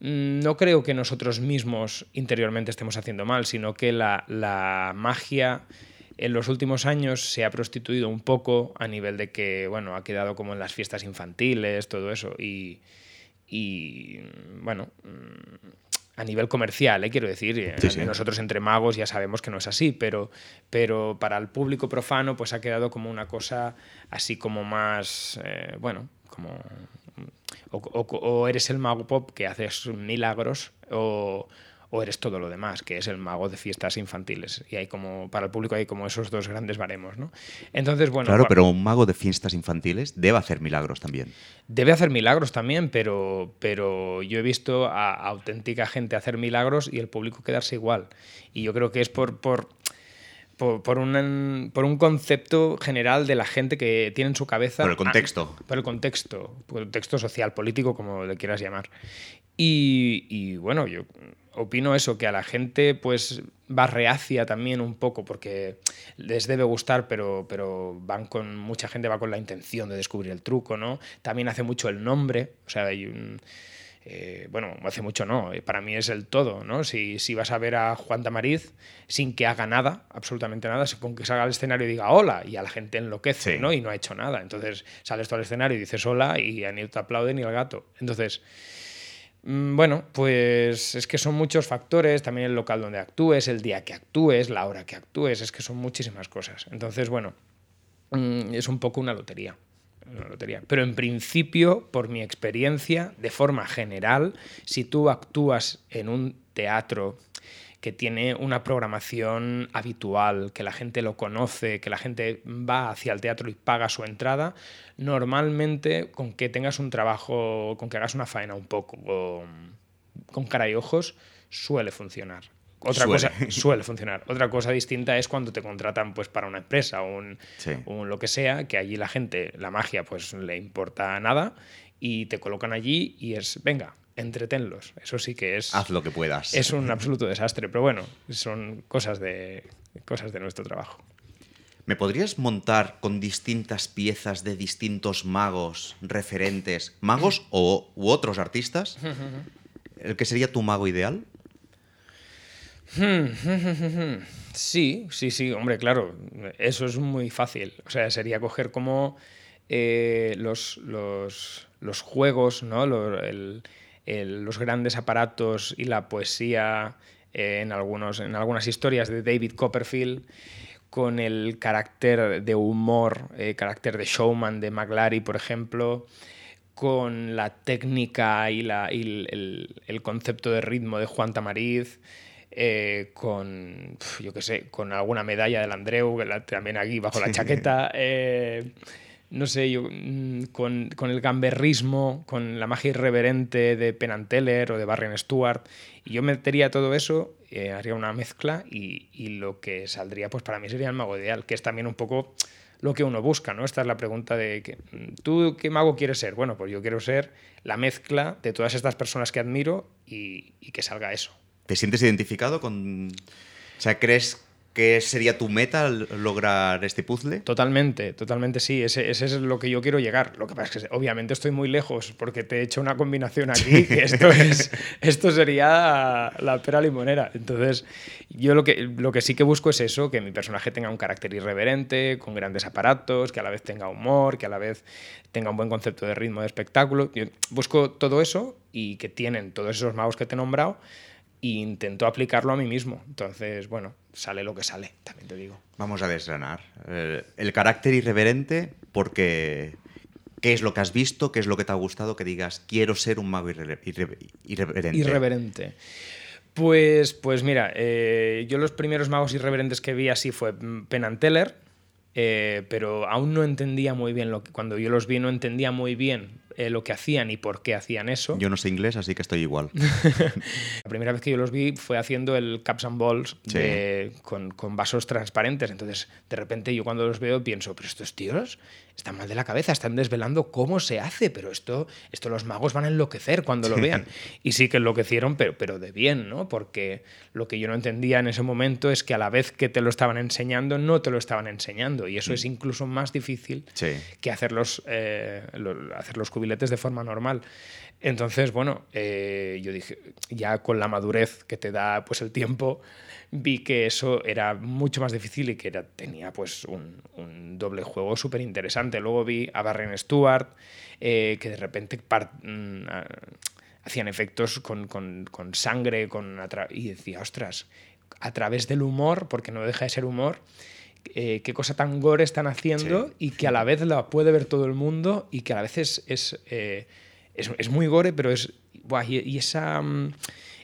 Mm, 0.00 0.40
No 0.40 0.56
creo 0.56 0.82
que 0.82 0.94
nosotros 0.94 1.40
mismos 1.40 2.06
interiormente 2.12 2.70
estemos 2.70 2.96
haciendo 2.96 3.24
mal, 3.24 3.46
sino 3.46 3.74
que 3.74 3.92
la, 3.92 4.24
la 4.28 4.92
magia 4.94 5.62
en 6.18 6.32
los 6.32 6.48
últimos 6.48 6.86
años 6.86 7.30
se 7.30 7.44
ha 7.44 7.50
prostituido 7.50 8.08
un 8.08 8.20
poco 8.20 8.72
a 8.78 8.88
nivel 8.88 9.18
de 9.18 9.30
que, 9.30 9.66
bueno, 9.68 9.96
ha 9.96 10.04
quedado 10.04 10.34
como 10.34 10.54
en 10.54 10.58
las 10.58 10.72
fiestas 10.72 11.04
infantiles, 11.04 11.88
todo 11.88 12.10
eso. 12.10 12.34
Y, 12.38 12.80
y, 13.46 14.20
bueno, 14.62 14.88
mm, 15.04 15.85
a 16.16 16.24
nivel 16.24 16.48
comercial, 16.48 17.04
¿eh? 17.04 17.10
quiero 17.10 17.28
decir, 17.28 17.58
eh, 17.58 17.74
Sí, 17.78 17.90
sí. 17.90 18.04
nosotros 18.04 18.38
entre 18.38 18.58
magos 18.58 18.96
ya 18.96 19.06
sabemos 19.06 19.42
que 19.42 19.50
no 19.50 19.58
es 19.58 19.66
así, 19.66 19.92
pero, 19.92 20.30
pero 20.70 21.18
para 21.20 21.36
el 21.36 21.48
público 21.48 21.88
profano 21.88 22.36
pues 22.36 22.52
ha 22.54 22.60
quedado 22.60 22.90
como 22.90 23.10
una 23.10 23.26
cosa 23.28 23.74
así 24.10 24.36
como 24.38 24.64
más, 24.64 25.38
eh, 25.44 25.76
bueno, 25.78 26.08
como... 26.30 26.58
O, 27.70 27.78
o- 27.78 28.18
o 28.18 28.48
eres 28.48 28.70
el 28.70 28.78
mago 28.78 29.06
pop 29.06 29.30
que 29.34 29.46
haces 29.46 29.86
milagros 29.86 30.72
o, 30.90 31.48
o 31.96 32.02
eres 32.02 32.18
todo 32.18 32.38
lo 32.38 32.48
demás, 32.48 32.82
que 32.82 32.98
es 32.98 33.06
el 33.08 33.16
mago 33.16 33.48
de 33.48 33.56
fiestas 33.56 33.96
infantiles. 33.96 34.64
Y 34.70 34.76
hay 34.76 34.86
como, 34.86 35.30
para 35.30 35.46
el 35.46 35.52
público 35.52 35.74
hay 35.74 35.86
como 35.86 36.06
esos 36.06 36.30
dos 36.30 36.48
grandes 36.48 36.76
baremos, 36.76 37.16
¿no? 37.16 37.32
Entonces, 37.72 38.10
bueno, 38.10 38.26
claro, 38.26 38.46
pero 38.48 38.64
un 38.64 38.82
mago 38.82 39.06
de 39.06 39.14
fiestas 39.14 39.54
infantiles 39.54 40.20
debe 40.20 40.38
hacer 40.38 40.60
milagros 40.60 41.00
también. 41.00 41.32
Debe 41.68 41.92
hacer 41.92 42.10
milagros 42.10 42.52
también, 42.52 42.90
pero, 42.90 43.54
pero 43.58 44.22
yo 44.22 44.38
he 44.38 44.42
visto 44.42 44.86
a, 44.86 45.14
a 45.14 45.28
auténtica 45.28 45.86
gente 45.86 46.16
hacer 46.16 46.36
milagros 46.36 46.90
y 46.92 46.98
el 46.98 47.08
público 47.08 47.42
quedarse 47.42 47.76
igual. 47.76 48.08
Y 48.52 48.62
yo 48.62 48.74
creo 48.74 48.92
que 48.92 49.00
es 49.00 49.08
por, 49.08 49.40
por, 49.40 49.68
por, 50.56 50.82
por 50.82 50.98
un, 50.98 51.70
por 51.72 51.84
un 51.84 51.98
concepto 51.98 52.78
general 52.78 53.26
de 53.26 53.34
la 53.34 53.44
gente 53.44 53.78
que 53.78 54.12
tiene 54.14 54.30
en 54.30 54.36
su 54.36 54.46
cabeza... 54.46 54.82
Por 54.82 54.92
el 54.92 54.96
contexto. 54.96 55.54
Ah, 55.56 55.62
por 55.66 55.78
el 55.78 55.84
contexto, 55.84 56.56
por 56.66 56.78
el 56.78 56.84
contexto 56.84 57.18
social, 57.18 57.54
político, 57.54 57.94
como 57.94 58.24
le 58.24 58.36
quieras 58.36 58.60
llamar. 58.60 58.90
Y, 59.56 60.26
y, 60.28 60.56
bueno, 60.58 60.86
yo 60.86 61.02
opino 61.56 61.94
eso, 61.94 62.18
que 62.18 62.26
a 62.26 62.32
la 62.32 62.42
gente 62.42 62.94
pues 62.94 63.42
va 63.68 63.86
reacia 63.86 64.46
también 64.46 64.80
un 64.80 64.94
poco 64.94 65.24
porque 65.24 65.78
les 66.16 66.46
debe 66.46 66.62
gustar, 66.62 67.08
pero, 67.08 67.46
pero 67.48 67.98
van 68.00 68.26
con 68.26 68.56
mucha 68.56 68.88
gente 68.88 69.08
va 69.08 69.18
con 69.18 69.30
la 69.30 69.38
intención 69.38 69.88
de 69.88 69.96
descubrir 69.96 70.30
el 70.32 70.42
truco, 70.42 70.76
¿no? 70.76 71.00
También 71.22 71.48
hace 71.48 71.62
mucho 71.62 71.88
el 71.88 72.04
nombre, 72.04 72.52
o 72.66 72.70
sea, 72.70 72.86
hay 72.86 73.06
un... 73.06 73.40
eh, 74.04 74.46
bueno, 74.52 74.76
hace 74.84 75.02
mucho 75.02 75.26
no, 75.26 75.52
eh, 75.52 75.62
para 75.62 75.80
mí 75.80 75.96
es 75.96 76.08
el 76.10 76.26
todo, 76.26 76.62
¿no? 76.62 76.84
Si, 76.84 77.18
si 77.18 77.34
vas 77.34 77.50
a 77.50 77.58
ver 77.58 77.74
a 77.74 77.96
Juan 77.96 78.22
Tamariz 78.22 78.72
sin 79.08 79.34
que 79.34 79.46
haga 79.48 79.66
nada, 79.66 80.04
absolutamente 80.10 80.68
nada, 80.68 80.84
con 81.00 81.16
que 81.16 81.24
salga 81.24 81.42
al 81.42 81.50
escenario 81.50 81.88
y 81.88 81.90
diga 81.90 82.10
hola, 82.12 82.44
y 82.46 82.54
a 82.54 82.62
la 82.62 82.70
gente 82.70 82.98
enloquece, 82.98 83.54
Sí. 83.54 83.58
¿no? 83.58 83.72
Y 83.72 83.80
no 83.80 83.90
ha 83.90 83.96
hecho 83.96 84.14
nada. 84.14 84.40
Entonces 84.42 84.84
sales 85.02 85.26
tú 85.28 85.34
al 85.34 85.40
escenario 85.40 85.76
y 85.76 85.80
dices 85.80 86.06
hola 86.06 86.38
y 86.38 86.62
a 86.64 86.70
ni 86.70 86.86
te 86.86 86.98
aplaude 87.00 87.34
ni 87.34 87.42
el 87.42 87.50
gato. 87.50 87.84
Entonces, 88.00 88.42
bueno, 89.48 90.02
pues 90.12 90.96
es 90.96 91.06
que 91.06 91.18
son 91.18 91.36
muchos 91.36 91.68
factores, 91.68 92.20
también 92.20 92.48
el 92.48 92.56
local 92.56 92.80
donde 92.80 92.98
actúes, 92.98 93.46
el 93.46 93.62
día 93.62 93.84
que 93.84 93.94
actúes, 93.94 94.50
la 94.50 94.66
hora 94.66 94.84
que 94.84 94.96
actúes, 94.96 95.40
es 95.40 95.52
que 95.52 95.62
son 95.62 95.76
muchísimas 95.76 96.28
cosas. 96.28 96.66
Entonces, 96.72 97.08
bueno, 97.08 97.32
mm, 98.10 98.54
es 98.54 98.66
un 98.66 98.80
poco 98.80 99.00
una 99.00 99.14
lotería. 99.14 99.56
una 100.10 100.28
lotería. 100.28 100.62
Pero 100.66 100.82
en 100.82 100.94
principio, 100.94 101.88
por 101.92 102.08
mi 102.08 102.22
experiencia, 102.22 103.12
de 103.18 103.30
forma 103.30 103.66
general, 103.66 104.34
si 104.64 104.84
tú 104.84 105.10
actúas 105.10 105.84
en 105.90 106.08
un 106.08 106.36
teatro 106.54 107.18
que 107.86 107.92
tiene 107.92 108.34
una 108.34 108.64
programación 108.64 109.68
habitual, 109.72 110.50
que 110.52 110.64
la 110.64 110.72
gente 110.72 111.02
lo 111.02 111.16
conoce, 111.16 111.78
que 111.78 111.88
la 111.88 111.96
gente 111.98 112.42
va 112.44 112.90
hacia 112.90 113.12
el 113.12 113.20
teatro 113.20 113.48
y 113.48 113.54
paga 113.54 113.88
su 113.88 114.02
entrada, 114.02 114.56
normalmente 114.96 116.10
con 116.10 116.32
que 116.32 116.48
tengas 116.48 116.80
un 116.80 116.90
trabajo, 116.90 117.76
con 117.78 117.88
que 117.88 117.96
hagas 117.98 118.16
una 118.16 118.26
faena 118.26 118.54
un 118.56 118.66
poco 118.66 118.96
con, 119.04 119.76
con 120.32 120.46
cara 120.46 120.68
y 120.68 120.74
ojos, 120.74 121.14
suele 121.48 121.92
funcionar. 121.92 122.42
Otra 122.80 123.04
Suele. 123.04 123.12
cosa 123.12 123.32
suele 123.50 123.82
funcionar. 123.84 124.24
Otra 124.26 124.50
cosa 124.50 124.72
distinta 124.72 125.16
es 125.16 125.28
cuando 125.28 125.52
te 125.52 125.62
contratan 125.62 126.12
pues 126.12 126.28
para 126.28 126.48
una 126.48 126.58
empresa 126.58 127.02
o 127.02 127.16
un, 127.18 127.38
Sí. 127.58 127.70
un 127.86 128.08
lo 128.08 128.18
que 128.18 128.26
sea, 128.26 128.66
que 128.66 128.78
allí 128.78 128.96
la 128.96 129.06
gente, 129.06 129.52
la 129.58 129.70
magia, 129.70 130.02
pues 130.02 130.32
le 130.32 130.56
importa 130.56 131.20
nada 131.20 131.54
y 132.00 132.26
te 132.26 132.40
colocan 132.40 132.72
allí 132.72 133.14
y 133.20 133.34
es, 133.34 133.60
venga, 133.62 133.94
entretenlos. 134.16 134.92
Eso 135.02 135.18
sí 135.18 135.34
que 135.34 135.56
es, 135.56 135.74
Haz 135.74 135.90
lo 135.90 136.02
que 136.02 136.10
puedas. 136.10 136.54
es 136.54 136.72
un 136.72 136.90
absoluto 136.90 137.26
desastre, 137.26 137.68
pero 137.68 137.82
bueno, 137.82 138.04
son 138.30 138.82
cosas 138.88 139.20
de, 139.20 139.62
cosas 140.04 140.32
de 140.32 140.40
nuestro 140.40 140.64
trabajo. 140.64 140.98
¿Me 141.86 141.94
podrías 141.94 142.38
montar 142.38 142.96
con 143.00 143.20
distintas 143.20 143.86
piezas 143.86 144.42
de 144.42 144.56
distintos 144.56 145.24
magos 145.24 145.94
referentes, 146.02 146.96
magos 147.00 147.46
o, 147.50 147.92
u 147.94 148.08
otros 148.08 148.38
artistas? 148.38 148.98
¿El 150.00 150.16
que 150.16 150.24
sería 150.24 150.50
tu 150.50 150.62
mago 150.62 150.88
ideal? 150.88 151.24
Sí, 154.54 155.06
sí, 155.10 155.30
sí, 155.30 155.52
hombre, 155.52 155.76
claro, 155.76 156.16
eso 156.58 156.86
es 156.86 156.96
muy 156.96 157.28
fácil. 157.28 157.74
O 157.86 157.90
sea, 157.90 158.10
sería 158.10 158.40
coger 158.40 158.70
como 158.70 159.18
eh, 159.68 160.34
los, 160.38 160.78
los, 160.78 161.66
los 161.80 162.00
juegos, 162.00 162.62
¿no? 162.62 162.84
El- 163.20 163.62
el- 164.06 164.42
los 164.42 164.58
grandes 164.58 164.96
aparatos 164.96 165.74
y 165.76 165.84
la 165.84 166.08
poesía 166.08 166.94
eh, 167.34 167.60
en, 167.62 167.72
algunos, 167.72 168.20
en 168.20 168.34
algunas 168.34 168.66
historias 168.66 169.08
de 169.08 169.22
David 169.22 169.52
Copperfield 169.52 170.22
con 170.90 171.18
el 171.18 171.58
carácter 171.58 172.42
de 172.42 172.54
humor, 172.54 173.28
eh, 173.36 173.54
carácter 173.54 173.98
de 173.98 174.04
showman 174.06 174.60
de 174.60 174.70
McLary, 174.70 175.20
por 175.20 175.36
ejemplo, 175.36 176.06
con 176.74 177.36
la 177.36 177.50
técnica 177.54 178.50
y, 178.50 178.62
la, 178.62 178.92
y 178.92 179.02
el, 179.02 179.26
el- 179.30 179.82
el 179.86 180.02
concepto 180.02 180.50
de 180.50 180.60
ritmo 180.60 180.98
de 180.98 181.06
Juan 181.06 181.32
Tamariz, 181.32 182.00
eh, 182.50 183.10
con, 183.14 183.98
yo 184.20 184.32
qué 184.32 184.40
sé, 184.40 184.68
con 184.70 184.92
alguna 184.92 185.22
medalla 185.22 185.60
del 185.60 185.72
Andreu, 185.72 186.16
que 186.16 186.24
la- 186.24 186.46
también 186.46 186.76
aquí 186.78 187.00
bajo 187.00 187.18
la 187.20 187.26
chaqueta, 187.32 187.90
eh, 187.92 188.72
no 189.30 189.46
sé, 189.46 189.70
yo, 189.70 189.88
mm, 189.90 190.44
con, 190.52 190.90
con 190.94 191.10
el 191.10 191.20
gamberrismo, 191.20 192.24
con 192.26 192.60
la 192.60 192.66
magia 192.66 192.90
irreverente 192.90 193.76
de 193.76 193.92
Penn 193.92 194.26
Teller 194.26 194.72
o 194.72 194.78
de 194.78 194.84
Barry 194.84 195.06
Stewart, 195.18 195.62
y 196.04 196.14
yo 196.14 196.22
metería 196.22 196.70
todo 196.70 196.94
eso, 196.94 197.34
eh, 197.50 197.72
haría 197.72 197.94
una 197.94 198.12
mezcla 198.12 198.64
y, 198.70 199.08
y 199.12 199.28
lo 199.28 199.60
que 199.60 199.88
saldría, 199.88 200.30
pues 200.30 200.42
para 200.42 200.58
mí 200.58 200.68
sería 200.68 200.88
el 200.88 200.94
mago 200.94 201.18
ideal, 201.18 201.44
que 201.44 201.54
es 201.54 201.62
también 201.62 201.86
un 201.86 201.94
poco 201.94 202.34
lo 202.80 202.94
que 202.94 203.04
uno 203.04 203.22
busca, 203.22 203.54
¿no? 203.54 203.64
Esta 203.64 203.80
es 203.80 203.86
la 203.86 203.96
pregunta 203.96 204.36
de, 204.36 204.62
que, 204.62 204.78
¿tú 205.22 205.56
qué 205.58 205.70
mago 205.70 205.96
quieres 205.96 206.18
ser? 206.18 206.34
Bueno, 206.34 206.56
pues 206.56 206.70
yo 206.70 206.82
quiero 206.82 207.00
ser 207.00 207.32
la 207.64 207.76
mezcla 207.76 208.36
de 208.42 208.52
todas 208.52 208.74
estas 208.74 208.94
personas 208.94 209.32
que 209.32 209.40
admiro 209.40 209.88
y, 210.06 210.52
y 210.60 210.72
que 210.72 210.82
salga 210.82 211.12
eso. 211.12 211.32
¿Te 211.66 211.74
sientes 211.74 212.02
identificado 212.02 212.60
con... 212.60 213.08
O 213.08 213.80
sea, 213.80 213.98
¿crees 213.98 214.45
que 214.76 215.00
sería 215.00 215.38
tu 215.38 215.48
meta 215.48 215.88
lograr 215.88 216.84
este 216.84 217.02
puzzle? 217.02 217.40
Totalmente, 217.40 218.12
totalmente 218.12 218.60
sí. 218.60 218.82
Ese, 218.82 219.10
ese 219.10 219.24
es 219.24 219.32
lo 219.32 219.58
que 219.58 219.70
yo 219.70 219.80
quiero 219.80 219.98
llegar. 219.98 220.36
Lo 220.36 220.46
que 220.46 220.54
pasa 220.54 220.78
es 220.78 220.84
que 220.84 220.94
obviamente 220.94 221.32
estoy 221.32 221.50
muy 221.50 221.66
lejos 221.66 222.12
porque 222.12 222.44
te 222.44 222.58
he 222.58 222.60
hecho 222.60 222.82
una 222.82 222.94
combinación 222.94 223.48
aquí 223.48 223.84
que 223.86 224.04
esto, 224.04 224.28
es, 224.28 224.70
esto 225.00 225.30
sería 225.30 226.30
la 226.40 226.60
pera 226.62 226.82
limonera. 226.82 227.30
Entonces, 227.32 227.86
yo 228.28 228.54
lo 228.54 228.64
que, 228.64 228.82
lo 228.82 229.12
que 229.12 229.22
sí 229.22 229.34
que 229.34 229.44
busco 229.44 229.70
es 229.70 229.80
eso, 229.80 230.10
que 230.10 230.20
mi 230.20 230.30
personaje 230.30 230.70
tenga 230.70 230.90
un 230.90 230.98
carácter 230.98 231.32
irreverente, 231.32 232.18
con 232.18 232.34
grandes 232.34 232.66
aparatos, 232.66 233.32
que 233.32 233.40
a 233.40 233.42
la 233.42 233.48
vez 233.48 233.62
tenga 233.62 233.88
humor, 233.88 234.36
que 234.36 234.44
a 234.44 234.50
la 234.50 234.58
vez 234.58 234.84
tenga 235.32 235.48
un 235.48 235.56
buen 235.56 235.70
concepto 235.70 236.04
de 236.04 236.14
ritmo 236.14 236.42
de 236.42 236.48
espectáculo. 236.48 237.10
Yo 237.14 237.24
busco 237.48 237.92
todo 237.92 238.20
eso 238.20 238.58
y 238.72 238.96
que 238.96 239.08
tienen 239.08 239.52
todos 239.52 239.74
esos 239.74 239.94
magos 239.94 240.16
que 240.16 240.26
te 240.26 240.34
he 240.34 240.36
nombrado 240.36 240.76
e 241.40 241.48
intento 241.48 242.06
aplicarlo 242.06 242.52
a 242.52 242.56
mí 242.56 242.66
mismo. 242.66 243.02
Entonces, 243.06 243.68
bueno, 243.68 243.94
sale 244.16 244.42
lo 244.42 244.54
que 244.54 244.64
sale, 244.64 244.92
también 245.04 245.28
te 245.28 245.36
digo. 245.36 245.60
Vamos 245.76 246.02
a 246.02 246.08
desgranar. 246.08 246.60
Eh, 246.88 247.22
el 247.36 247.52
carácter 247.52 247.94
irreverente, 247.94 248.72
porque... 248.92 249.76
¿Qué 250.42 250.52
es 250.52 250.60
lo 250.62 250.74
que 250.74 250.80
has 250.80 250.92
visto? 250.92 251.32
¿Qué 251.32 251.40
es 251.40 251.46
lo 251.46 251.56
que 251.56 251.64
te 251.64 251.72
ha 251.72 251.76
gustado? 251.76 252.14
Que 252.14 252.22
digas, 252.22 252.62
quiero 252.68 252.94
ser 252.94 253.18
un 253.18 253.28
mago 253.30 253.48
irre- 253.50 253.80
irre- 253.84 254.18
irreverente. 254.44 254.98
Irreverente. 254.98 255.72
Pues, 256.54 257.14
pues 257.14 257.42
mira, 257.42 257.72
eh, 257.74 258.46
yo 258.48 258.58
los 258.58 258.70
primeros 258.70 259.08
magos 259.08 259.34
irreverentes 259.34 259.80
que 259.80 259.94
vi 259.94 260.08
así 260.10 260.32
fue 260.32 260.52
mm, 260.52 260.86
Penn 260.86 261.04
and 261.04 261.18
Teller, 261.18 261.54
eh, 262.14 262.64
pero 262.68 263.08
aún 263.08 263.34
no 263.34 263.44
entendía 263.44 263.94
muy 263.94 264.12
bien 264.12 264.30
lo 264.30 264.44
que, 264.44 264.52
cuando 264.52 264.78
yo 264.78 264.88
los 264.90 265.06
vi 265.06 265.18
no 265.18 265.28
entendía 265.30 265.70
muy 265.70 265.94
bien 265.94 266.40
eh, 266.56 266.70
lo 266.70 266.82
que 266.84 266.92
hacían 266.92 267.30
y 267.30 267.36
por 267.36 267.62
qué 267.62 267.74
hacían 267.74 268.08
eso. 268.08 268.36
Yo 268.38 268.48
no 268.50 268.56
sé 268.56 268.68
inglés, 268.68 268.96
así 268.96 269.14
que 269.14 269.22
estoy 269.22 269.40
igual. 269.40 269.70
La 270.84 270.88
primera 270.88 271.12
vez 271.12 271.20
que 271.20 271.30
yo 271.30 271.36
los 271.36 271.50
vi 271.50 271.74
fue 271.76 271.98
haciendo 271.98 272.36
el 272.36 272.62
Caps 272.62 272.84
and 272.84 272.98
Balls 272.98 273.36
Sí. 273.46 273.58
de- 273.58 274.12
con, 274.22 274.50
con 274.50 274.76
vasos 274.76 275.06
transparentes. 275.06 275.70
Entonces, 275.70 276.08
de 276.28 276.36
repente 276.36 276.74
yo 276.74 276.84
cuando 276.84 277.06
los 277.06 277.20
veo 277.20 277.42
pienso, 277.44 277.74
pero 277.74 277.88
estos 277.88 278.14
tíos 278.14 278.58
están 278.96 279.18
mal 279.18 279.28
de 279.28 279.34
la 279.34 279.44
cabeza, 279.44 279.72
están 279.72 279.94
desvelando 279.94 280.50
cómo 280.50 280.80
se 280.80 281.00
hace, 281.00 281.28
pero 281.28 281.50
esto, 281.50 281.86
esto 282.12 282.30
los 282.30 282.44
magos 282.46 282.72
van 282.72 282.84
a 282.84 282.88
enloquecer 282.88 283.42
cuando 283.42 283.68
lo 283.68 283.76
vean. 283.76 284.06
Y 284.42 284.52
sí 284.52 284.70
que 284.70 284.78
enloquecieron, 284.78 285.36
pero, 285.36 285.58
pero 285.58 285.78
de 285.78 285.92
bien, 285.92 286.30
¿no? 286.30 286.48
Porque 286.48 287.04
lo 287.34 287.46
que 287.46 287.58
yo 287.58 287.68
no 287.68 287.74
entendía 287.74 288.20
en 288.20 288.28
ese 288.28 288.40
momento 288.40 288.90
es 288.90 289.04
que 289.04 289.12
a 289.12 289.18
la 289.18 289.28
vez 289.28 289.52
que 289.52 289.68
te 289.68 289.82
lo 289.82 289.90
estaban 289.90 290.16
enseñando, 290.16 290.78
no 290.78 291.02
te 291.02 291.10
lo 291.10 291.18
estaban 291.18 291.46
enseñando. 291.46 292.08
Y 292.08 292.16
eso 292.16 292.32
es 292.32 292.46
incluso 292.46 292.86
más 292.86 293.12
difícil 293.12 293.66
Sí. 293.74 293.88
que 294.22 294.30
hacer 294.30 294.52
los, 294.52 294.82
eh, 294.86 295.42
lo- 295.52 295.94
hacer 295.94 296.16
los 296.16 296.30
de 296.70 296.76
forma 296.76 297.02
normal. 297.04 297.42
Entonces, 298.00 298.52
bueno, 298.52 298.84
eh, 298.92 299.58
yo 299.62 299.72
dije, 299.72 299.98
ya 300.28 300.58
con 300.58 300.78
la 300.78 300.88
madurez 300.88 301.44
que 301.44 301.56
te 301.56 301.72
da 301.72 302.04
pues, 302.04 302.20
el 302.20 302.30
tiempo, 302.30 302.80
vi 303.30 303.60
que 303.64 303.86
eso 303.86 304.22
era 304.24 304.54
mucho 304.54 305.00
más 305.00 305.12
difícil 305.12 305.50
y 305.50 305.56
que 305.56 305.68
era, 305.68 305.82
tenía 305.82 306.32
pues 306.32 306.64
un, 306.64 307.02
doble 307.58 307.82
juego 307.82 308.16
súper 308.16 308.42
interesante. 308.42 309.00
Luego 309.00 309.24
vi 309.24 309.50
a 309.54 309.62
Barren 309.62 309.96
Stewart, 309.96 310.48
eh, 311.00 311.38
que 311.40 311.50
de 311.50 311.56
repente 311.56 311.98
mm, 312.42 312.82
hacían 313.82 314.08
efectos 314.08 314.60
con, 314.60 314.86
con- 314.88 315.24
con 315.30 315.54
sangre, 315.54 316.08
con 316.08 316.38
y 316.70 316.88
decía, 316.88 317.20
ostras, 317.20 317.66
a 318.20 318.32
través 318.32 318.68
del 318.68 318.82
humor, 318.82 319.28
porque 319.28 319.52
no 319.52 319.62
deja 319.62 319.84
de 319.86 319.90
ser 319.90 320.04
humor, 320.04 320.38
eh, 321.14 321.42
qué 321.42 321.54
cosa 321.54 321.74
tan 321.74 322.00
gore 322.00 322.24
están 322.24 322.46
haciendo 322.46 323.08
Sí. 323.08 323.14
y 323.18 323.30
que 323.30 323.46
a 323.46 323.50
la 323.50 323.64
vez 323.64 323.80
la 323.82 324.10
puede 324.10 324.32
ver 324.32 324.44
todo 324.44 324.64
el 324.66 324.74
mundo 324.74 325.28
y 325.30 325.42
que 325.42 325.52
a 325.52 325.56
la 325.56 325.62
vez 325.62 325.78
es, 325.78 326.04
es, 326.06 326.38
eh, 326.46 326.86
es- 327.34 327.50
es 327.58 327.68
muy 327.70 327.86
gore, 327.86 328.12
pero 328.12 328.30
es... 328.30 328.52
buah, 328.82 329.04
y, 329.04 329.18
y 329.20 329.38
esa, 329.38 329.80
mm, 329.82 330.12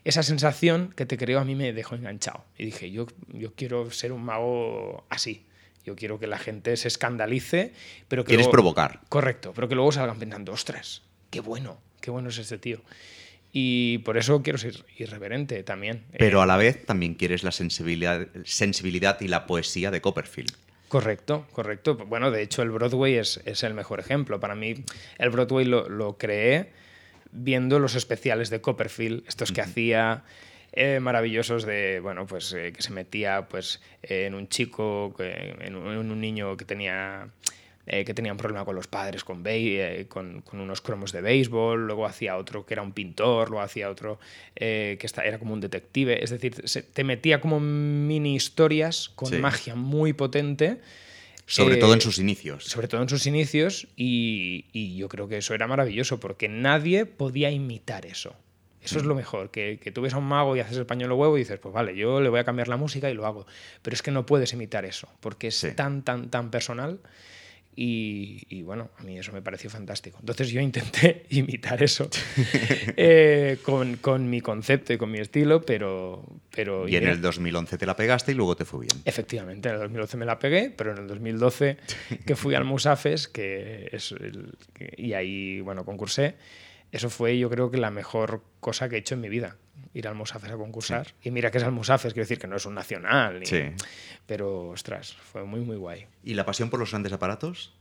esa 0.04 0.22
sensación 0.22 0.92
que 0.96 1.06
te 1.06 1.16
creo 1.18 1.40
a 1.40 1.44
mí 1.44 1.54
me 1.54 1.72
dejó 1.72 1.94
enganchado. 1.94 2.44
Y 2.58 2.66
dije, 2.66 2.90
yo, 2.90 3.06
yo 3.32 3.52
quiero 3.54 3.90
ser 3.90 4.12
un 4.12 4.24
mago 4.24 5.04
así. 5.10 5.44
Yo 5.84 5.96
quiero 5.96 6.18
que 6.20 6.28
la 6.28 6.38
gente 6.38 6.76
se 6.76 6.86
escandalice, 6.88 7.72
pero 8.08 8.22
que... 8.24 8.28
Quieres 8.28 8.46
luego- 8.46 8.52
provocar. 8.52 9.00
Correcto, 9.08 9.52
pero 9.54 9.68
que 9.68 9.74
luego 9.74 9.90
salgan 9.92 10.18
pensando, 10.18 10.52
ostras, 10.52 11.02
qué 11.30 11.40
bueno, 11.40 11.80
qué 12.00 12.10
bueno 12.12 12.28
es 12.28 12.38
este 12.38 12.58
tío. 12.58 12.80
Y 13.52 13.98
por 13.98 14.16
eso 14.16 14.42
quiero 14.42 14.58
ser 14.58 14.84
irreverente 14.96 15.62
también. 15.62 16.04
Pero 16.18 16.40
Eh, 16.40 16.42
a 16.42 16.46
la 16.46 16.56
vez 16.56 16.86
también 16.86 17.14
quieres 17.14 17.42
la 17.42 17.52
sensibilidad, 17.52 18.26
sensibilidad 18.44 19.20
y 19.20 19.28
la 19.28 19.46
poesía 19.46 19.90
de 19.90 20.00
Copperfield. 20.00 20.50
Correcto, 20.88 21.46
correcto. 21.52 21.96
Bueno, 21.96 22.30
de 22.30 22.42
hecho 22.42 22.62
el 22.62 22.70
Broadway 22.70 23.14
es, 23.16 23.40
es 23.44 23.62
el 23.62 23.74
mejor 23.74 24.00
ejemplo. 24.00 24.40
Para 24.40 24.54
mí 24.54 24.74
el 25.18 25.30
Broadway 25.30 25.64
lo, 25.66 25.88
lo 25.88 26.16
creé 26.18 26.70
viendo 27.30 27.78
los 27.78 27.94
especiales 27.94 28.50
de 28.50 28.60
Copperfield, 28.60 29.24
estos 29.26 29.52
que 29.52 29.60
hacía 29.62 30.22
eh, 30.74 31.00
maravillosos 31.00 31.64
de, 31.64 32.00
bueno, 32.00 32.26
pues 32.26 32.52
eh, 32.54 32.72
que 32.74 32.82
se 32.82 32.90
metía 32.92 33.48
pues 33.48 33.80
en 34.02 34.34
un 34.34 34.48
chico, 34.48 35.14
que- 35.16 35.56
en 35.60 35.76
un, 35.76 35.92
en 35.92 36.10
un 36.10 36.20
niño 36.20 36.56
que 36.56 36.64
tenía... 36.64 37.28
eh, 37.86 38.04
que 38.04 38.14
tenía 38.14 38.30
un 38.32 38.38
problema 38.38 38.64
con 38.64 38.74
los 38.76 38.86
padres, 38.86 39.24
con, 39.24 39.42
eh, 39.46 40.06
con, 40.08 40.40
con 40.42 40.60
unos 40.60 40.80
cromos 40.80 41.10
de 41.12 41.20
béisbol, 41.20 41.86
luego 41.86 42.06
hacía 42.06 42.36
otro 42.36 42.64
que 42.64 42.74
era 42.74 42.82
un 42.82 42.92
pintor, 42.92 43.50
luego 43.50 43.62
hacía 43.64 43.90
otro 43.90 44.18
eh, 44.54 44.96
que 45.00 45.06
esta- 45.06 45.24
era 45.24 45.38
como 45.38 45.52
un 45.52 45.60
detective, 45.60 46.22
es 46.22 46.30
decir, 46.30 46.68
se- 46.68 46.82
te 46.82 47.02
metía 47.04 47.40
como 47.40 47.58
mini 47.60 48.34
historias 48.36 49.08
con 49.14 49.30
Sí. 49.30 49.36
magia 49.38 49.74
muy 49.74 50.12
potente. 50.12 50.80
Sobre 51.44 51.74
eh, 51.74 51.78
todo 51.78 51.92
en 51.92 52.00
sus 52.00 52.18
inicios. 52.18 52.64
sobre 52.64 52.86
todo 52.86 53.02
en 53.02 53.08
sus 53.08 53.26
inicios, 53.26 53.88
y, 53.96 54.66
y 54.72 54.96
yo 54.96 55.08
creo 55.08 55.26
que 55.28 55.38
eso 55.38 55.52
era 55.54 55.66
maravilloso, 55.66 56.20
porque 56.20 56.48
nadie 56.48 57.04
podía 57.04 57.50
imitar 57.50 58.06
eso. 58.06 58.34
Eso 58.80 58.98
es 58.98 59.04
lo 59.04 59.14
mejor, 59.14 59.50
que, 59.52 59.78
que 59.80 59.92
tú 59.92 60.02
ves 60.02 60.12
a 60.14 60.18
un 60.18 60.24
mago 60.24 60.56
y 60.56 60.60
haces 60.60 60.76
el 60.76 60.86
pañuelo 60.86 61.14
huevo 61.16 61.36
y 61.36 61.40
dices, 61.42 61.60
pues 61.60 61.72
vale, 61.72 61.94
yo 61.96 62.20
le 62.20 62.28
voy 62.28 62.40
a 62.40 62.44
cambiar 62.44 62.66
la 62.66 62.76
música 62.76 63.08
y 63.10 63.14
lo 63.14 63.26
hago. 63.26 63.46
Pero 63.80 63.94
es 63.94 64.02
que 64.02 64.10
no 64.10 64.26
puedes 64.26 64.52
imitar 64.54 64.84
eso, 64.84 65.08
porque 65.20 65.48
es 65.48 65.56
Sí. 65.56 65.72
tan, 65.72 66.02
tan, 66.02 66.30
tan 66.30 66.50
personal 66.50 66.98
Y, 67.74 68.42
y, 68.50 68.62
bueno, 68.62 68.90
a 68.98 69.02
mí 69.02 69.18
eso 69.18 69.32
me 69.32 69.40
pareció 69.40 69.70
fantástico. 69.70 70.18
Entonces 70.20 70.50
yo 70.50 70.60
intenté 70.60 71.24
imitar 71.30 71.82
eso 71.82 72.08
eh, 72.96 73.58
con, 73.62 73.96
con, 73.96 74.28
mi 74.28 74.42
concepto 74.42 74.92
y 74.92 74.98
con 74.98 75.10
mi 75.10 75.20
estilo, 75.20 75.62
pero... 75.62 76.22
pero 76.54 76.86
y 76.86 76.96
en 76.96 77.08
el 77.08 77.22
2011 77.22 77.78
te 77.78 77.86
la 77.86 77.96
pegaste 77.96 78.32
y 78.32 78.34
luego 78.34 78.56
te 78.56 78.66
fue 78.66 78.80
bien. 78.80 79.02
Efectivamente, 79.06 79.70
en 79.70 79.76
el 79.76 79.80
2011 79.82 80.16
me 80.18 80.26
la 80.26 80.38
pegué, 80.38 80.70
pero 80.76 80.92
en 80.92 80.98
el 80.98 81.08
2012 81.08 81.78
que 82.26 82.36
fui 82.36 82.54
al 82.54 82.64
Musafes, 82.64 83.26
que 83.26 83.88
es 83.90 84.12
el, 84.12 84.54
y 84.96 85.14
ahí, 85.14 85.60
bueno, 85.62 85.86
concursé, 85.86 86.34
eso 86.90 87.08
fue 87.08 87.38
yo 87.38 87.48
creo 87.48 87.70
que 87.70 87.78
la 87.78 87.90
mejor 87.90 88.42
cosa 88.60 88.90
que 88.90 88.96
he 88.96 88.98
hecho 88.98 89.14
en 89.14 89.22
mi 89.22 89.30
vida 89.30 89.56
ir 89.94 90.08
al 90.08 90.14
Musafes 90.14 90.50
a 90.50 90.56
concursar. 90.56 91.06
Sí. 91.08 91.14
Y 91.28 91.30
mira 91.30 91.50
que 91.50 91.58
es 91.58 91.64
al 91.64 91.72
Musafes, 91.72 92.12
quiero 92.12 92.24
decir 92.24 92.38
que 92.38 92.46
no 92.46 92.56
es 92.56 92.66
un 92.66 92.74
nacional. 92.74 93.40
Ni, 93.40 93.46
sí. 93.46 93.62
Pero, 94.26 94.68
ostras, 94.68 95.12
fue 95.12 95.44
muy, 95.44 95.60
muy 95.60 95.76
guay. 95.76 96.06
¿Y 96.24 96.34
la 96.34 96.44
pasión 96.46 96.70
por 96.70 96.80
los 96.80 96.90
grandes 96.90 97.12
aparatos? 97.12 97.74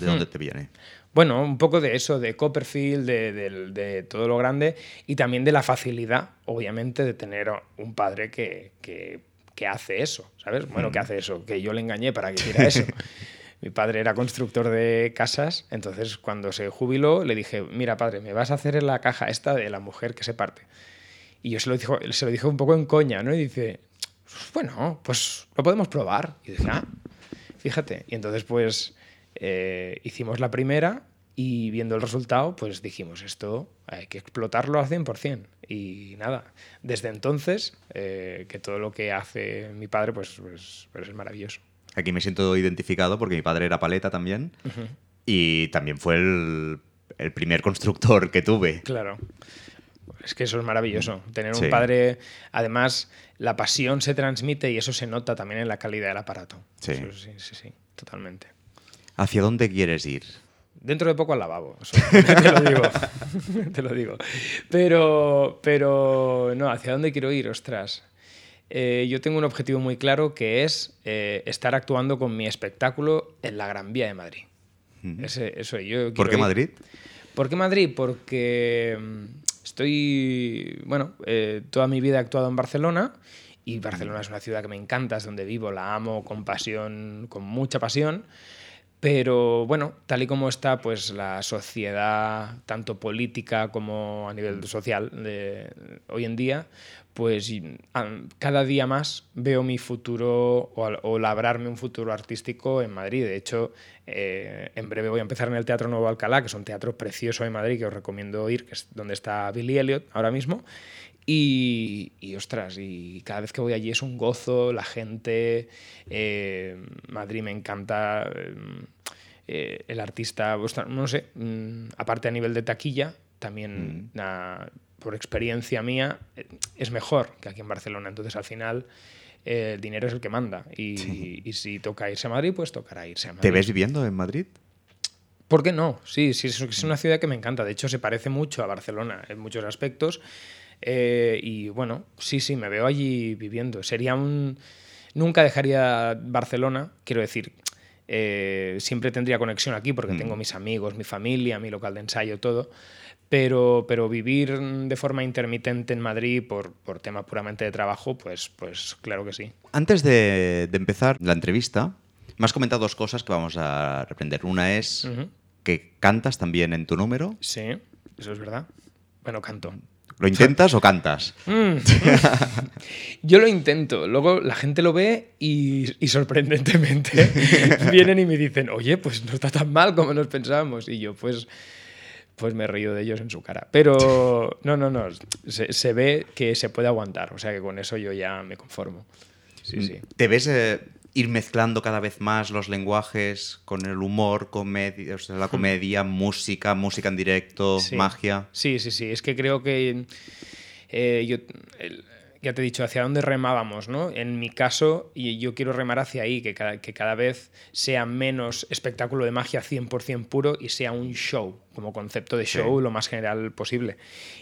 ¿De 0.00 0.06
dónde 0.06 0.26
Hmm. 0.26 0.28
te 0.30 0.38
viene? 0.38 0.68
Bueno, 1.14 1.42
un 1.42 1.56
poco 1.56 1.80
de 1.80 1.96
eso, 1.96 2.20
de 2.20 2.36
Copperfield, 2.36 3.06
de, 3.06 3.32
de, 3.32 3.50
de, 3.70 4.02
todo 4.02 4.28
lo 4.28 4.36
grande 4.36 4.76
y 5.06 5.16
también 5.16 5.44
de 5.44 5.52
la 5.52 5.62
facilidad, 5.62 6.30
obviamente, 6.44 7.04
de 7.04 7.14
tener 7.14 7.50
un 7.78 7.94
padre 7.94 8.30
que, 8.30 8.72
que, 8.82 9.20
que 9.54 9.66
hace 9.66 10.02
eso, 10.02 10.30
¿sabes? 10.36 10.68
Bueno, 10.68 10.92
que 10.92 10.98
hace 10.98 11.16
eso, 11.16 11.44
que 11.46 11.62
yo 11.62 11.72
le 11.72 11.80
engañé 11.80 12.12
para 12.12 12.28
que 12.28 12.34
hiciera 12.40 12.64
eso. 12.66 12.84
Mi 13.60 13.70
padre 13.70 13.98
era 13.98 14.14
constructor 14.14 14.68
de 14.68 15.12
casas, 15.16 15.66
entonces 15.70 16.16
cuando 16.18 16.52
se 16.52 16.68
jubiló 16.68 17.24
le 17.24 17.34
dije, 17.34 17.62
mira 17.62 17.96
padre, 17.96 18.20
me 18.20 18.32
vas 18.32 18.52
a 18.52 18.54
hacer 18.54 18.76
en 18.76 18.86
la 18.86 19.00
caja 19.00 19.26
esta 19.30 19.54
de 19.54 19.68
la 19.70 19.80
mujer 19.80 20.14
que 20.14 20.22
se 20.22 20.32
parte. 20.34 20.62
Y 21.42 21.50
yo 21.50 21.60
se 21.60 21.70
lo, 21.70 21.76
dijo, 21.76 21.98
se 22.10 22.24
lo 22.24 22.30
dije 22.30 22.46
un 22.46 22.56
poco 22.56 22.74
en 22.74 22.86
coña, 22.86 23.22
¿no? 23.22 23.34
Y 23.34 23.38
dice, 23.38 23.80
bueno, 24.52 25.00
pues 25.02 25.48
lo 25.56 25.62
podemos 25.62 25.88
probar. 25.88 26.36
Y 26.44 26.52
dije, 26.52 26.68
ah, 26.70 26.84
fíjate. 27.58 28.04
Y 28.08 28.14
entonces, 28.14 28.44
pues, 28.44 28.94
eh, 29.34 30.00
hicimos 30.04 30.40
la 30.40 30.50
primera 30.50 31.02
y 31.36 31.70
viendo 31.70 31.94
el 31.94 32.00
resultado, 32.02 32.56
pues 32.56 32.82
dijimos, 32.82 33.22
esto 33.22 33.70
hay 33.86 34.08
que 34.08 34.18
explotarlo 34.18 34.80
al 34.80 34.86
100%. 34.86 35.46
Y 35.68 36.16
nada, 36.18 36.52
desde 36.82 37.08
entonces, 37.08 37.76
eh, 37.94 38.46
que 38.48 38.58
todo 38.58 38.78
lo 38.78 38.90
que 38.90 39.12
hace 39.12 39.70
mi 39.74 39.86
padre, 39.86 40.12
pues, 40.12 40.40
pues, 40.40 40.88
pues, 40.92 41.08
es 41.08 41.14
maravilloso. 41.14 41.60
Aquí 41.94 42.12
me 42.12 42.20
siento 42.20 42.56
identificado 42.56 43.18
porque 43.18 43.36
mi 43.36 43.42
padre 43.42 43.66
era 43.66 43.78
paleta 43.78 44.10
también 44.10 44.52
uh 44.64 44.68
-huh. 44.68 44.88
y 45.26 45.68
también 45.68 45.98
fue 45.98 46.16
el, 46.16 46.80
el 47.18 47.32
primer 47.32 47.62
constructor 47.62 48.30
que 48.30 48.42
tuve. 48.42 48.82
Claro. 48.82 49.18
Es 50.24 50.34
que 50.34 50.44
eso 50.44 50.58
es 50.58 50.64
maravilloso. 50.64 51.22
Tener 51.32 51.54
un 51.54 51.70
padre, 51.70 52.18
además, 52.52 53.10
la 53.38 53.56
pasión 53.56 54.02
se 54.02 54.14
transmite 54.14 54.70
y 54.70 54.78
eso 54.78 54.92
se 54.92 55.06
nota 55.06 55.34
también 55.34 55.60
en 55.60 55.68
la 55.68 55.78
calidad 55.78 56.08
del 56.08 56.16
aparato. 56.16 56.56
Sí, 56.80 56.92
eso, 56.92 57.12
sí, 57.12 57.30
sí, 57.36 57.54
sí, 57.54 57.72
totalmente. 57.94 58.48
¿Hacia 59.16 59.42
dónde 59.42 59.68
quieres 59.68 60.06
ir? 60.06 60.24
Dentro 60.80 61.08
de 61.08 61.14
poco 61.14 61.32
al 61.32 61.40
lavabo, 61.40 61.76
eso, 61.82 61.96
te 62.42 62.52
lo 62.52 62.60
digo. 62.60 62.82
te 63.72 63.82
lo 63.82 63.94
digo. 63.94 64.16
Pero, 64.70 65.60
pero, 65.62 66.52
no, 66.56 66.70
¿hacia 66.70 66.92
dónde 66.92 67.10
quiero 67.12 67.32
ir? 67.32 67.48
Ostras. 67.48 68.04
Eh, 68.70 69.06
yo 69.08 69.20
tengo 69.20 69.38
un 69.38 69.44
objetivo 69.44 69.80
muy 69.80 69.96
claro 69.96 70.34
que 70.34 70.62
es 70.64 70.98
eh, 71.04 71.42
estar 71.46 71.74
actuando 71.74 72.18
con 72.18 72.36
mi 72.36 72.46
espectáculo 72.46 73.36
en 73.42 73.56
la 73.56 73.66
Gran 73.66 73.92
Vía 73.92 74.06
de 74.06 74.14
Madrid. 74.14 74.42
Uh 75.02 75.06
-huh. 75.08 75.24
Ese, 75.24 75.58
eso, 75.58 75.80
yo 75.80 76.12
¿Por 76.12 76.28
qué 76.28 76.36
ir. 76.36 76.40
Madrid? 76.40 76.68
¿Por 77.34 77.48
qué 77.48 77.56
Madrid? 77.56 77.90
Porque 77.94 78.98
mm, 79.00 79.24
estoy, 79.68 80.82
bueno, 80.84 81.12
eh, 81.26 81.62
toda 81.70 81.86
mi 81.86 82.00
vida 82.00 82.16
he 82.16 82.20
actuado 82.20 82.48
en 82.48 82.56
Barcelona 82.56 83.12
y 83.64 83.78
Barcelona 83.80 84.20
es 84.20 84.28
una 84.28 84.40
ciudad 84.40 84.62
que 84.62 84.68
me 84.68 84.76
encanta, 84.76 85.16
es 85.18 85.24
donde 85.24 85.44
vivo, 85.44 85.70
la 85.70 85.94
amo 85.94 86.24
con 86.24 86.44
pasión, 86.44 87.26
con 87.28 87.44
mucha 87.44 87.78
pasión. 87.78 88.24
Pero 89.00 89.64
bueno, 89.66 89.92
tal 90.06 90.22
y 90.22 90.26
como 90.26 90.48
está 90.48 90.80
pues 90.80 91.10
la 91.10 91.42
sociedad, 91.42 92.56
tanto 92.66 92.98
política 92.98 93.68
como 93.68 94.28
a 94.28 94.34
nivel 94.34 94.64
social 94.64 95.10
de 95.22 95.70
hoy 96.08 96.24
en 96.24 96.34
día, 96.34 96.66
pues 97.18 97.52
cada 98.38 98.64
día 98.64 98.86
más 98.86 99.28
veo 99.34 99.64
mi 99.64 99.76
futuro 99.76 100.70
o, 100.76 100.86
o 101.02 101.18
labrarme 101.18 101.66
un 101.66 101.76
futuro 101.76 102.12
artístico 102.12 102.80
en 102.80 102.92
Madrid. 102.92 103.24
De 103.24 103.34
hecho, 103.34 103.72
eh, 104.06 104.70
en 104.76 104.88
breve 104.88 105.08
voy 105.08 105.18
a 105.18 105.22
empezar 105.22 105.48
en 105.48 105.54
el 105.54 105.64
Teatro 105.64 105.88
Nuevo 105.88 106.06
Alcalá, 106.06 106.42
que 106.42 106.46
es 106.46 106.54
un 106.54 106.62
teatro 106.62 106.96
precioso 106.96 107.44
en 107.44 107.50
Madrid 107.50 107.76
que 107.76 107.86
os 107.86 107.92
recomiendo 107.92 108.48
ir, 108.48 108.66
que 108.66 108.74
es 108.74 108.86
donde 108.94 109.14
está 109.14 109.50
Billy 109.50 109.78
Elliot 109.78 110.06
ahora 110.12 110.30
mismo. 110.30 110.64
Y, 111.26 112.12
y, 112.20 112.36
ostras, 112.36 112.76
y 112.78 113.20
cada 113.22 113.40
vez 113.40 113.52
que 113.52 113.62
voy 113.62 113.72
allí 113.72 113.90
es 113.90 114.00
un 114.00 114.16
gozo, 114.16 114.72
la 114.72 114.84
gente, 114.84 115.68
eh, 116.08 116.80
Madrid 117.08 117.42
me 117.42 117.50
encanta, 117.50 118.30
eh, 119.48 119.84
el 119.88 119.98
artista, 119.98 120.56
ostras, 120.56 120.86
no 120.86 121.08
sé, 121.08 121.30
mmm, 121.34 121.88
aparte 121.96 122.28
a 122.28 122.30
nivel 122.30 122.54
de 122.54 122.62
taquilla, 122.62 123.16
también 123.40 124.04
mm. 124.04 124.10
na, 124.14 124.70
por 124.98 125.14
experiencia 125.14 125.82
mía, 125.82 126.18
eh, 126.36 126.46
es 126.76 126.90
mejor 126.90 127.30
que 127.40 127.48
aquí 127.48 127.60
en 127.60 127.68
Barcelona. 127.68 128.08
Entonces 128.08 128.36
al 128.36 128.44
final 128.44 128.86
eh, 129.44 129.72
el 129.74 129.80
dinero 129.80 130.06
es 130.08 130.12
el 130.12 130.20
que 130.20 130.28
manda. 130.28 130.64
Y, 130.76 130.98
sí. 130.98 131.42
y, 131.44 131.52
si 131.52 131.78
toca 131.78 132.10
irse 132.10 132.26
a 132.26 132.30
Madrid, 132.30 132.52
pues 132.54 132.72
tocará 132.72 133.06
irse 133.06 133.28
a 133.28 133.32
Madrid. 133.32 133.42
¿Te 133.42 133.50
ves 133.50 133.66
viviendo 133.66 134.04
en 134.04 134.14
Madrid? 134.14 134.46
¿Por 135.48 135.62
qué 135.62 135.72
no? 135.72 135.98
Sí, 136.04 136.34
sí, 136.34 136.48
es 136.48 136.84
una 136.84 136.96
ciudad 136.98 137.18
que 137.18 137.26
me 137.26 137.34
encanta. 137.34 137.64
De 137.64 137.72
hecho, 137.72 137.88
se 137.88 137.98
parece 137.98 138.28
mucho 138.28 138.62
a 138.62 138.66
Barcelona 138.66 139.24
en 139.28 139.38
muchos 139.38 139.64
aspectos. 139.64 140.20
Eh, 140.82 141.40
y 141.42 141.68
bueno, 141.70 142.04
sí, 142.18 142.40
sí, 142.40 142.56
me 142.56 142.68
veo 142.68 142.86
allí 142.86 143.34
viviendo. 143.34 143.82
Sería 143.82 144.14
un... 144.14 144.58
Nunca 145.14 145.42
dejaría 145.42 146.18
Barcelona, 146.20 146.92
quiero 147.04 147.22
decir, 147.22 147.52
eh, 148.06 148.76
siempre 148.78 149.10
tendría 149.10 149.38
conexión 149.38 149.74
aquí 149.74 149.92
porque 149.92 150.12
mm. 150.12 150.18
tengo 150.18 150.36
mis 150.36 150.54
amigos, 150.54 150.94
mi 150.94 151.02
familia, 151.04 151.58
mi 151.58 151.70
local 151.70 151.94
de 151.94 152.00
ensayo, 152.00 152.38
todo. 152.38 152.70
Pero, 153.28 153.84
pero 153.86 154.08
vivir 154.08 154.58
de 154.58 154.96
forma 154.96 155.22
intermitente 155.22 155.92
en 155.92 156.00
Madrid 156.00 156.42
por, 156.48 156.72
por 156.72 156.98
tema 156.98 157.26
puramente 157.26 157.64
de 157.64 157.72
trabajo, 157.72 158.16
pues, 158.16 158.48
pues 158.48 158.96
claro 159.02 159.24
que 159.24 159.34
sí. 159.34 159.52
Antes 159.72 160.02
de, 160.02 160.66
de, 160.70 160.76
empezar 160.76 161.18
la 161.20 161.34
entrevista, 161.34 161.94
me 162.38 162.46
has 162.46 162.54
comentado 162.54 162.80
dos 162.80 162.96
cosas 162.96 163.22
que 163.22 163.32
vamos 163.32 163.56
a 163.58 164.06
reprender. 164.06 164.46
Una 164.46 164.76
es 164.78 165.04
uh 165.04 165.08
-huh. 165.08 165.28
que 165.62 165.92
cantas 166.00 166.38
también 166.38 166.72
en 166.72 166.86
tu 166.86 166.96
número. 166.96 167.36
Sí, 167.40 167.76
eso 168.16 168.32
es 168.32 168.38
verdad. 168.38 168.66
Bueno, 169.22 169.42
canto. 169.42 169.74
¿Lo 170.18 170.26
intentas 170.26 170.74
o 170.74 170.80
cantas? 170.80 171.34
Mm. 171.46 171.78
Yo 173.22 173.38
lo 173.40 173.48
intento. 173.48 174.06
Luego 174.06 174.40
la 174.40 174.54
gente 174.54 174.82
lo 174.82 174.92
ve 174.92 175.34
y, 175.38 175.86
y, 176.04 176.08
sorprendentemente 176.08 177.30
vienen 177.90 178.18
y 178.18 178.26
me 178.26 178.36
dicen, 178.36 178.68
oye, 178.70 178.96
pues 178.96 179.24
no 179.24 179.32
está 179.32 179.50
tan 179.50 179.72
mal 179.72 179.94
como 179.94 180.14
nos 180.14 180.28
pensábamos. 180.28 180.88
Y 180.88 180.98
yo, 180.98 181.14
pues, 181.14 181.48
pues 182.38 182.54
me 182.54 182.66
río 182.66 182.94
de 182.94 183.02
ellos 183.02 183.20
en 183.20 183.30
su 183.30 183.42
cara. 183.42 183.68
Pero 183.70 184.58
no, 184.62 184.76
no, 184.76 184.90
no. 184.90 185.08
Se, 185.46 185.72
se 185.72 185.92
ve 185.92 186.26
que 186.34 186.54
se 186.54 186.70
puede 186.70 186.88
aguantar. 186.88 187.34
O 187.34 187.38
sea 187.38 187.52
que 187.52 187.60
con 187.60 187.78
eso 187.78 187.96
yo 187.96 188.12
ya 188.12 188.42
me 188.42 188.56
conformo. 188.56 189.04
Sí, 189.62 189.86
sí. 189.86 190.00
¿Te 190.16 190.28
ves 190.28 190.46
eh, 190.46 190.80
ir 191.12 191.28
mezclando 191.28 191.82
cada 191.82 192.00
vez 192.00 192.20
más 192.20 192.50
los 192.50 192.68
lenguajes 192.68 193.60
con 193.64 193.84
el 193.84 193.98
humor, 193.98 194.50
comedia, 194.50 195.16
o 195.16 195.18
sea, 195.18 195.36
la 195.36 195.48
comedia, 195.48 196.04
música, 196.04 196.74
música 196.74 197.08
en 197.08 197.16
directo, 197.16 197.80
sí. 197.80 197.96
magia? 197.96 198.48
Sí, 198.52 198.78
sí, 198.78 198.90
sí. 198.90 199.10
Es 199.10 199.20
que 199.20 199.36
creo 199.36 199.62
que 199.62 200.06
eh, 200.88 201.26
yo, 201.28 201.36
el, 201.78 202.04
ya 202.42 202.52
te 202.54 202.62
he 202.62 202.64
dicho, 202.64 202.84
hacia 202.84 203.02
dónde 203.02 203.20
remábamos, 203.20 203.88
¿no? 203.88 204.10
En 204.10 204.38
mi 204.38 204.50
caso, 204.50 205.10
y 205.14 205.38
yo 205.38 205.54
quiero 205.54 205.72
remar 205.72 205.98
hacia 205.98 206.22
ahí, 206.22 206.40
que 206.42 206.54
cada, 206.54 206.80
que 206.80 206.92
cada 206.92 207.14
vez 207.14 207.50
sea 207.72 208.06
menos 208.06 208.66
espectáculo 208.70 209.24
de 209.24 209.30
magia 209.30 209.60
100% 209.62 210.26
puro 210.26 210.56
y 210.60 210.68
sea 210.68 210.92
un 210.92 211.12
show, 211.14 211.58
como 211.74 211.92
concepto 211.92 212.36
de 212.36 212.44
show 212.46 212.78
Sí. 212.78 212.82
lo 212.82 212.90
más 212.90 213.08
general 213.08 213.52
posible. 213.52 213.96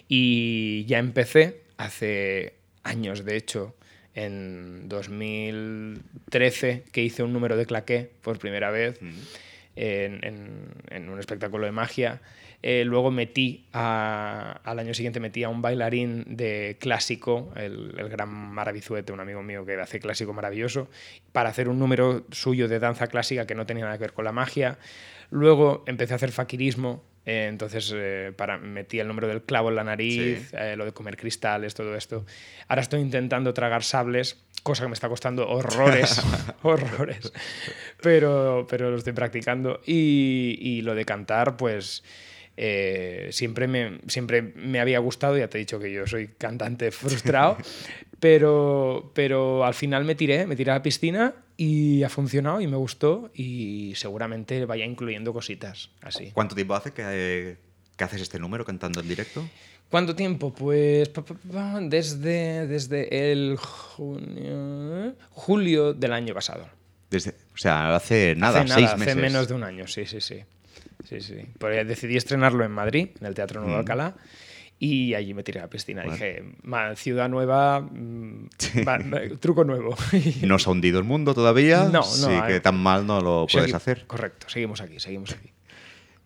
Y 0.09 0.85
ya 0.87 0.99
empecé 0.99 1.63
hace 1.79 2.55
años, 2.83 3.25
de 3.25 3.37
hecho, 3.37 3.75
en 4.15 4.89
2013, 4.89 6.85
que 6.93 7.03
hice 7.03 7.23
un 7.23 7.33
número 7.33 7.57
de 7.57 7.67
claqué 7.67 8.11
por 8.23 8.39
primera 8.39 8.71
vez 8.71 9.01
Mm. 9.03 9.11
En, 9.77 10.25
en- 10.25 10.75
en 10.91 11.09
un 11.09 11.19
espectáculo 11.21 11.67
de 11.67 11.73
magia. 11.73 12.21
Eh, 12.63 12.85
luego 12.85 13.11
metí, 13.11 13.67
a- 13.73 14.61
al 14.65 14.79
año 14.79 14.95
siguiente 14.95 15.21
metí 15.21 15.45
a 15.45 15.49
un 15.51 15.63
bailarín 15.63 16.25
de 16.37 16.77
clásico, 16.81 17.53
el, 17.55 17.95
el 17.99 18.09
gran 18.09 18.29
Maravizuete, 18.31 19.13
un 19.13 19.21
amigo 19.21 19.43
mío 19.43 19.65
que 19.67 19.75
hace 19.79 20.01
clásico 20.01 20.33
maravilloso, 20.33 20.89
para 21.33 21.51
hacer 21.51 21.69
un 21.69 21.79
número 21.79 22.25
suyo 22.33 22.67
de 22.67 22.79
danza 22.81 23.07
clásica 23.09 23.47
que 23.47 23.55
no 23.55 23.67
tenía 23.67 23.85
nada 23.85 23.99
que 23.99 24.05
ver 24.05 24.15
con 24.15 24.25
la 24.25 24.33
magia. 24.33 24.79
Luego 25.31 25.85
empecé 25.87 26.15
a 26.15 26.17
hacer 26.17 26.33
faquirismo, 26.33 27.05
eh, 27.27 27.47
entonces 27.49 27.93
eh, 27.95 28.33
para, 28.37 28.57
metí 28.59 29.01
el 29.01 29.09
número 29.09 29.27
del 29.29 29.43
clavo 29.43 29.69
en 29.69 29.75
la 29.77 29.85
nariz, 29.85 30.49
Sí. 30.51 30.57
eh, 30.59 30.77
lo 30.77 30.85
de 30.85 30.93
comer 30.93 31.17
cristales, 31.17 31.75
todo 31.75 31.95
esto. 31.97 32.25
Ahora 32.69 32.83
estoy 32.83 33.01
intentando 33.01 33.53
tragar 33.53 33.83
sables, 33.83 34.43
cosa 34.67 34.83
que 34.83 34.89
me 34.89 34.95
está 34.95 35.09
costando 35.09 35.49
horrores, 35.49 36.21
horrores, 36.63 37.33
pero, 38.03 38.67
pero 38.69 38.91
lo 38.91 38.97
estoy 38.97 39.13
practicando. 39.13 39.81
Y, 39.87 40.59
y 40.61 40.83
lo 40.83 40.97
de 40.97 41.05
cantar, 41.05 41.57
pues 41.57 42.03
eh, 42.57 43.29
siempre, 43.31 43.69
me, 43.69 44.01
siempre 44.09 44.43
me 44.43 44.81
había 44.81 44.99
gustado, 44.99 45.39
ya 45.39 45.47
te 45.49 45.59
he 45.59 45.61
dicho 45.61 45.79
que 45.79 45.93
yo 45.93 46.05
soy 46.09 46.29
cantante 46.37 46.91
frustrado, 46.91 47.59
pero, 48.19 49.13
pero 49.15 49.65
al 49.65 49.75
final 49.75 50.05
me 50.05 50.17
tiré, 50.17 50.49
me 50.49 50.57
tiré 50.57 50.73
a 50.73 50.75
la 50.75 50.83
piscina 50.83 51.35
y 51.57 52.03
ha 52.03 52.09
funcionado 52.09 52.61
y 52.61 52.67
me 52.67 52.77
gustó 52.77 53.31
y 53.35 53.93
seguramente 53.95 54.67
vaya 54.67 54.85
incluyendo 54.85 55.33
cositas 55.33 55.91
así. 56.03 56.33
¿Cuánto 56.35 56.57
tiempo 56.57 56.75
hace 56.75 56.91
que, 56.91 57.57
que 57.97 58.05
haces 58.05 58.21
este 58.21 58.41
número 58.41 58.65
cantando 58.65 59.01
en 59.01 59.09
directo? 59.09 59.49
¿Cuánto 59.91 60.15
tiempo? 60.17 60.53
Pues 60.53 61.09
pa, 61.11 61.23
pa, 61.25 61.35
pa, 61.53 61.81
desde, 61.81 62.67
desde 62.67 63.31
el 63.33 63.57
junio, 63.57 65.15
julio 65.31 65.95
del 65.95 66.13
año 66.13 66.35
pasado. 66.35 66.67
Desde, 67.11 67.31
o 67.55 67.57
sea, 67.57 67.95
hace 67.95 68.35
nada, 68.37 68.61
hace 68.61 68.69
seis 68.75 68.85
nada, 68.87 68.97
meses. 68.97 69.13
Hace 69.15 69.23
menos 69.23 69.49
de 69.49 69.55
un 69.55 69.63
año, 69.63 69.87
sí, 69.87 70.05
sí, 70.07 70.21
sí. 70.21 70.41
sí, 71.09 71.21
sí. 71.21 71.37
Porque 71.59 71.85
decidí 71.85 72.17
estrenarlo 72.17 72.65
en 72.65 72.73
Madrid, 72.73 73.11
en 73.21 73.27
el 73.27 73.35
Teatro 73.35 73.61
Nuevo 73.61 73.77
Mm. 73.77 73.81
Alcalá, 73.81 74.15
y 74.79 75.15
allí 75.15 75.33
me 75.35 75.43
tiré 75.45 75.61
a 75.61 75.63
la 75.63 75.71
piscina. 75.71 76.03
Dije, 76.03 76.43
"Ma, 76.63 76.95
ciudad 76.97 77.29
nueva, 77.29 77.81
mm, 77.81 78.49
truco 79.41 79.65
nuevo. 79.65 79.97
¿No 80.43 80.59
se 80.59 80.69
ha 80.69 80.73
hundido 80.73 80.99
el 80.99 81.05
mundo 81.05 81.33
todavía? 81.33 81.85
No, 81.85 81.93
no, 82.01 82.03
Sí, 82.03 82.33
a 82.33 82.47
que 82.49 82.61
tan 82.61 82.77
mal 82.77 83.07
no 83.07 83.21
lo 83.21 83.47
puedes 83.51 83.73
hacer. 83.73 84.05
Correcto, 84.07 84.49
seguimos 84.49 84.81
aquí, 84.81 84.99
seguimos 84.99 85.33
aquí. 85.33 85.53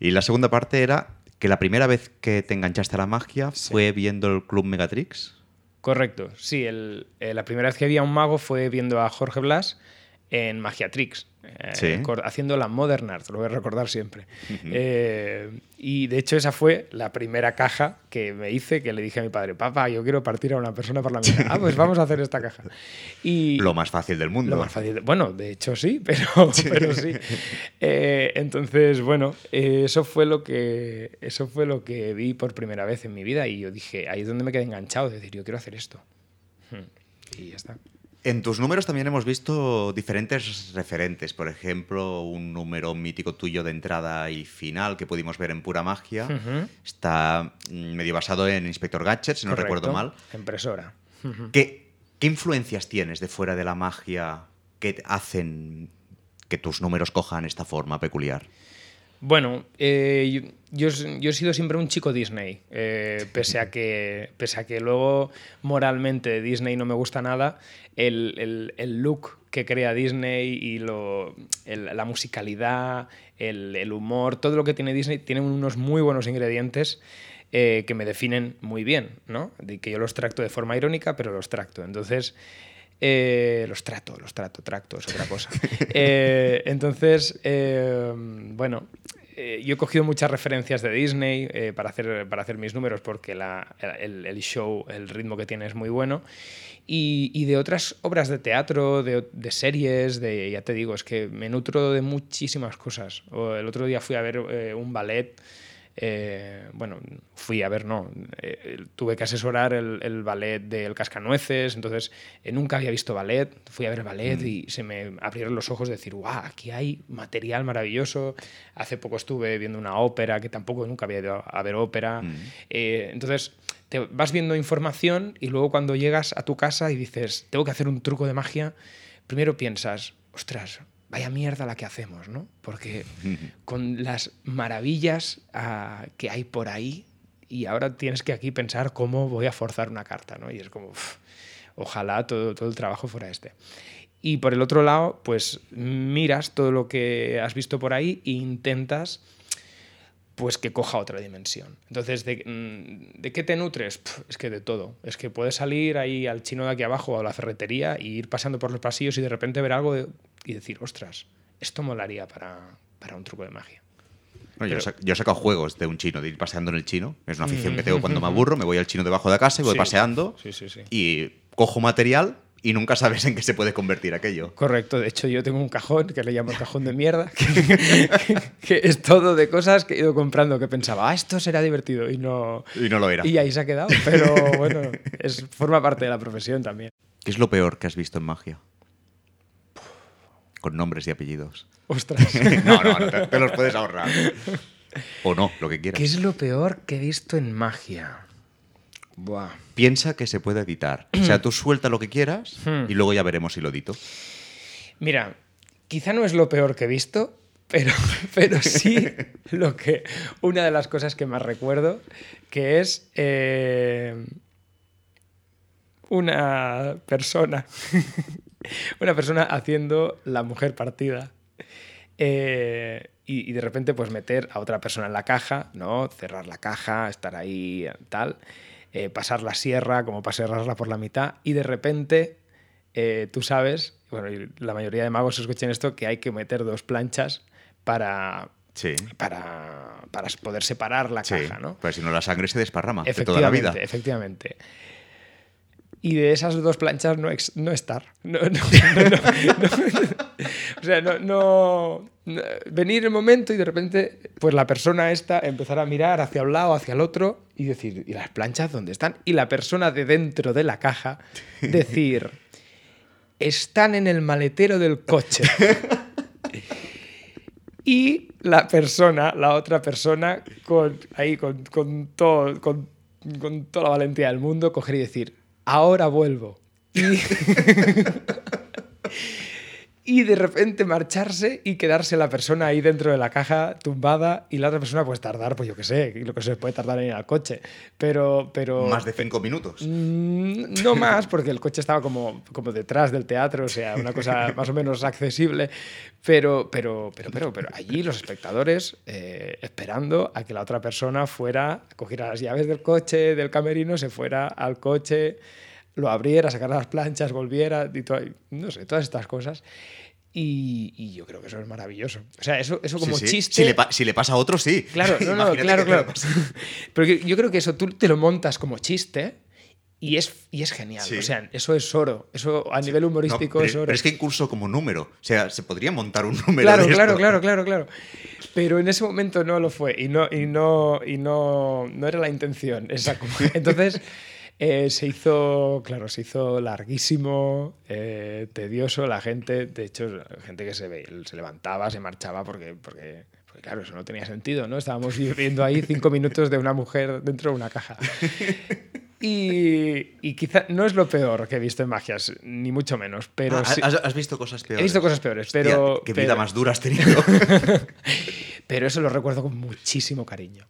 Y 0.01 0.13
la 0.13 0.23
segunda 0.23 0.49
parte 0.49 0.83
era 0.83 1.20
que 1.41 1.49
la 1.49 1.59
primera 1.59 1.89
vez 1.89 2.11
que 2.21 2.43
te 2.43 2.55
enganchaste 2.55 2.95
a 2.95 2.99
la 2.99 3.07
magia 3.07 3.51
fue 3.51 3.91
viendo 3.91 4.29
el 4.33 4.45
Club 4.47 4.65
Megatrix. 4.67 5.35
Correcto, 5.81 6.29
sí. 6.37 6.65
el- 6.67 7.07
eh, 7.21 7.33
la 7.35 7.45
primera 7.45 7.69
vez 7.69 7.77
que 7.79 7.87
vi 7.87 7.97
a 7.97 8.03
un 8.03 8.13
mago 8.13 8.39
fue 8.39 8.69
viendo 8.69 9.01
a 9.01 9.09
Jorge 9.09 9.41
Blas 9.41 9.81
en 10.31 10.61
Magiatrix, 10.61 11.27
eh, 11.43 11.71
Sí. 11.75 12.03
haciendo 12.23 12.57
la 12.57 12.69
Modern 12.69 13.11
Art, 13.11 13.29
lo 13.31 13.39
voy 13.39 13.47
a 13.47 13.49
recordar 13.49 13.89
siempre. 13.89 14.27
Eh, 14.65 15.51
y 15.77 16.07
de 16.07 16.19
hecho 16.19 16.37
esa 16.37 16.53
fue 16.53 16.87
la 16.93 17.13
primera 17.13 17.57
caja 17.57 17.99
que 18.11 18.33
me 18.33 18.53
hice, 18.53 18.81
que 18.83 18.93
le 18.93 19.03
dije 19.03 19.19
a 19.19 19.23
mi 19.25 19.29
padre, 19.31 19.57
papá, 19.57 19.89
yo 19.89 20.05
quiero 20.05 20.23
partir 20.23 20.53
a 20.53 20.57
una 20.59 20.73
persona 20.73 21.03
por 21.03 21.11
la 21.11 21.19
mitad. 21.21 21.47
ah, 21.49 21.59
pues 21.59 21.75
vamos 21.75 21.99
a 21.99 22.03
hacer 22.03 22.21
esta 22.21 22.41
caja. 22.41 22.63
Y, 23.25 23.59
Lo 23.59 23.75
más 23.75 23.91
fácil 23.91 24.19
del 24.19 24.31
mundo. 24.31 24.55
lo 24.55 24.63
más 24.63 24.71
fácil. 24.71 25.01
Bueno, 25.01 25.33
de 25.33 25.51
hecho 25.51 25.75
sí, 25.75 26.01
pero, 26.05 26.53
pero 26.69 26.95
sí. 26.95 27.13
Eh, 27.81 28.33
entonces, 28.37 29.01
bueno, 29.01 29.35
eso 29.51 30.05
fue 30.05 30.27
lo 30.27 30.45
que 30.45 31.19
eso 31.21 31.49
fue 31.49 31.67
lo 31.67 31.83
que 31.83 32.15
vi 32.15 32.35
por 32.35 32.55
primera 32.55 32.85
vez 32.85 33.05
en 33.05 33.15
mi 33.15 33.25
vida 33.25 33.49
y 33.49 33.59
yo 33.59 33.73
dije, 33.73 34.09
ahí 34.09 34.21
es 34.21 34.29
donde 34.29 34.45
me 34.45 34.53
quedé 34.53 34.63
enganchado, 34.63 35.09
de 35.11 35.17
decir, 35.17 35.33
yo 35.33 35.43
quiero 35.43 35.59
hacer 35.59 35.75
esto. 35.75 36.01
Hmm. 36.71 36.85
Y 37.37 37.51
ya 37.51 37.57
está. 37.57 37.77
En 38.23 38.43
tus 38.43 38.61
números 38.61 38.85
también 38.85 39.07
hemos 39.07 39.25
visto 39.25 39.95
diferentes 39.95 40.73
referentes. 40.75 41.33
Por 41.33 41.49
ejemplo, 41.49 42.21
un 42.21 42.53
número 42.53 42.95
mítico 42.95 43.35
tuyo 43.35 43.65
de 43.65 43.71
entrada 43.71 44.31
y 44.31 44.45
final 44.45 44.99
que 44.99 45.07
pudimos 45.07 45.39
ver 45.39 45.51
en 45.51 45.63
Pura 45.63 45.83
Magia. 45.83 46.29
Está 46.85 47.55
mm, 47.71 47.95
medio 47.95 48.13
basado 48.13 48.47
en 48.47 48.67
Inspector 48.67 49.03
Gadget, 49.03 49.37
si 49.39 49.47
no 49.47 49.53
Correcto. 49.53 49.75
recuerdo 49.75 49.93
mal. 49.93 50.13
Impresora. 50.35 50.93
¿Qué, 51.53 51.93
¿Qué 52.19 52.27
influencias 52.27 52.89
tienes 52.91 53.21
de 53.21 53.29
fuera 53.29 53.57
de 53.57 53.65
la 53.65 53.75
magia 53.75 54.43
que 54.81 55.03
hacen 55.07 55.91
que 56.49 56.59
tus 56.59 56.83
números 56.83 57.11
cojan 57.11 57.47
esta 57.47 57.65
forma 57.65 58.01
peculiar? 58.01 58.47
Bueno, 59.21 59.65
eh, 59.79 60.53
yo, 60.71 60.89
he 60.89 61.33
sido 61.35 61.53
siempre 61.53 61.77
un 61.77 61.89
chico 61.89 62.13
Disney, 62.13 62.61
eh, 62.71 63.27
pese, 63.33 63.59
a 63.59 63.71
que, 63.71 64.31
pese 64.39 64.61
a 64.61 64.65
que 64.67 64.81
luego 64.81 65.31
moralmente 65.63 66.41
Disney 66.41 66.77
no 66.77 66.87
me 66.87 66.95
gusta 66.95 67.21
nada, 67.21 67.59
el, 67.97 68.35
el- 68.39 68.75
el 68.79 69.03
look 69.03 69.39
que 69.51 69.67
crea 69.67 69.93
Disney 69.93 70.55
y 70.55 70.79
lo, 70.79 71.35
la 71.67 72.05
musicalidad, 72.07 73.09
el, 73.39 73.77
el 73.77 73.93
humor, 73.93 74.37
todo 74.37 74.57
lo 74.57 74.65
que 74.65 74.73
tiene 74.75 74.95
Disney 74.95 75.19
tiene 75.19 75.43
unos 75.43 75.77
muy 75.77 76.01
buenos 76.01 76.27
ingredientes 76.27 77.01
eh, 77.53 77.85
que 77.87 77.95
me 77.95 78.05
definen 78.07 78.57
muy 78.63 78.85
bien, 78.85 79.11
¿no? 79.27 79.51
De 79.59 79.79
que 79.79 79.91
yo 79.91 79.99
los 79.99 80.15
tracto 80.15 80.41
de 80.41 80.49
forma 80.49 80.77
irónica, 80.77 81.17
pero 81.17 81.33
los 81.33 81.49
tracto. 81.49 81.83
Entonces, 81.85 82.35
eh, 83.01 83.65
los 83.69 83.83
trato, 83.85 84.17
los 84.19 84.35
trato, 84.35 84.63
tracto 84.63 84.99
es 84.99 85.07
otra 85.09 85.27
cosa. 85.27 85.49
Eh, 85.95 86.63
entonces, 86.67 87.41
eh, 87.45 88.13
bueno, 88.15 88.87
yo 89.37 89.75
he 89.75 89.77
cogido 89.79 90.05
muchas 90.05 90.31
referencias 90.31 90.83
de 90.83 90.91
Disney 90.91 91.49
eh, 91.53 91.73
para, 91.75 91.89
hacer, 91.89 92.29
para 92.29 92.43
hacer 92.43 92.59
mis 92.59 92.75
números 92.75 93.01
porque 93.01 93.35
la- 93.35 93.75
el, 93.99 94.27
el 94.27 94.39
show, 94.41 94.85
el 94.91 95.09
ritmo 95.09 95.37
que 95.37 95.47
tiene 95.47 95.65
es 95.67 95.75
muy 95.75 95.89
bueno. 95.89 96.23
Y, 96.87 97.31
y 97.35 97.45
de 97.45 97.57
otras 97.57 97.97
obras 98.03 98.29
de 98.29 98.39
teatro, 98.39 99.03
de, 99.03 99.25
de 99.33 99.51
series, 99.51 100.21
de, 100.21 100.51
ya 100.51 100.63
te 100.63 100.73
digo, 100.75 100.95
es 100.95 101.05
que 101.05 101.29
me 101.29 101.49
nutro 101.49 101.93
de 101.93 102.03
muchísimas 102.03 102.77
cosas. 102.77 103.23
El 103.33 103.67
otro 103.67 103.87
día 103.87 104.01
fui 104.01 104.17
a 104.17 104.23
ver 104.23 104.43
eh, 104.51 104.75
un 104.75 104.93
ballet. 104.93 105.41
Eh, 105.97 106.69
bueno, 106.73 106.99
fui 107.35 107.63
a 107.63 107.69
ver, 107.69 107.85
no, 107.85 108.11
eh, 108.41 108.85
tuve 108.97 109.17
que 109.17 109.25
asesorar 109.25 109.73
el, 109.73 109.99
el 110.03 110.23
ballet 110.23 110.61
del 110.61 110.95
Cascanueces, 110.95 111.75
entonces 111.75 112.11
eh, 112.45 112.53
nunca 112.53 112.77
había 112.77 112.91
visto 112.91 113.15
ballet, 113.15 113.51
fui 113.71 113.87
a 113.87 113.91
ver 113.91 114.03
ballet 114.03 114.41
y 114.43 114.65
se 114.69 114.83
me 114.83 115.13
abrieron 115.21 115.55
los 115.55 115.71
ojos 115.71 115.89
de 115.89 115.97
decir, 115.97 116.15
guau, 116.15 116.45
aquí 116.45 116.71
hay 116.71 117.03
material 117.09 117.65
maravilloso. 117.65 118.35
Hace 118.75 118.97
poco 118.99 119.17
estuve 119.17 119.59
viendo 119.59 119.79
una 119.79 119.97
ópera, 119.97 120.41
que 120.41 120.49
tampoco 120.49 120.87
nunca 120.87 121.05
había 121.05 121.19
ido 121.19 121.45
a 121.45 121.63
ver 121.63 121.75
ópera. 121.75 122.23
Eh, 122.69 123.11
entonces, 123.13 123.53
te 123.89 123.99
vas 123.99 124.33
viendo 124.33 124.55
información 124.55 125.37
y 125.41 125.49
luego 125.49 125.71
cuando 125.71 125.97
llegas 125.97 126.35
a 126.37 126.45
tu 126.45 126.57
casa 126.57 126.91
y 126.93 126.97
dices, 126.97 127.47
tengo 127.51 127.65
que 127.65 127.73
hacer 127.73 127.89
un 127.89 128.01
truco 128.01 128.27
de 128.27 128.35
magia, 128.35 128.75
primero 129.27 129.57
piensas, 129.57 130.15
ostras, 130.33 130.81
vaya 131.11 131.29
mierda 131.29 131.67
la 131.67 131.75
que 131.75 131.85
hacemos, 131.85 132.29
¿no? 132.29 132.47
Porque 132.63 133.05
con 133.65 134.03
las 134.03 134.33
maravillas 134.45 135.41
ah, 135.53 136.07
que 136.17 136.31
hay 136.31 136.45
por 136.45 136.69
ahí 136.69 137.05
y 137.49 137.67
ahora 137.67 137.97
tienes 137.97 138.23
que 138.23 138.33
aquí 138.33 138.53
pensar 138.53 138.93
cómo 138.93 139.29
voy 139.29 139.47
a 139.47 139.53
forzar 139.53 139.91
una 139.91 140.05
carta, 140.05 140.39
¿no? 140.39 140.51
Y 140.51 140.59
es 140.59 140.71
como, 140.71 140.89
uf, 140.89 141.17
ojalá 141.75 142.27
todo, 142.27 142.55
todo 142.55 142.69
el 142.69 142.77
trabajo 142.77 143.09
fuera 143.09 143.29
este. 143.29 143.53
Y 144.23 144.37
por 144.37 144.53
el 144.53 144.63
otro 144.63 144.83
lado, 144.83 145.21
pues 145.25 145.61
miras 145.71 146.53
todo 146.53 146.71
lo 146.71 146.89
que 146.89 147.41
has 147.41 147.55
visto 147.55 147.79
por 147.79 147.93
ahí 147.93 148.23
e 148.25 148.33
intentas 148.33 149.21
pues 150.41 150.59
que 150.59 150.73
coja 150.73 150.99
otra 150.99 151.21
dimensión. 151.21 151.77
Entonces, 151.89 152.25
¿de, 152.25 152.43
mm, 152.45 153.21
¿de 153.21 153.33
qué 153.33 153.43
te 153.45 153.55
nutres? 153.57 154.01
Es 154.29 154.39
que 154.39 154.49
de 154.51 154.61
todo. 154.61 154.95
Es 155.03 155.17
que 155.17 155.29
puedes 155.31 155.55
salir 155.57 155.99
ahí 155.99 156.27
al 156.27 156.43
chino 156.43 156.65
de 156.65 156.71
aquí 156.71 156.83
abajo 156.83 157.13
o 157.13 157.21
a 157.21 157.23
la 157.23 157.33
ferretería 157.33 157.97
y 158.01 158.09
ir 158.19 158.29
pasando 158.29 158.59
por 158.59 158.71
los 158.71 158.81
pasillos 158.81 159.17
y 159.19 159.21
de 159.21 159.29
repente 159.29 159.61
ver 159.61 159.73
algo 159.73 159.95
de- 159.95 160.07
y 160.45 160.55
decir, 160.55 160.79
ostras, 160.81 161.27
esto 161.61 161.83
molaría 161.83 162.27
para, 162.27 162.59
para 162.99 163.17
un 163.17 163.25
truco 163.25 163.45
de 163.45 163.51
magia. 163.51 163.83
Bueno, 164.57 164.75
yo, 164.75 164.79
Pero- 164.79 164.91
he 164.91 164.95
sac- 164.95 165.05
yo 165.05 165.13
he 165.13 165.17
sacado 165.17 165.35
juegos 165.35 165.79
de 165.79 165.87
un 165.87 165.99
chino, 165.99 166.21
de 166.21 166.29
ir 166.29 166.39
paseando 166.39 166.71
en 166.71 166.77
el 166.79 166.85
chino. 166.85 167.15
Es 167.27 167.37
una 167.39 167.47
afición 167.47 167.77
que 167.77 167.83
tengo 167.83 168.01
cuando 168.01 168.21
me 168.21 168.27
aburro, 168.27 168.57
me 168.57 168.65
voy 168.65 168.79
al 168.79 168.87
chino 168.87 169.05
debajo 169.05 169.31
de 169.31 169.39
casa 169.39 169.63
y 169.63 169.65
voy 169.65 169.73
Sí. 169.75 169.79
paseando 169.79 170.37
Sí, 170.43 170.53
sí, 170.53 170.69
sí. 170.69 170.81
y 170.91 171.33
cojo 171.55 171.81
material 171.81 172.39
y 172.63 172.73
nunca 172.73 172.97
sabes 172.97 173.25
en 173.25 173.35
qué 173.35 173.43
se 173.43 173.55
puede 173.55 173.73
convertir 173.73 174.15
aquello. 174.15 174.55
Correcto, 174.55 175.01
de 175.01 175.09
hecho 175.09 175.29
yo 175.29 175.43
tengo 175.43 175.59
un 175.59 175.69
cajón 175.69 176.09
que 176.09 176.23
le 176.23 176.33
llamo 176.33 176.51
el 176.51 176.59
cajón 176.59 176.85
de 176.85 176.93
mierda, 176.93 177.31
que, 177.37 178.41
que 178.61 178.81
es 178.85 179.03
todo 179.03 179.35
de 179.35 179.49
cosas 179.49 179.85
que 179.85 179.95
he 179.95 179.99
ido 179.99 180.15
comprando 180.15 180.59
que 180.59 180.69
pensaba, 180.69 181.11
ah, 181.11 181.15
esto 181.15 181.41
será 181.41 181.63
divertido 181.63 182.11
y 182.11 182.19
no... 182.19 182.65
Y 182.75 182.89
no 182.89 182.99
lo 182.99 183.11
era. 183.11 183.27
Y 183.27 183.39
ahí 183.39 183.51
se 183.51 183.61
ha 183.61 183.67
quedado, 183.67 183.89
pero 184.05 184.35
bueno, 184.59 184.83
es, 185.19 185.47
forma 185.51 185.83
parte 185.83 186.05
de 186.05 186.11
la 186.11 186.19
profesión 186.19 186.63
también. 186.63 186.91
¿Qué 187.25 187.31
es 187.31 187.39
lo 187.39 187.51
peor 187.51 187.79
que 187.79 187.87
has 187.87 187.97
visto 187.97 188.19
en 188.19 188.25
magia? 188.25 188.59
Con 190.61 190.77
nombres 190.77 191.07
y 191.07 191.11
apellidos. 191.11 191.67
Ostras. 191.87 192.35
no, 192.65 192.83
no, 192.83 192.99
no, 192.99 193.11
te, 193.11 193.27
te 193.27 193.39
los 193.39 193.53
puedes 193.53 193.75
ahorrar. 193.75 194.09
O 195.23 195.35
no, 195.35 195.51
lo 195.61 195.69
que 195.69 195.81
quieras. 195.81 195.99
¿Qué 195.99 196.05
es 196.05 196.21
lo 196.21 196.33
peor 196.33 196.81
que 196.87 196.97
he 196.97 196.99
visto 196.99 197.37
en 197.37 197.53
magia? 197.53 198.27
Buah. 199.23 199.51
Piensa 199.75 200.15
que 200.17 200.27
se 200.27 200.41
puede 200.41 200.61
editar. 200.61 201.09
O 201.19 201.23
sea, 201.25 201.43
tú 201.43 201.53
suelta 201.53 201.89
lo 201.89 201.99
que 201.99 202.09
quieras 202.09 202.57
Hmm. 202.65 202.85
y 202.89 202.95
luego 202.95 203.13
ya 203.13 203.23
veremos 203.23 203.53
si 203.55 203.61
lo 203.61 203.69
edito. 203.69 203.95
Mira, 204.99 205.35
quizá 205.89 206.13
no 206.13 206.25
es 206.25 206.33
lo 206.33 206.49
peor 206.49 206.75
que 206.75 206.85
he 206.85 206.89
visto, 206.89 207.39
pero, 207.69 207.93
pero 208.35 208.63
sí 208.63 209.09
lo 209.51 209.77
que, 209.77 210.05
una 210.41 210.65
de 210.65 210.71
las 210.71 210.89
cosas 210.89 211.15
que 211.17 211.27
más 211.27 211.43
recuerdo, 211.43 212.01
que 212.51 212.81
es 212.81 213.11
eh, 213.15 214.25
una 216.09 216.97
persona, 217.07 217.67
una 219.01 219.15
persona 219.15 219.43
haciendo 219.45 220.19
la 220.25 220.43
mujer 220.43 220.75
partida. 220.75 221.31
eh, 222.19 223.11
y, 223.27 223.49
y 223.49 223.53
de 223.53 223.61
repente, 223.61 223.95
pues 223.95 224.11
meter 224.11 224.49
a 224.53 224.59
otra 224.59 224.81
persona 224.81 225.07
en 225.07 225.13
la 225.13 225.23
caja, 225.25 225.71
¿no? 225.73 226.09
Cerrar 226.09 226.49
la 226.49 226.59
caja, 226.59 227.09
estar 227.09 227.37
ahí, 227.37 227.87
tal. 228.09 228.37
Eh, 228.93 229.09
pasar 229.11 229.43
la 229.43 229.55
sierra, 229.55 230.05
como 230.05 230.23
para 230.23 230.35
cerrarla 230.35 230.75
por 230.77 230.89
la 230.89 230.99
mitad. 230.99 231.35
Y 231.45 231.53
de 231.53 231.63
repente, 231.63 232.39
eh, 232.95 233.29
tú 233.33 233.43
sabes, 233.43 233.95
bueno, 234.11 234.49
la 234.59 234.75
mayoría 234.75 235.03
de 235.05 235.11
magos 235.11 235.39
escuchen 235.39 235.71
esto, 235.71 235.95
que 235.97 236.07
hay 236.07 236.17
que 236.19 236.33
meter 236.33 236.65
dos 236.65 236.83
planchas 236.83 237.43
para, 237.85 238.49
Sí. 238.75 238.95
para, 239.17 239.97
para 240.11 240.29
poder 240.43 240.63
separar 240.63 241.11
la 241.11 241.23
Sí, 241.25 241.35
caja, 241.35 241.59
¿no? 241.61 241.77
Pues 241.81 241.95
si 241.97 242.01
no, 242.03 242.11
la 242.11 242.21
sangre 242.23 242.49
se 242.49 242.59
desparrama 242.59 243.05
de 243.05 243.13
toda 243.25 243.41
la 243.41 243.51
vida. 243.51 243.73
Efectivamente. 243.77 244.57
Y 246.03 246.15
de 246.15 246.33
esas 246.33 246.55
dos 246.63 246.77
planchas 246.79 247.19
no, 247.19 247.31
ex- 247.31 247.57
no 247.57 247.73
estar. 247.73 248.07
No. 248.23 248.39
O 250.81 250.85
sea, 250.85 251.01
no, 251.01 251.19
no, 251.19 252.11
no- 252.25 252.43
Venir 252.71 253.05
el 253.05 253.11
momento 253.11 253.53
y 253.53 253.57
de 253.57 253.65
repente, 253.65 254.19
pues 254.39 254.55
la 254.55 254.67
persona 254.67 255.11
esta 255.13 255.39
empezar 255.41 255.79
a 255.79 255.87
mirar 255.87 256.21
hacia 256.21 256.43
un 256.43 256.53
lado, 256.53 256.75
hacia 256.75 256.95
el 256.95 257.01
otro 257.01 257.41
y 257.57 257.65
decir, 257.65 258.05
¿y 258.07 258.13
las 258.15 258.29
planchas 258.29 258.73
dónde 258.73 258.93
están? 258.93 259.17
Y 259.25 259.33
la 259.35 259.49
persona 259.49 259.91
de 259.91 260.05
dentro 260.05 260.53
de 260.53 260.65
la 260.65 260.79
caja 260.79 261.19
decir, 261.61 262.31
están 263.39 263.95
en 263.95 264.07
el 264.07 264.21
maletero 264.23 264.79
del 264.79 265.01
coche. 265.01 265.45
Y 267.85 268.29
la 268.43 268.69
persona, 268.69 269.35
la 269.35 269.55
otra 269.55 269.81
persona, 269.83 270.45
con, 270.65 270.99
ahí 271.15 271.37
con, 271.37 271.65
con 271.65 272.09
todo, 272.15 272.61
con, 272.61 272.89
con 273.41 273.65
toda 273.67 273.85
la 273.85 273.91
valentía 273.91 274.29
del 274.29 274.39
mundo, 274.39 274.73
coger 274.73 274.95
y 274.97 274.99
decir, 274.99 275.35
ahora 275.65 276.07
vuelvo. 276.07 276.61
Y, 276.93 277.03
y 280.03 280.23
de 280.23 280.35
repente 280.35 280.85
marcharse 280.87 281.61
y 281.63 281.77
quedarse 281.77 282.17
la 282.17 282.31
persona 282.31 282.67
ahí 282.67 282.81
dentro 282.81 283.13
de 283.13 283.19
la 283.19 283.29
caja 283.29 283.79
tumbada 283.79 284.47
y 284.49 284.57
la 284.57 284.69
otra 284.69 284.81
persona 284.81 285.05
pues 285.05 285.21
tardar, 285.21 285.57
pues 285.57 285.69
yo 285.69 285.77
qué 285.77 285.85
sé, 285.85 286.15
lo 286.25 286.35
que 286.35 286.41
se 286.41 286.57
puede 286.57 286.73
tardar 286.73 286.99
en 287.01 287.07
ir 287.09 287.13
al 287.13 287.27
coche. 287.27 287.61
Pero, 287.99 288.51
pero 288.53 288.87
Más 288.87 289.05
de 289.05 289.13
cinco 289.13 289.41
minutos. 289.41 289.83
Mm, 289.83 290.83
No 290.83 290.95
más, 290.95 291.27
porque 291.27 291.51
el 291.51 291.61
coche 291.61 291.83
estaba 291.83 292.01
como, 292.01 292.43
como 292.53 292.73
detrás 292.73 293.13
del 293.13 293.27
teatro, 293.27 293.67
o 293.67 293.69
sea, 293.69 293.95
una 293.97 294.13
cosa 294.15 294.53
más 294.57 294.69
o 294.71 294.73
menos 294.73 295.05
accesible, 295.05 295.69
pero, 296.25 296.71
pero, 296.71 297.13
pero, 297.15 297.31
pero, 297.31 297.53
pero 297.53 297.69
allí 297.73 298.03
los 298.03 298.17
espectadores 298.17 298.97
eh, 299.07 299.59
esperando 299.61 300.33
a 300.35 300.45
que 300.45 300.55
la 300.55 300.63
otra 300.63 300.81
persona 300.81 301.27
fuera, 301.27 301.83
cogiera 301.97 302.29
las 302.29 302.41
llaves 302.41 302.67
del 302.67 302.81
coche, 302.83 303.35
del 303.35 303.51
camerino, 303.51 303.99
se 303.99 304.09
fuera 304.09 304.49
al 304.49 304.81
coche, 304.81 305.39
lo 305.95 306.09
abriera, 306.11 306.51
sacara 306.51 306.77
las 306.77 306.87
planchas, 306.87 307.33
volviera, 307.33 307.91
y 307.93 308.03
to- 308.03 308.19
no 308.51 308.71
sé, 308.71 308.87
todas 308.87 309.05
estas 309.05 309.27
cosas. 309.27 309.63
Y, 310.33 310.95
y 310.97 311.13
yo 311.15 311.27
creo 311.27 311.41
que 311.41 311.49
eso 311.49 311.59
es 311.59 311.67
maravilloso. 311.67 312.21
O 312.39 312.43
sea, 312.45 312.61
eso, 312.61 312.79
eso 312.85 313.01
como 313.01 313.17
Sí, 313.19 313.27
sí. 313.27 313.37
chiste... 313.37 313.55
Si 313.57 313.65
le, 313.65 313.75
pa- 313.75 313.91
si 313.91 314.05
le 314.05 314.15
pasa 314.15 314.35
a 314.35 314.37
otro, 314.37 314.59
sí. 314.59 314.83
Claro, 314.93 315.17
no, 315.21 315.27
no, 315.35 315.55
Imagínate 315.55 315.63
claro, 315.63 315.85
claro. 315.85 316.07
Pero 316.95 317.07
yo 317.15 317.37
creo 317.37 317.51
que 317.51 317.59
eso 317.59 317.75
tú 317.75 317.87
te 317.89 318.07
lo 318.07 318.17
montas 318.17 318.57
como 318.59 318.79
chiste 318.79 319.35
y 319.99 320.17
es, 320.19 320.33
y 320.53 320.63
es 320.63 320.71
genial. 320.71 321.05
Sí. 321.05 321.19
O 321.19 321.23
sea, 321.23 321.51
eso 321.53 321.75
es 321.75 321.93
oro. 321.97 322.31
Eso 322.33 322.73
a 322.73 322.81
nivel 322.81 323.03
No, 323.03 323.09
humorístico 323.09 323.59
pero, 323.59 323.65
es 323.69 323.75
oro. 323.75 323.87
pero 323.87 323.95
es 323.97 324.03
que 324.05 324.11
incluso 324.11 324.49
como 324.49 324.69
número. 324.69 325.03
O 325.03 325.09
sea, 325.21 325.51
se 325.51 325.65
podría 325.65 325.91
montar 325.91 326.25
un 326.25 326.37
número. 326.47 326.63
Claro, 326.63 326.87
de 326.87 326.95
claro, 326.95 327.11
esto. 327.11 327.19
claro, 327.19 327.41
claro, 327.41 327.65
claro. 327.65 327.87
Pero 328.55 328.79
en 328.79 328.87
ese 328.87 329.03
momento 329.03 329.43
no 329.43 329.59
lo 329.59 329.69
fue 329.69 329.97
y 329.99 330.07
no, 330.09 330.29
y 330.31 330.47
no, 330.47 331.01
y 331.05 331.19
no, 331.19 331.89
no 331.93 332.07
era 332.07 332.21
la 332.21 332.29
intención. 332.29 332.87
Esa, 332.89 333.19
como- 333.19 333.33
entonces 333.55 334.01
eh, 334.61 334.91
se 334.91 335.07
hizo, 335.07 335.83
claro, 335.85 336.07
se 336.09 336.21
hizo 336.21 336.61
larguísimo, 336.61 337.75
eh, 337.89 338.47
tedioso. 338.53 339.07
La 339.07 339.21
gente, 339.21 339.65
de 339.67 339.85
hecho, 339.85 340.21
gente 340.47 340.65
que 340.67 340.75
se, 340.75 340.87
ve, 340.87 341.05
se 341.25 341.35
levantaba, 341.35 341.91
se 341.91 341.99
marchaba 341.99 342.45
porque, 342.45 342.75
porque, 342.81 343.25
porque, 343.47 343.63
claro, 343.63 343.81
eso 343.81 343.95
no 343.95 344.05
tenía 344.05 344.27
sentido, 344.27 344.69
¿no? 344.69 344.77
Estábamos 344.77 345.17
viviendo 345.17 345.65
ahí 345.65 345.81
cinco 345.83 346.11
minutos 346.11 346.51
de 346.51 346.59
una 346.59 346.75
mujer 346.75 347.23
dentro 347.23 347.51
de 347.51 347.57
una 347.57 347.71
caja. 347.71 347.97
Y, 349.23 350.17
y 350.23 350.35
quizá 350.35 350.65
no 350.71 350.87
es 350.87 350.95
lo 350.95 351.07
peor 351.07 351.47
que 351.47 351.57
he 351.57 351.59
visto 351.59 351.83
en 351.83 351.91
magias, 351.91 352.33
ni 352.43 352.73
mucho 352.73 352.97
menos, 352.97 353.29
pero 353.35 353.59
Ah, 353.59 353.65
sí- 353.67 353.83
has, 353.85 353.95
has 353.97 354.15
visto 354.15 354.39
cosas 354.39 354.63
peores. 354.65 354.81
he 354.81 354.83
visto 354.83 355.03
cosas 355.03 355.21
peores, 355.21 355.49
Hostia, 355.49 355.63
pero... 355.63 356.01
qué 356.07 356.15
vida 356.15 356.29
pero- 356.29 356.37
más 356.39 356.55
dura 356.55 356.73
has 356.73 356.81
tenido. 356.81 357.23
pero 358.67 358.87
eso 358.87 359.03
lo 359.03 359.11
recuerdo 359.11 359.43
con 359.43 359.55
muchísimo 359.59 360.25
cariño. 360.25 360.67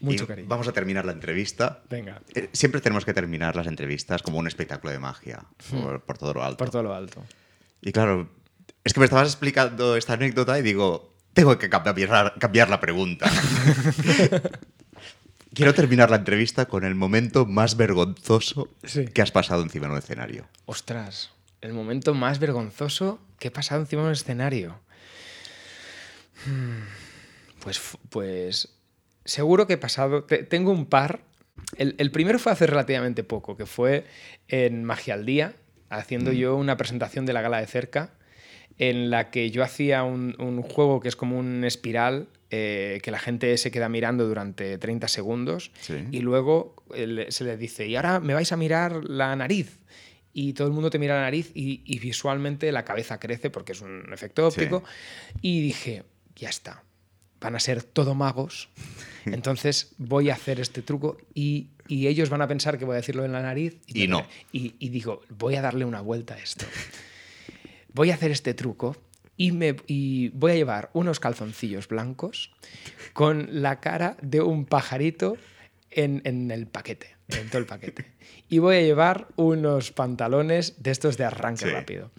Mucho 0.00 0.24
Y 0.24 0.26
cariño. 0.26 0.48
Vamos 0.48 0.66
a 0.68 0.72
terminar 0.72 1.04
la 1.04 1.12
entrevista. 1.12 1.82
Venga, 1.90 2.20
Eh, 2.34 2.48
Siempre 2.52 2.80
tenemos 2.80 3.04
que 3.04 3.12
terminar 3.14 3.54
las 3.56 3.66
entrevistas 3.66 4.22
como 4.22 4.38
un 4.38 4.46
espectáculo 4.46 4.92
de 4.92 4.98
magia, 4.98 5.44
por, 5.70 6.02
por 6.02 6.16
todo 6.18 6.32
lo 6.34 6.42
alto. 6.42 6.54
Hmm. 6.54 6.58
por 6.66 6.70
todo 6.70 6.82
lo 6.82 6.94
alto. 6.94 7.24
Y 7.82 7.92
claro, 7.92 8.28
es 8.84 8.92
que 8.94 9.00
me 9.00 9.04
estabas 9.04 9.28
explicando 9.28 9.96
esta 9.96 10.14
anécdota 10.14 10.58
y 10.58 10.62
digo, 10.62 11.14
tengo 11.34 11.56
que 11.58 11.68
cambiar, 11.68 12.34
cambiar 12.38 12.68
la 12.70 12.80
pregunta. 12.80 13.30
Quiero 15.54 15.74
terminar 15.74 16.10
la 16.10 16.16
entrevista 16.16 16.66
con 16.66 16.84
el 16.84 16.94
momento 16.94 17.44
más 17.44 17.76
vergonzoso 17.76 18.68
Sí. 18.84 19.06
que 19.06 19.20
has 19.20 19.32
pasado 19.32 19.62
encima 19.62 19.86
de 19.88 19.92
un 19.94 19.98
escenario. 19.98 20.48
Ostras, 20.66 21.30
el 21.60 21.72
momento 21.72 22.14
más 22.14 22.38
vergonzoso 22.38 23.20
que 23.38 23.48
he 23.48 23.50
pasado 23.50 23.80
encima 23.80 24.02
de 24.02 24.08
un 24.08 24.14
escenario. 24.14 24.80
Hmm, 26.46 26.84
Pues, 27.60 27.80
pues 28.08 28.68
seguro 29.24 29.66
que 29.66 29.74
he 29.74 29.78
pasado. 29.78 30.24
te- 30.24 30.42
tengo 30.44 30.70
un 30.72 30.86
par. 30.86 31.20
El, 31.76 31.94
el 31.98 32.10
primero 32.10 32.38
fue 32.38 32.52
hace 32.52 32.66
relativamente 32.66 33.22
poco, 33.22 33.56
que 33.56 33.66
fue 33.66 34.04
en 34.48 34.84
Magia 34.84 35.14
al 35.14 35.26
Día, 35.26 35.54
haciendo 35.90 36.32
yo 36.32 36.56
una 36.56 36.76
presentación 36.76 37.26
de 37.26 37.32
la 37.32 37.42
gala 37.42 37.60
de 37.60 37.66
cerca, 37.66 38.12
en 38.78 39.10
la 39.10 39.30
que 39.30 39.50
yo 39.50 39.62
hacía 39.62 40.02
un, 40.04 40.34
un 40.40 40.62
juego 40.62 41.00
que 41.00 41.08
es 41.08 41.16
como 41.16 41.38
un 41.38 41.64
espiral, 41.64 42.28
eh, 42.50 42.98
que 43.02 43.10
la 43.10 43.18
gente 43.18 43.56
se 43.58 43.70
queda 43.70 43.88
mirando 43.88 44.26
durante 44.26 44.78
30 44.78 45.06
segundos 45.08 45.70
Sí. 45.80 45.94
y 46.10 46.20
luego 46.20 46.74
eh, 46.94 47.26
se 47.28 47.44
le 47.44 47.56
dice, 47.56 47.86
y 47.86 47.96
ahora 47.96 48.20
me 48.20 48.34
vais 48.34 48.50
a 48.52 48.56
mirar 48.56 49.04
la 49.04 49.36
nariz. 49.36 49.78
Y 50.32 50.52
todo 50.54 50.68
el 50.68 50.72
mundo 50.72 50.90
te 50.90 50.98
mira 50.98 51.16
la 51.16 51.22
nariz 51.22 51.50
y, 51.54 51.82
y 51.84 51.98
visualmente 51.98 52.70
la 52.72 52.84
cabeza 52.84 53.18
crece 53.20 53.50
porque 53.50 53.72
es 53.72 53.80
un 53.82 54.10
efecto 54.12 54.46
óptico. 54.46 54.82
Y 55.42 55.60
dije, 55.60 56.04
ya 56.36 56.48
está, 56.48 56.84
van 57.40 57.56
a 57.56 57.60
ser 57.60 57.82
todo 57.82 58.14
magos. 58.14 58.68
Entonces 59.26 59.92
voy 59.98 60.30
a 60.30 60.34
hacer 60.34 60.60
este 60.60 60.82
truco 60.82 61.18
y, 61.34 61.68
y 61.88 62.06
ellos 62.06 62.30
van 62.30 62.42
a 62.42 62.48
pensar 62.48 62.78
que 62.78 62.84
voy 62.84 62.94
a 62.94 62.96
decirlo 62.96 63.24
en 63.24 63.32
la 63.32 63.42
nariz. 63.42 63.78
Y 63.86 64.08
no. 64.08 64.26
Y, 64.52 64.74
y 64.78 64.88
digo, 64.88 65.22
voy 65.28 65.56
a 65.56 65.62
darle 65.62 65.84
una 65.84 66.00
vuelta 66.00 66.34
a 66.34 66.38
esto. 66.38 66.64
Voy 67.92 68.10
a 68.10 68.14
hacer 68.14 68.30
este 68.30 68.54
truco 68.54 68.96
y, 69.36 69.52
me, 69.52 69.76
y 69.86 70.28
voy 70.30 70.52
a 70.52 70.54
llevar 70.54 70.90
unos 70.92 71.18
calzoncillos 71.20 71.88
blancos 71.88 72.52
con 73.12 73.48
la 73.62 73.80
cara 73.80 74.16
de 74.22 74.40
un 74.40 74.64
pajarito 74.64 75.36
en, 75.90 76.22
en 76.24 76.50
el 76.50 76.66
paquete, 76.66 77.16
en 77.28 77.48
todo 77.48 77.58
el 77.58 77.66
paquete. 77.66 78.06
Y 78.48 78.58
voy 78.58 78.76
a 78.76 78.80
llevar 78.82 79.28
unos 79.36 79.90
pantalones 79.92 80.82
de 80.82 80.90
estos 80.92 81.16
de 81.16 81.24
arranque 81.24 81.64
Sí. 81.64 81.70
rápido, 81.70 82.10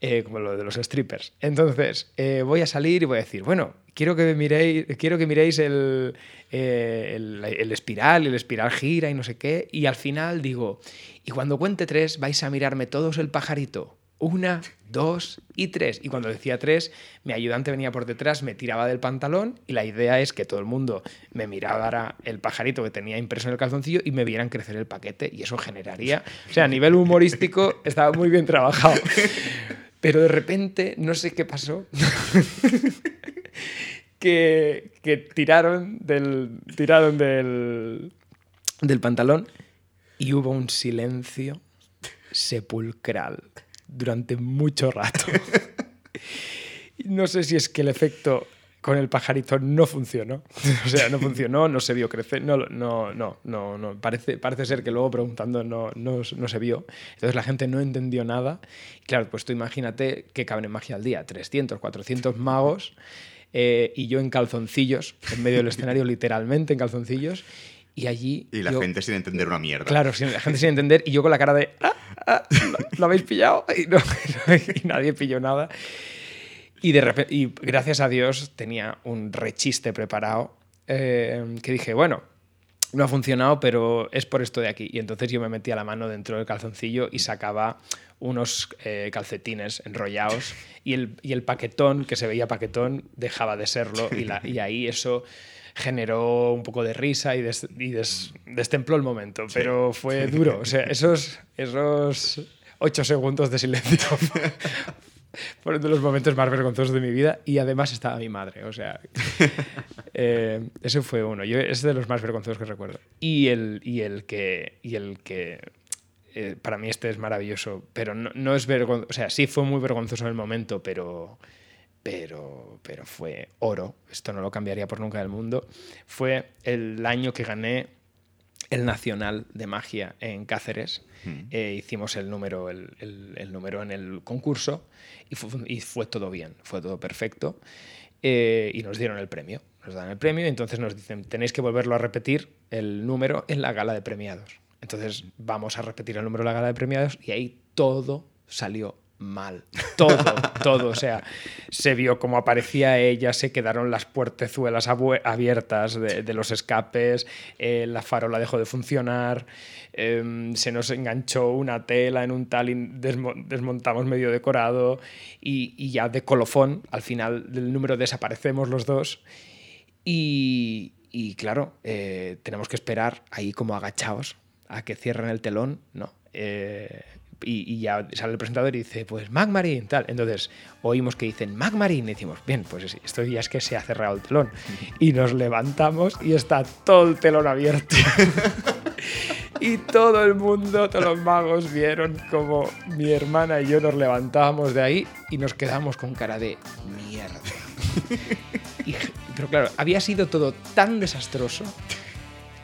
eh, 0.00 0.22
como 0.22 0.38
lo 0.38 0.56
de 0.56 0.64
los 0.64 0.76
strippers. 0.76 1.32
Entonces, 1.40 2.12
eh, 2.16 2.42
voy 2.42 2.60
a 2.60 2.66
salir 2.66 3.02
y 3.02 3.06
voy 3.06 3.18
a 3.18 3.22
decir, 3.22 3.42
bueno, 3.42 3.74
quiero 3.94 4.14
que 4.14 4.34
miréis, 4.34 4.86
quiero 4.96 5.18
que 5.18 5.26
miréis 5.26 5.58
el, 5.58 6.14
eh, 6.52 7.14
el, 7.16 7.44
el 7.44 7.72
espiral, 7.72 8.26
el 8.26 8.34
espiral 8.34 8.70
gira 8.70 9.10
y 9.10 9.14
no 9.14 9.24
sé 9.24 9.36
qué. 9.36 9.68
Y 9.72 9.86
al 9.86 9.96
final 9.96 10.40
digo, 10.40 10.80
y 11.24 11.32
cuando 11.32 11.58
cuente 11.58 11.86
tres, 11.86 12.20
vais 12.20 12.42
a 12.42 12.50
mirarme 12.50 12.86
todos 12.86 13.18
el 13.18 13.28
pajarito. 13.28 13.98
Una, 14.20 14.62
dos 14.88 15.40
y 15.54 15.68
tres. 15.68 16.00
Y 16.02 16.08
cuando 16.08 16.28
decía 16.28 16.58
tres, 16.58 16.92
mi 17.24 17.32
ayudante 17.32 17.70
venía 17.70 17.92
por 17.92 18.06
detrás, 18.06 18.42
me 18.42 18.54
tiraba 18.54 18.86
del 18.86 19.00
pantalón 19.00 19.60
y 19.66 19.72
la 19.72 19.84
idea 19.84 20.20
es 20.20 20.32
que 20.32 20.44
todo 20.44 20.60
el 20.60 20.66
mundo 20.66 21.02
me 21.32 21.46
mirara 21.46 22.16
el 22.24 22.40
pajarito 22.40 22.82
que 22.82 22.90
tenía 22.90 23.18
impreso 23.18 23.48
en 23.48 23.52
el 23.52 23.58
calzoncillo 23.58 24.00
y 24.04 24.10
me 24.12 24.24
vieran 24.24 24.48
crecer 24.48 24.76
el 24.76 24.86
paquete 24.86 25.30
y 25.32 25.42
eso 25.42 25.58
generaría... 25.58 26.24
O 26.50 26.52
sea, 26.52 26.64
a 26.64 26.68
nivel 26.68 26.94
humorístico 26.94 27.80
estaba 27.84 28.12
muy 28.12 28.28
bien 28.28 28.46
trabajado. 28.46 29.00
Pero 30.00 30.20
de 30.20 30.28
repente, 30.28 30.94
no 30.98 31.14
sé 31.14 31.32
qué 31.32 31.44
pasó, 31.44 31.86
que, 34.18 34.92
que 35.02 35.16
tiraron 35.16 35.98
del, 36.00 36.60
tiraron 36.76 37.18
del, 37.18 38.12
del 38.80 39.00
pantalón 39.00 39.48
y 40.18 40.32
hubo 40.32 40.50
un 40.50 40.70
silencio 40.70 41.60
sepulcral 42.30 43.42
durante 43.86 44.36
mucho 44.36 44.90
rato. 44.90 45.26
No 47.04 47.28
sé 47.28 47.44
si 47.44 47.54
es 47.54 47.68
que 47.68 47.82
el 47.82 47.88
efecto 47.88 48.48
con 48.88 48.98
el 48.98 49.08
pajarito 49.08 49.58
no 49.58 49.86
funcionó. 49.86 50.42
O 50.84 50.88
sea, 50.88 51.08
no 51.08 51.18
funcionó, 51.18 51.68
no 51.68 51.80
se 51.80 51.94
vio 51.94 52.08
crecer. 52.08 52.42
No, 52.42 52.56
no, 52.56 53.12
no, 53.14 53.38
no, 53.44 53.78
no. 53.78 54.00
Parece, 54.00 54.38
parece 54.38 54.66
ser 54.66 54.82
que 54.82 54.90
luego 54.90 55.10
preguntando 55.10 55.62
no, 55.64 55.90
no, 55.94 56.22
no 56.36 56.48
se 56.48 56.58
vio. 56.58 56.86
Entonces 57.14 57.34
la 57.34 57.42
gente 57.42 57.68
no 57.68 57.80
entendió 57.80 58.24
nada. 58.24 58.60
Y 59.02 59.04
claro, 59.06 59.28
pues 59.30 59.44
tú 59.44 59.52
imagínate 59.52 60.26
que 60.32 60.44
caben 60.46 60.64
en 60.64 60.70
magia 60.70 60.96
al 60.96 61.04
día 61.04 61.24
300, 61.24 61.78
400 61.78 62.36
magos 62.36 62.94
eh, 63.52 63.92
y 63.96 64.08
yo 64.08 64.20
en 64.20 64.30
calzoncillos, 64.30 65.14
en 65.32 65.42
medio 65.42 65.58
del 65.58 65.68
escenario, 65.68 66.04
literalmente 66.06 66.72
en 66.72 66.78
calzoncillos. 66.78 67.44
Y 67.94 68.06
allí. 68.06 68.46
Y 68.52 68.62
la 68.62 68.70
yo- 68.72 68.80
gente 68.80 69.02
sin 69.02 69.14
entender 69.14 69.48
una 69.48 69.58
mierda. 69.58 69.84
Claro, 69.84 70.12
la 70.20 70.40
gente 70.40 70.58
sin 70.58 70.68
entender 70.70 71.02
y 71.04 71.10
yo 71.10 71.20
con 71.22 71.30
la 71.32 71.38
cara 71.38 71.52
de 71.52 71.70
"Ah, 71.80 71.94
ah, 72.26 72.42
¿lo, 72.70 72.78
lo 72.98 73.04
habéis 73.06 73.22
pillado? 73.22 73.64
Y, 73.76 73.86
no- 73.86 73.98
y 74.82 74.86
nadie 74.86 75.12
pilló 75.14 75.40
nada. 75.40 75.68
Y, 76.80 76.92
de 76.92 77.00
repente, 77.00 77.34
y 77.34 77.52
gracias 77.60 78.00
a 78.00 78.08
Dios 78.08 78.52
tenía 78.56 78.98
un 79.04 79.32
rechiste 79.32 79.92
preparado 79.92 80.56
eh, 80.86 81.44
que 81.62 81.72
dije, 81.72 81.92
bueno, 81.94 82.22
no 82.92 83.04
ha 83.04 83.08
funcionado, 83.08 83.60
pero 83.60 84.08
es 84.12 84.24
por 84.26 84.40
esto 84.42 84.60
de 84.60 84.68
aquí. 84.68 84.88
Y 84.92 84.98
entonces 84.98 85.30
yo 85.30 85.40
me 85.40 85.48
metía 85.48 85.76
la 85.76 85.84
mano 85.84 86.08
dentro 86.08 86.36
del 86.36 86.46
calzoncillo 86.46 87.08
y 87.12 87.18
sacaba 87.18 87.78
unos 88.20 88.70
eh, 88.84 89.10
calcetines 89.12 89.82
enrollados 89.84 90.54
y 90.84 90.94
el, 90.94 91.16
y 91.22 91.32
el 91.32 91.42
paquetón, 91.42 92.04
que 92.04 92.16
se 92.16 92.26
veía 92.26 92.48
paquetón, 92.48 93.04
dejaba 93.16 93.56
de 93.56 93.66
serlo. 93.66 94.08
Y, 94.16 94.24
la- 94.24 94.40
y 94.42 94.58
ahí 94.58 94.88
eso 94.88 95.22
generó 95.74 96.52
un 96.52 96.62
poco 96.62 96.82
de 96.82 96.92
risa 96.94 97.36
y, 97.36 97.42
des- 97.42 97.66
y 97.78 97.90
des- 97.90 98.32
destempló 98.46 98.96
el 98.96 99.02
momento. 99.02 99.46
Pero 99.52 99.92
fue 99.92 100.26
duro. 100.26 100.58
O 100.60 100.64
sea, 100.64 100.84
esos, 100.84 101.38
esos 101.56 102.40
ocho 102.78 103.04
segundos 103.04 103.50
de 103.50 103.58
silencio 103.58 103.98
Fueron 105.62 105.82
de 105.82 105.88
los 105.88 106.00
momentos 106.00 106.36
más 106.36 106.50
vergonzosos 106.50 106.94
de 106.94 107.00
mi 107.00 107.10
vida 107.10 107.40
y 107.44 107.58
además 107.58 107.92
estaba 107.92 108.16
mi 108.16 108.28
madre, 108.28 108.64
o 108.64 108.72
sea... 108.72 109.00
eh, 110.14 110.68
ese 110.82 111.02
fue 111.02 111.24
uno, 111.24 111.44
yo, 111.44 111.58
es 111.58 111.82
de 111.82 111.94
los 111.94 112.08
más 112.08 112.22
vergonzosos 112.22 112.58
que 112.58 112.64
recuerdo. 112.64 113.00
Y 113.20 113.48
el, 113.48 113.80
y 113.84 114.02
el 114.02 114.24
que... 114.24 114.78
Y 114.82 114.96
el 114.96 115.18
que 115.20 115.60
eh, 116.34 116.56
para 116.60 116.78
mí 116.78 116.88
este 116.88 117.10
es 117.10 117.18
maravilloso, 117.18 117.84
pero 117.92 118.14
no, 118.14 118.30
no 118.34 118.54
es 118.54 118.66
vergonzoso, 118.66 119.08
o 119.10 119.12
sea, 119.12 119.30
sí 119.30 119.46
fue 119.46 119.64
muy 119.64 119.80
vergonzoso 119.80 120.24
en 120.24 120.28
el 120.28 120.34
momento, 120.34 120.82
pero, 120.82 121.38
pero, 122.02 122.78
pero 122.82 123.04
fue 123.04 123.48
oro, 123.58 123.96
esto 124.10 124.32
no 124.32 124.40
lo 124.40 124.50
cambiaría 124.50 124.86
por 124.86 125.00
nunca 125.00 125.18
del 125.18 125.28
mundo, 125.28 125.66
fue 126.06 126.50
el 126.62 127.04
año 127.04 127.32
que 127.32 127.44
gané 127.44 127.97
el 128.70 128.84
Nacional 128.84 129.46
de 129.54 129.66
Magia 129.66 130.14
en 130.20 130.44
Cáceres. 130.44 131.04
Eh, 131.50 131.74
hicimos 131.78 132.16
el 132.16 132.28
número, 132.30 132.70
el, 132.70 132.90
el- 133.00 133.34
el 133.36 133.52
número 133.52 133.82
en 133.82 133.90
el 133.90 134.20
concurso 134.24 134.86
y 135.30 135.34
fue, 135.36 135.48
y 135.66 135.80
fue 135.80 136.06
todo 136.06 136.30
bien, 136.30 136.54
fue 136.62 136.80
todo 136.82 137.00
perfecto. 137.00 137.58
Eh, 138.22 138.70
y 138.74 138.82
nos 138.82 138.98
dieron 138.98 139.18
el 139.18 139.28
premio. 139.28 139.60
Nos 139.86 139.94
dan 139.94 140.10
el 140.10 140.18
premio 140.18 140.44
y 140.44 140.48
entonces 140.48 140.78
nos 140.80 140.94
dicen, 140.96 141.24
tenéis 141.24 141.52
que 141.52 141.60
volverlo 141.60 141.94
a 141.94 141.98
repetir 141.98 142.50
el 142.70 143.06
número 143.06 143.44
en 143.48 143.62
la 143.62 143.72
gala 143.72 143.94
de 143.94 144.02
premiados. 144.02 144.60
Entonces 144.80 145.24
vamos 145.38 145.78
a 145.78 145.82
repetir 145.82 146.16
el 146.18 146.24
número 146.24 146.42
de 146.42 146.46
la 146.46 146.52
gala 146.52 146.66
de 146.66 146.74
premiados 146.74 147.18
y 147.22 147.30
ahí 147.32 147.60
todo 147.74 148.28
salió 148.46 148.96
mal. 149.18 149.64
Todo, 149.96 150.16
todo. 150.62 150.88
O 150.88 150.94
sea, 150.94 151.22
se 151.70 151.94
vio 151.94 152.18
cómo 152.18 152.36
aparecía 152.36 152.98
ella, 152.98 153.32
se 153.32 153.52
quedaron 153.52 153.90
las 153.90 154.04
puertezuelas 154.04 154.88
abiertas 154.88 155.94
de, 156.00 156.34
los 156.34 156.50
escapes, 156.50 157.26
eh, 157.58 157.86
la 157.88 158.02
farola 158.02 158.38
dejó 158.38 158.58
de 158.58 158.64
funcionar, 158.64 159.46
em, 159.92 160.54
se 160.54 160.70
nos 160.70 160.90
enganchó 160.90 161.50
una 161.50 161.86
tela 161.86 162.22
en 162.22 162.30
un 162.30 162.46
tal 162.46 162.68
desmontamos 162.98 164.06
medio 164.06 164.30
decorado 164.30 165.00
y, 165.40 165.74
y 165.76 165.90
ya 165.90 166.08
de 166.08 166.22
colofón, 166.22 166.82
al 166.90 167.02
final 167.02 167.52
del 167.52 167.72
número 167.72 167.96
desaparecemos 167.96 168.68
los 168.68 168.86
dos. 168.86 169.20
Y, 170.04 170.92
y 171.10 171.34
claro, 171.34 171.74
eh, 171.84 172.38
tenemos 172.42 172.68
que 172.68 172.76
esperar 172.76 173.22
ahí 173.30 173.52
como 173.52 173.74
agachados 173.74 174.36
a 174.68 174.82
que 174.82 174.94
cierren 174.94 175.30
el 175.30 175.40
telón, 175.40 175.80
¿no? 175.94 176.12
Eh, 176.32 177.02
y, 177.44 177.72
y 177.72 177.80
ya 177.80 178.06
sale 178.14 178.32
el 178.32 178.38
presentador 178.38 178.74
y 178.74 178.78
dice, 178.78 179.04
pues 179.04 179.30
Magmarin, 179.30 179.86
tal. 179.86 180.04
Entonces 180.08 180.50
oímos 180.82 181.16
que 181.16 181.26
dicen 181.26 181.54
Magmarin 181.56 182.04
y 182.08 182.12
decimos, 182.14 182.38
bien, 182.46 182.64
pues 182.68 182.96
esto 183.04 183.22
ya 183.24 183.40
es 183.40 183.48
que 183.48 183.60
se 183.60 183.76
ha 183.76 183.80
cerrado 183.80 184.16
el 184.16 184.22
telón. 184.22 184.50
Y 184.98 185.12
nos 185.12 185.32
levantamos 185.32 186.14
y 186.22 186.32
está 186.34 186.62
todo 186.64 187.08
el 187.08 187.18
telón 187.18 187.46
abierto. 187.46 187.96
y 189.60 189.76
todo 189.78 190.24
el 190.24 190.34
mundo, 190.34 190.88
todos 190.90 191.04
los 191.04 191.18
magos 191.20 191.72
vieron 191.72 192.16
como 192.30 192.68
mi 192.96 193.10
hermana 193.12 193.60
y 193.60 193.66
yo 193.66 193.80
nos 193.80 193.94
levantábamos 193.94 194.74
de 194.74 194.82
ahí 194.82 195.06
y 195.30 195.38
nos 195.38 195.54
quedamos 195.54 195.96
con 195.96 196.14
cara 196.14 196.38
de 196.38 196.56
mierda. 197.08 197.40
Y- 198.86 198.94
pero 199.36 199.48
claro, 199.48 199.68
había 199.76 200.00
sido 200.00 200.26
todo 200.26 200.52
tan 200.74 200.98
desastroso 200.98 201.62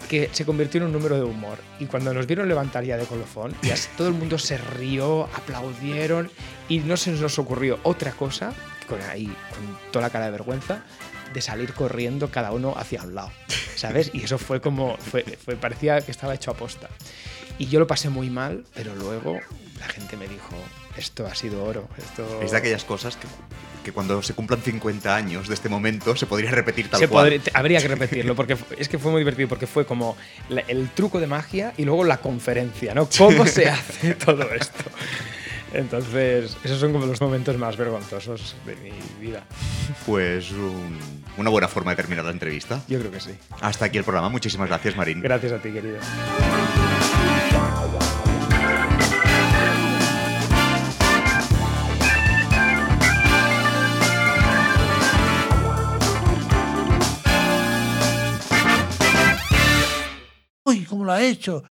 que 0.09 0.31
se 0.33 0.45
convirtió 0.45 0.81
en 0.81 0.87
un 0.87 0.93
número 0.93 1.17
de 1.17 1.25
humor. 1.25 1.59
Y 1.79 1.87
cuando 1.87 2.13
nos 2.15 2.27
vieron 2.27 2.49
levantar 2.49 2.85
ya 2.85 2.97
de 2.97 3.07
colofón, 3.07 3.55
ya 3.63 3.75
todo 3.97 4.09
el 4.09 4.15
mundo 4.15 4.39
se 4.39 4.59
rió, 4.59 5.25
aplaudieron 5.35 6.31
y 6.69 6.79
no 6.79 6.97
se 6.97 7.11
nos 7.13 7.39
ocurrió 7.39 7.79
otra 7.83 8.13
cosa, 8.13 8.53
con 8.89 9.01
ahí, 9.03 9.27
con 9.27 9.79
toda 9.93 10.07
la 10.07 10.11
cara 10.11 10.27
de 10.27 10.33
vergüenza, 10.33 10.83
de 11.33 11.41
salir 11.41 11.73
corriendo 11.75 12.31
cada 12.31 12.53
uno 12.53 12.75
hacia 12.77 13.03
un 13.03 13.15
lado, 13.15 13.33
¿sabes? 13.77 14.11
Y 14.15 14.25
eso 14.25 14.39
fue 14.39 14.61
como, 14.61 14.97
fue, 14.99 15.25
parecía 15.61 16.01
que 16.01 16.11
estaba 16.11 16.35
hecho 16.35 16.51
a 16.51 16.55
posta. 16.55 16.89
Y 17.59 17.67
yo 17.67 17.79
lo 17.79 17.87
pasé 17.87 18.09
muy 18.09 18.31
mal, 18.31 18.65
pero 18.75 18.95
luego 18.95 19.39
la 19.79 19.87
gente 19.87 20.17
me 20.17 20.29
dijo, 20.29 20.57
esto 20.97 21.27
ha 21.27 21.35
sido 21.35 21.65
oro, 21.65 21.89
esto... 21.99 22.41
Es 22.43 22.51
de 22.53 22.57
aquellas 22.59 22.85
cosas 22.85 23.17
que, 23.17 23.27
que 23.85 23.93
cuando 23.93 24.23
se 24.23 24.35
cumplan 24.35 24.61
50 24.63 25.15
años 25.15 25.49
de 25.49 25.55
este 25.55 25.69
momento 25.69 26.15
se 26.17 26.27
podría 26.27 26.51
repetir 26.51 26.89
tal 26.89 27.01
Se 27.01 27.09
cual. 27.09 27.25
podría- 27.27 27.41
te- 27.43 27.51
habría 27.55 27.81
que 27.81 27.89
repetirlo, 27.89 28.35
porque 28.37 28.57
es 28.79 28.89
que 28.89 28.99
fue 28.99 29.11
muy 29.11 29.21
divertido, 29.21 29.49
porque 29.49 29.67
fue 29.67 29.85
como 29.87 30.17
la- 30.49 30.63
el 30.69 30.89
truco 30.91 31.21
de 31.21 31.27
magia 31.27 31.73
y 31.77 31.85
luego 31.85 32.05
la 32.05 32.19
conferencia, 32.19 32.95
¿no? 32.95 33.09
¿Cómo 33.19 33.47
se 33.47 33.69
hace 33.71 34.15
todo 34.15 34.53
esto? 34.55 34.85
Entonces, 35.73 36.57
esos 36.63 36.79
son 36.79 36.93
como 36.93 37.05
los 37.05 37.21
momentos 37.21 37.59
más 37.59 37.77
vergonzosos 37.77 38.55
de 38.65 38.77
mi 38.77 38.93
vida. 39.21 39.43
Pues 40.07 40.53
un- 40.53 41.25
una 41.37 41.51
buena 41.51 41.67
forma 41.67 41.91
de 41.91 41.97
terminar 41.97 42.25
la 42.25 42.31
entrevista. 42.31 42.81
Yo 42.87 43.01
creo 43.01 43.11
que 43.11 43.19
sí. 43.19 43.31
Hasta 43.61 43.87
aquí 43.87 43.99
el 43.99 44.05
programa. 44.05 44.29
Muchísimas 44.29 44.69
gracias, 44.69 44.95
Marín. 44.97 45.21
Gracias 45.21 45.51
a 45.53 45.59
ti, 45.59 45.71
querido. 45.73 45.99
Uy, 60.75 60.85
¿cómo 60.87 61.05
lo 61.05 61.13
ha 61.13 61.23
hecho? 61.23 61.63